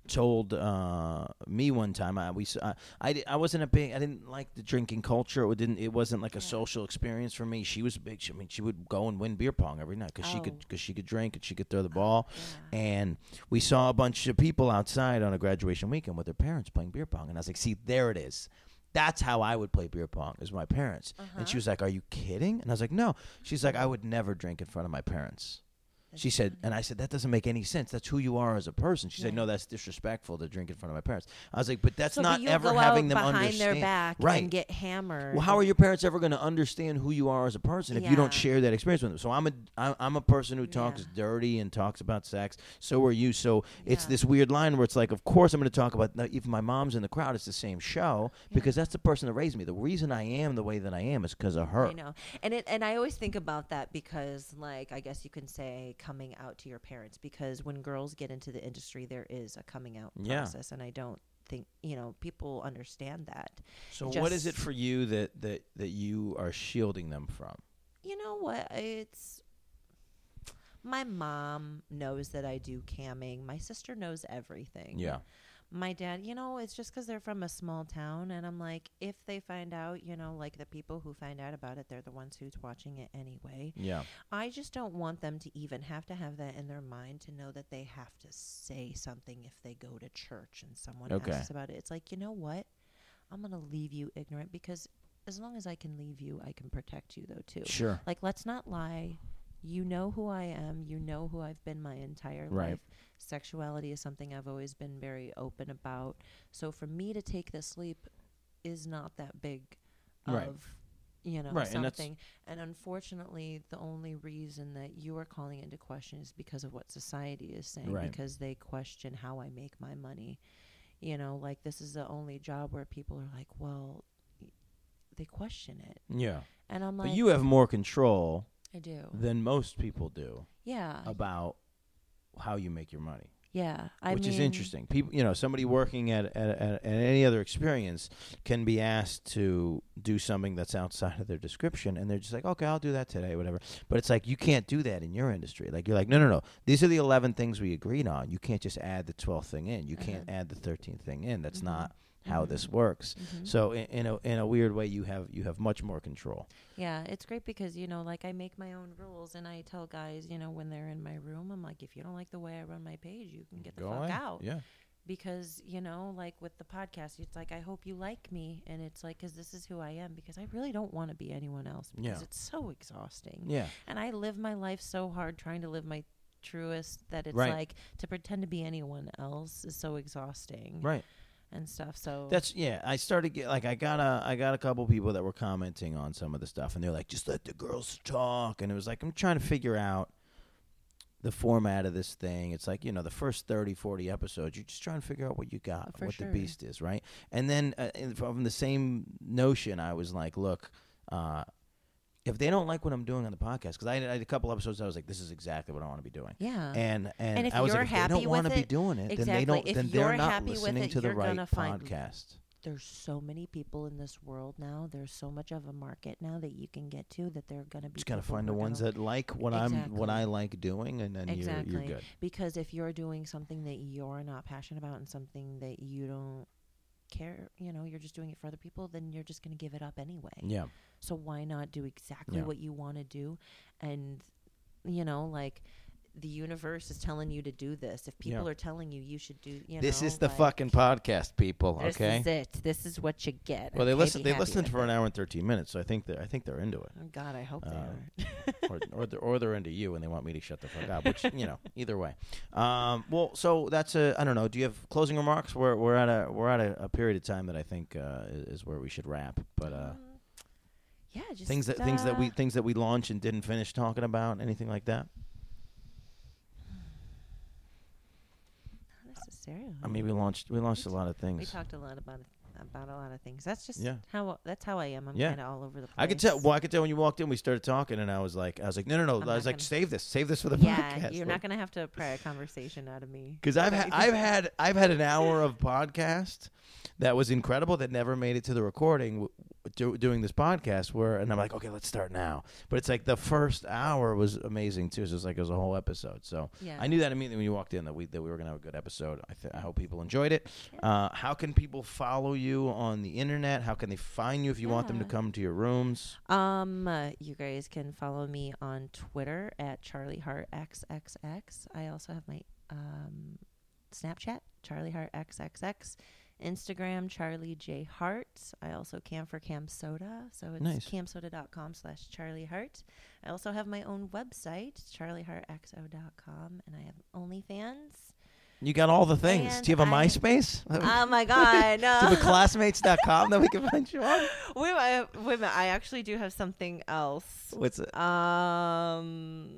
[0.08, 4.28] told uh, me one time I we uh, I, I wasn't a big I didn't
[4.28, 5.50] like the drinking culture.
[5.52, 6.56] It didn't it wasn't like a Yeah.
[6.58, 7.62] social experience for me.
[7.62, 8.20] She was a big.
[8.20, 10.54] She, I mean, she would go and win beer pong every night because she could
[10.54, 10.60] Oh.
[10.60, 12.28] because she could drink and she could throw the ball.
[12.72, 12.78] yeah.
[12.80, 13.16] And
[13.50, 16.90] we saw a bunch of people outside on a graduation weekend with their parents playing
[16.90, 17.28] beer pong.
[17.28, 18.48] And I was like, see, there it is.
[18.94, 21.12] That's how I would play beer pong, is my parents.
[21.36, 21.58] And she Uh-huh.
[21.58, 22.60] was like, Are you kidding?
[22.62, 23.14] And I was like, No.
[23.42, 25.60] She's like, I would never drink in front of my parents.
[26.14, 26.60] She said, funny.
[26.64, 27.90] and I said, that doesn't make any sense.
[27.90, 29.10] That's who you are as a person.
[29.10, 31.26] She said, no, that's disrespectful to drink in front of my parents.
[31.52, 33.76] I was like, but that's So, not but ever having them behind understand.
[33.76, 34.40] their back right.
[34.42, 35.34] and get hammered.
[35.34, 37.96] Well, how are your parents ever going to understand who you are as a person
[37.96, 39.18] if you don't share that experience with them?
[39.18, 41.06] So I'm a I'm, I'm a person who talks Yeah.
[41.24, 42.56] dirty and talks about sex.
[42.80, 43.32] So are you.
[43.32, 46.16] So it's this weird line where it's like, of course I'm going to talk about.
[46.16, 49.26] now, If my mom's in the crowd, it's the same show because that's the person
[49.26, 49.64] that raised me.
[49.64, 51.88] The reason I am the way that I am is because of her.
[51.88, 55.30] I know, and it and I always think about that because, like, I guess you
[55.30, 59.26] can say coming out to your parents because when girls get into the industry, there
[59.28, 60.38] is a coming out Yeah.
[60.38, 63.50] process, and I don't think you know people understand that.
[63.90, 67.54] So what is it for you that that that you are shielding them from?
[68.04, 68.70] You know what?
[68.72, 69.42] It's
[70.84, 73.44] my mom knows that I do camming.
[73.44, 74.98] My sister knows everything.
[74.98, 75.18] Yeah.
[75.70, 78.30] My dad, you know, it's just because they're from a small town.
[78.30, 81.52] And I'm like, if they find out, you know, like the people who find out
[81.52, 83.74] about it, they're the ones who's watching it anyway.
[83.76, 84.02] Yeah.
[84.32, 87.32] I just don't want them to even have to have that in their mind to
[87.32, 91.32] know that they have to say something if they go to church and someone Okay.
[91.32, 91.76] asks about it.
[91.76, 92.64] It's like, you know what?
[93.30, 94.88] I'm going to leave you ignorant because
[95.26, 97.64] as long as I can leave you, I can protect you, though, too.
[97.66, 98.00] Sure.
[98.06, 99.18] Like, let's not lie.
[99.62, 100.82] You know who I am.
[100.82, 102.70] You know who I've been my entire Right.
[102.70, 102.80] life.
[103.18, 106.16] Sexuality is something I've always been very open about.
[106.50, 108.06] So for me to take this leap
[108.64, 109.76] is not that big
[110.26, 110.52] of, Right.
[111.24, 112.16] you know, Right, something.
[112.46, 116.90] And, unfortunately, the only reason that you are calling into question is because of what
[116.90, 120.38] society is saying, because they question how I make my money.
[121.00, 124.04] You know, like this is the only job where people are like, well,
[125.16, 126.00] they question it.
[126.08, 126.40] Yeah.
[126.68, 129.08] And I'm like, But you have more control I do.
[129.12, 131.00] than most people do Yeah.
[131.06, 131.56] about
[132.40, 133.30] how you make your money.
[133.50, 134.86] Yeah, I which is interesting.
[134.86, 138.10] People, you know, somebody working at, at, at, at any other experience
[138.44, 142.44] can be asked to do something that's outside of their description, and they're just like,
[142.44, 143.58] okay, I'll do that today, whatever.
[143.88, 145.70] But it's like you can't do that in your industry.
[145.72, 146.42] Like you're like, no, no, no.
[146.66, 148.30] These are the eleven things we agreed on.
[148.30, 149.88] You can't just add the twelfth thing in.
[149.88, 150.38] You can't Uh-huh.
[150.40, 151.40] add the thirteenth thing in.
[151.40, 151.64] That's Mhm.
[151.64, 151.92] not
[152.28, 153.14] how this works.
[153.18, 153.46] Mhm.
[153.48, 156.46] So in, in a in a weird way, you have you have much more control.
[156.76, 159.86] Yeah, it's great because you know, like I make my own rules, and I tell
[159.86, 162.38] guys, you know, when they're in my room, I'm like, if you don't like the
[162.38, 164.10] way I run my page, you can get the Go fuck away.
[164.10, 164.40] out.
[164.42, 164.60] Yeah.
[165.06, 168.82] Because you know, like with the podcast, it's like I hope you like me, and
[168.82, 170.12] it's like because this is who I am.
[170.14, 171.90] Because I really don't want to be anyone else.
[171.94, 172.22] Because Yeah.
[172.24, 173.44] it's so exhausting.
[173.46, 173.66] Yeah.
[173.86, 176.04] And I live my life so hard trying to live my
[176.42, 177.52] truest that it's Right.
[177.52, 181.04] like to pretend to be anyone else is so exhausting Right.
[181.52, 181.96] And stuff.
[181.96, 182.80] So That's yeah.
[182.84, 185.96] I started get like I got a I got a couple people that were commenting
[185.96, 188.74] on some of the stuff, and they're like, "Just let the girls talk." And it
[188.74, 190.10] was like I'm trying to figure out
[191.22, 192.52] the format of this thing.
[192.52, 195.36] It's like you know the first 30, 40 episodes, you're just trying to figure out
[195.38, 196.26] what you got, For what sure.
[196.26, 197.02] the beast is, right?
[197.32, 200.70] And then uh, from the same notion, I was like, "Look."
[201.10, 201.42] Uh,
[202.28, 204.22] if they don't like what I'm doing on the podcast, because I, had- I had
[204.22, 206.34] a couple episodes, I was like, "This is exactly what I want to be doing."
[206.38, 206.72] yeah.
[206.74, 208.62] And and, And if I was you're like, if they happy don't want to be
[208.62, 209.44] doing it, then they exactly.
[209.46, 209.66] don't.
[209.68, 212.24] If then you're they're not happy with listening it, to the you're right podcast.
[212.64, 214.88] there's so many people in this world now.
[214.90, 217.88] There's so much of a market now that you can get to that they're gonna
[217.88, 217.94] be.
[217.94, 221.28] Just gotta find the ones that like what I'm what I like doing, and then
[221.28, 221.72] you're Exactly.
[221.72, 222.04] you're good.
[222.20, 226.46] because if you're doing something that you're not passionate about and something that you don't
[227.10, 229.74] care, you know, you're just doing it for other people, then you're just gonna give
[229.74, 230.30] it up anyway.
[230.42, 230.66] Yeah.
[231.00, 232.44] So why not do exactly Yeah.
[232.44, 233.38] what you want to do?
[233.80, 234.22] And
[234.84, 235.62] you know, like
[236.20, 238.08] the universe is telling you to do this.
[238.08, 238.50] If people Yeah.
[238.50, 241.74] are telling you you should do, you this know, is the like, fucking podcast, people.
[241.78, 242.18] This Okay.
[242.20, 242.52] is it.
[242.62, 243.74] This is what you get.
[243.74, 244.20] Well, they Okay, listen.
[244.20, 244.94] be They happy listened with for an it.
[244.94, 247.36] hour and thirteen minutes, so I think they I think they're into it, Oh, God,
[247.36, 248.24] I hope they Uh, are.
[248.70, 250.88] or or they're, or they're into you and they want me to shut the fuck
[250.88, 251.04] up.
[251.04, 252.14] Which you know, either way.
[252.52, 254.48] Um, well, so that's a I don't know.
[254.48, 255.54] Do you have closing remarks?
[255.54, 258.24] We're we're at a we're at a, a period of time that I think uh,
[258.30, 259.40] is, is where we should wrap.
[259.56, 259.98] But uh, Um,
[261.12, 263.72] yeah, just things that things that we uh, things that we launched and didn't finish
[263.72, 265.06] talking about, anything like that.
[269.48, 269.76] Necessarily.
[269.82, 271.38] I mean, we launched we launched a lot of things.
[271.38, 272.20] we talked a lot about
[272.60, 273.44] about a lot of things.
[273.44, 273.94] That's just Yeah.
[274.12, 275.06] how that's how I am.
[275.08, 275.28] I'm Yeah.
[275.28, 275.94] kind of all over the place.
[275.96, 276.40] I could tell.
[276.40, 278.58] Well, I could tell when you walked in, we started talking, and I was like,
[278.60, 279.22] I was like, no, no, no.
[279.22, 281.14] I'm I was like, save this, save this for the yeah, podcast.
[281.14, 283.36] you're not gonna have to pry a conversation out of me.
[283.40, 286.50] Because I've ha- I've had I've had an hour of podcast
[286.98, 289.28] that was incredible that never made it to the recording
[289.76, 292.44] do, doing this podcast where and I'm like okay let's start now.
[292.68, 295.06] But it's like the first hour was amazing too.
[295.06, 296.24] So it's like it was a whole episode.
[296.24, 296.76] So Yeah.
[296.80, 298.60] I knew that immediately when you walked in that we that we were gonna have
[298.60, 299.20] a good episode.
[299.28, 300.46] I th- I hope people enjoyed it.
[300.82, 303.62] Uh, how can people follow you on the internet?
[303.62, 306.18] How can they find you if you want them to come to your rooms?
[306.28, 311.66] Um, uh, you guys can follow me on Twitter at Charley Hart XXX.
[311.74, 312.40] I also have my
[312.70, 313.38] um,
[313.92, 315.96] Snapchat, Charley Hart XXX.
[316.44, 318.28] Instagram, Charley J Hart.
[318.62, 320.88] I also cam for CamSoda, so it's Nice.
[320.88, 322.82] camsoda.com slash Charley Hart.
[323.24, 328.14] I also have my own website, charleyhartxo.com, and I have OnlyFans.
[328.60, 331.76] you got all the things And do you have a I- MySpace oh my God,
[331.80, 332.20] do you have a no!
[332.20, 334.20] classmates.com that we can find you on
[334.56, 337.24] wait, minute, wait a minute, I actually do have something else.
[337.56, 339.50] what's it Um.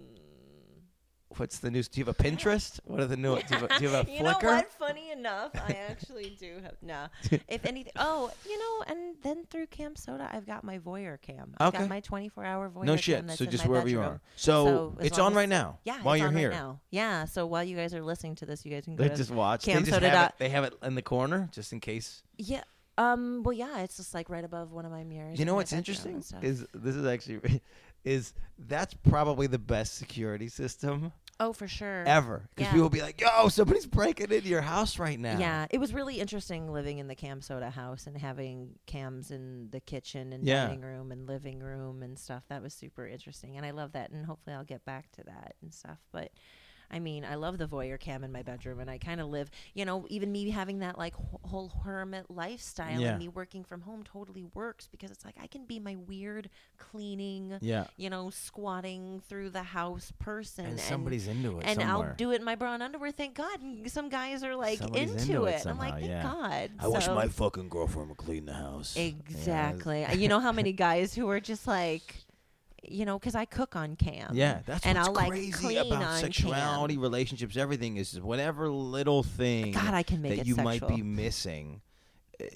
[1.40, 1.88] What's the news?
[1.88, 2.80] Do you have a Pinterest?
[2.84, 3.34] What are the new?
[3.36, 4.70] Do you have a, do you have a you know what?
[4.74, 6.74] Funny enough, I actually do have.
[6.82, 7.06] no.
[7.48, 7.94] if anything.
[7.96, 11.54] Oh, you know, and then through CamSoda, I've got my voyeur cam.
[11.56, 11.78] I've Okay.
[11.78, 12.98] got my 24-hour voyeur No cam.
[12.98, 13.26] shit.
[13.26, 14.20] That's So just wherever you are.
[14.36, 15.78] So, So it's on as- right now.
[15.84, 16.80] Yeah, While you're on right here, now.
[16.90, 17.24] Yeah.
[17.24, 19.64] So while you guys are listening to this, you guys can go they just watch.
[19.64, 20.34] They Cam just Soda have it.
[20.38, 22.22] They have it in the corner just in case.
[22.36, 22.64] yeah.
[22.98, 23.42] Um.
[23.44, 23.78] Well, yeah.
[23.78, 25.38] It's just like right above one of my mirrors.
[25.38, 27.62] You know what's interesting is this is actually
[28.04, 32.04] is that's probably the best security system oh, for sure.
[32.06, 32.72] ever because Yeah.
[32.72, 35.92] people will be like, "Yo, somebody's breaking into your house right now." Yeah, it was
[35.92, 40.66] really interesting living in the CamSoda house and having cams in the kitchen and Yeah.
[40.66, 42.44] dining room and living room and stuff.
[42.48, 44.10] That was super interesting, and I love that.
[44.10, 45.98] And hopefully, I'll get back to that and stuff.
[46.12, 46.30] But
[46.90, 49.50] I mean, I love the voyeur cam in my bedroom, and I kind of live,
[49.74, 53.10] you know, even me having that like wh- whole hermit lifestyle Yeah.
[53.10, 56.50] and me working from home totally works because it's like I can be my weird
[56.78, 57.84] cleaning, Yeah.
[57.96, 62.08] you know, squatting through the house person, And somebody's into it and somewhere.
[62.10, 63.12] I'll do it in my bra and underwear.
[63.12, 63.60] Thank God.
[63.60, 65.66] And some guys are like Somebody's into, into it it.
[65.66, 66.22] I'm like, thank yeah.
[66.22, 66.70] God.
[66.80, 68.96] I wish my fucking girlfriend would clean the house.
[68.96, 70.06] Yeah, exactly.
[70.16, 72.16] you know how many guys who are just like,
[72.82, 74.34] you know, because I cook on cam.
[74.34, 77.02] Yeah, that's and what's I'll like crazy clean about sexuality, Cam.
[77.02, 80.64] relationships, everything is whatever little thing God, I can make that you sexual.
[80.64, 81.80] might be missing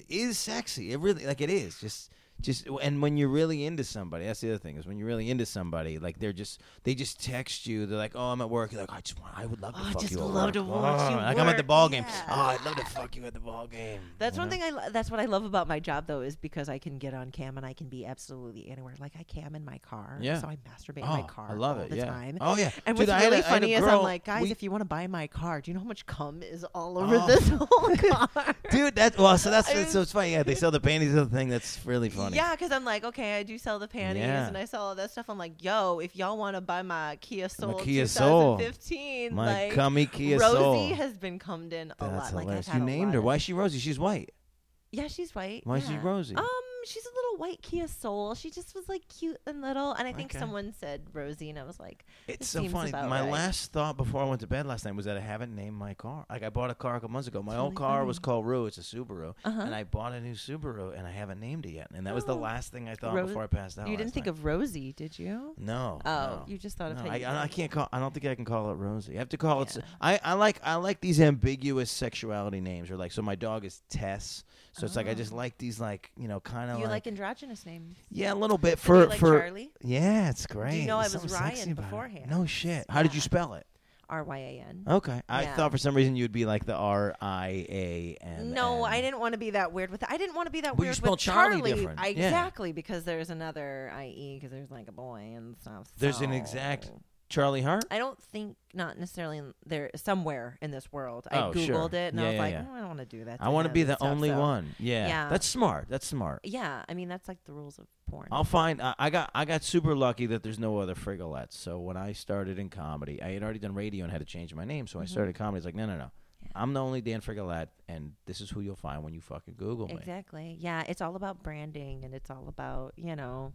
[0.09, 0.91] is sexy.
[0.91, 1.79] It really like it is.
[1.79, 2.11] Just
[2.41, 5.29] just and when you're really into somebody, that's the other thing is when you're really
[5.31, 7.85] into somebody, like they're just they just text you.
[7.85, 9.79] They're like, "Oh, I'm at work." You're like, "I just want, I would love to
[9.79, 11.57] Oh, I fuck just you." love work." to watch oh, you Oh, Like I'm at
[11.57, 12.03] the ball game.
[12.07, 12.23] yeah.
[12.29, 13.99] Oh, I'd love to fuck you at the ball game.
[14.19, 14.55] That's you one know?
[14.57, 14.69] thing I.
[14.69, 17.31] Lo- that's what I love about my job, though, is because I can get on
[17.31, 18.93] cam and I can be absolutely anywhere.
[18.99, 20.39] Like I cam in my car, Yeah.
[20.41, 21.89] so I masturbate Oh, in my oh, car I love all it.
[21.89, 22.05] the yeah.
[22.05, 22.37] time.
[22.41, 22.71] Oh yeah.
[22.85, 24.81] And Dude, what's I really a funny is I'm like, guys, we- if you want
[24.81, 27.03] to buy my car, do you know how much cum is all Oh.
[27.03, 28.55] over this whole car?
[28.71, 29.37] Dude, that's well.
[29.37, 30.31] So that's I so it's funny.
[30.33, 31.13] Yeah, they sell the panties.
[31.13, 32.24] The thing that's really funny.
[32.33, 34.47] Yeah, because I'm like, okay, I do sell the panties Yeah.
[34.47, 35.29] and I sell all that stuff.
[35.29, 38.57] I'm like, yo, if y'all want to buy my Kia Soul Kia Soul.
[38.57, 40.93] 2015, My like cummy Kia Rosie Soul.
[40.95, 42.45] has been cummed in a That's lot.
[42.45, 42.67] Like I've hilarious.
[42.73, 43.21] you named her.
[43.21, 43.79] Why is she Rosie?
[43.79, 44.31] She's white.
[44.91, 45.61] Yeah, she's white.
[45.65, 45.97] Why is she.
[45.97, 46.35] Rosie?
[46.35, 46.45] Um,
[46.85, 48.35] she's a little white Kia Soul.
[48.35, 50.39] She just was like cute and little, and I think Okay.
[50.39, 52.89] someone said Rosie, and I was like, It's It so seems funny.
[52.89, 53.31] about My right.
[53.31, 55.93] last thought before I went to bed last night was that I haven't named my
[55.93, 56.25] car.
[56.29, 57.41] Like I bought a car a couple months ago.
[57.41, 58.65] My It's old really car was called Rue.
[58.67, 59.61] It's a Subaru, uh huh.
[59.61, 61.87] and I bought a new Subaru, and I haven't named it yet.
[61.93, 62.39] And that was the Oh.
[62.39, 63.87] last thing I thought Ro- before I passed out.
[63.87, 64.31] you didn't last think night.
[64.31, 65.53] of Rosie, did you?
[65.57, 66.01] no.
[66.05, 66.43] Oh, no.
[66.47, 67.89] you just thought of No, I, I, I can't call.
[67.91, 69.15] I don't think I can call it Rosie.
[69.15, 69.69] I have to call it.
[69.69, 69.83] s- Yeah.
[70.01, 72.89] I, I like I like these ambiguous sexuality names.
[72.91, 74.43] Or like, so my dog is Tess.
[74.77, 75.37] So it's like I just Oh.
[75.37, 77.95] like these like you know kind of You like, like androgynous names.
[78.11, 79.71] yeah a little bit So do you for like for Charley?
[79.81, 80.71] yeah it's great.
[80.71, 82.29] Do you know I was Ryan beforehand?
[82.29, 82.85] No shit.
[82.89, 83.65] How did you spell it?
[84.07, 84.83] R Y A N.
[84.87, 85.19] Okay.
[85.27, 85.55] I Yeah.
[85.55, 88.51] thought for some reason you'd be like the R I A N.
[88.53, 90.03] No, I didn't want to be that weird with.
[90.07, 91.99] I didn't want to be that Well, you weird spell with Charley different.
[91.99, 92.25] I, Yeah.
[92.27, 95.87] Exactly because there's another I E because there's like a boy and stuff.
[95.97, 96.91] There's an so- exact
[97.35, 97.85] Charley Hart?
[97.91, 101.27] I don't think not necessarily in there somewhere in this world.
[101.29, 101.85] I Oh, googled sure.
[101.87, 102.65] it and Yeah, I was yeah, like, yeah.
[102.69, 103.37] "Oh, I don't want to do that.
[103.41, 104.75] I want to him be and the stuff," only so- one.
[104.79, 105.07] Yeah.
[105.07, 105.29] Yeah.
[105.29, 105.87] That's smart.
[105.89, 106.39] That's smart.
[106.43, 108.29] Yeah, I mean that's like the rules of porn.
[108.31, 108.81] I'll find.
[108.81, 109.29] I, I got.
[109.35, 111.53] I got super lucky that there's no other Frigolettes.
[111.53, 114.53] So when I started in comedy, I had already done radio and had to change
[114.55, 114.87] my name.
[114.87, 115.11] So when I Mhm.
[115.11, 115.57] started comedy.
[115.57, 116.11] It's like, no, no, no.
[116.41, 116.49] Yeah.
[116.55, 119.87] I'm the only Dan Frigolette, and this is who you'll find when you fucking Google
[119.87, 119.95] me.
[119.95, 120.57] Exactly.
[120.59, 123.51] Yeah, it's all about branding and it's all about you know.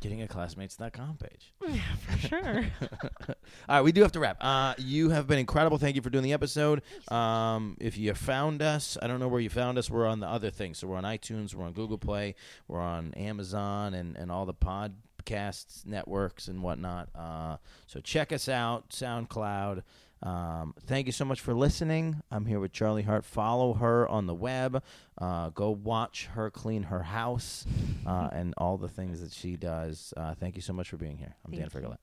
[0.00, 1.52] Getting a classmates.com page.
[1.68, 2.64] Yeah, for sure.
[3.28, 4.38] All right, we do have to wrap.
[4.40, 5.76] Uh, you have been incredible.
[5.76, 6.80] Thank you for doing the episode.
[7.08, 9.90] Um, if you found us, I don't know where you found us.
[9.90, 10.78] We're on the other things.
[10.78, 12.34] So we're on iTunes, we're on Google Play,
[12.66, 17.10] we're on Amazon, and, and all the podcasts networks and whatnot.
[17.14, 19.82] Uh, so check us out, SoundCloud.
[20.22, 22.20] Um, thank you so much for listening.
[22.30, 23.24] I'm here with Charley Hart.
[23.24, 24.82] Follow her on the web.
[25.18, 27.66] Uh, go watch her clean her house
[28.06, 30.12] uh, and all the things that she does.
[30.16, 31.36] Uh, thank you so much for being here.
[31.44, 31.70] I'm Dan Thank you.
[31.70, 32.00] Frigolette.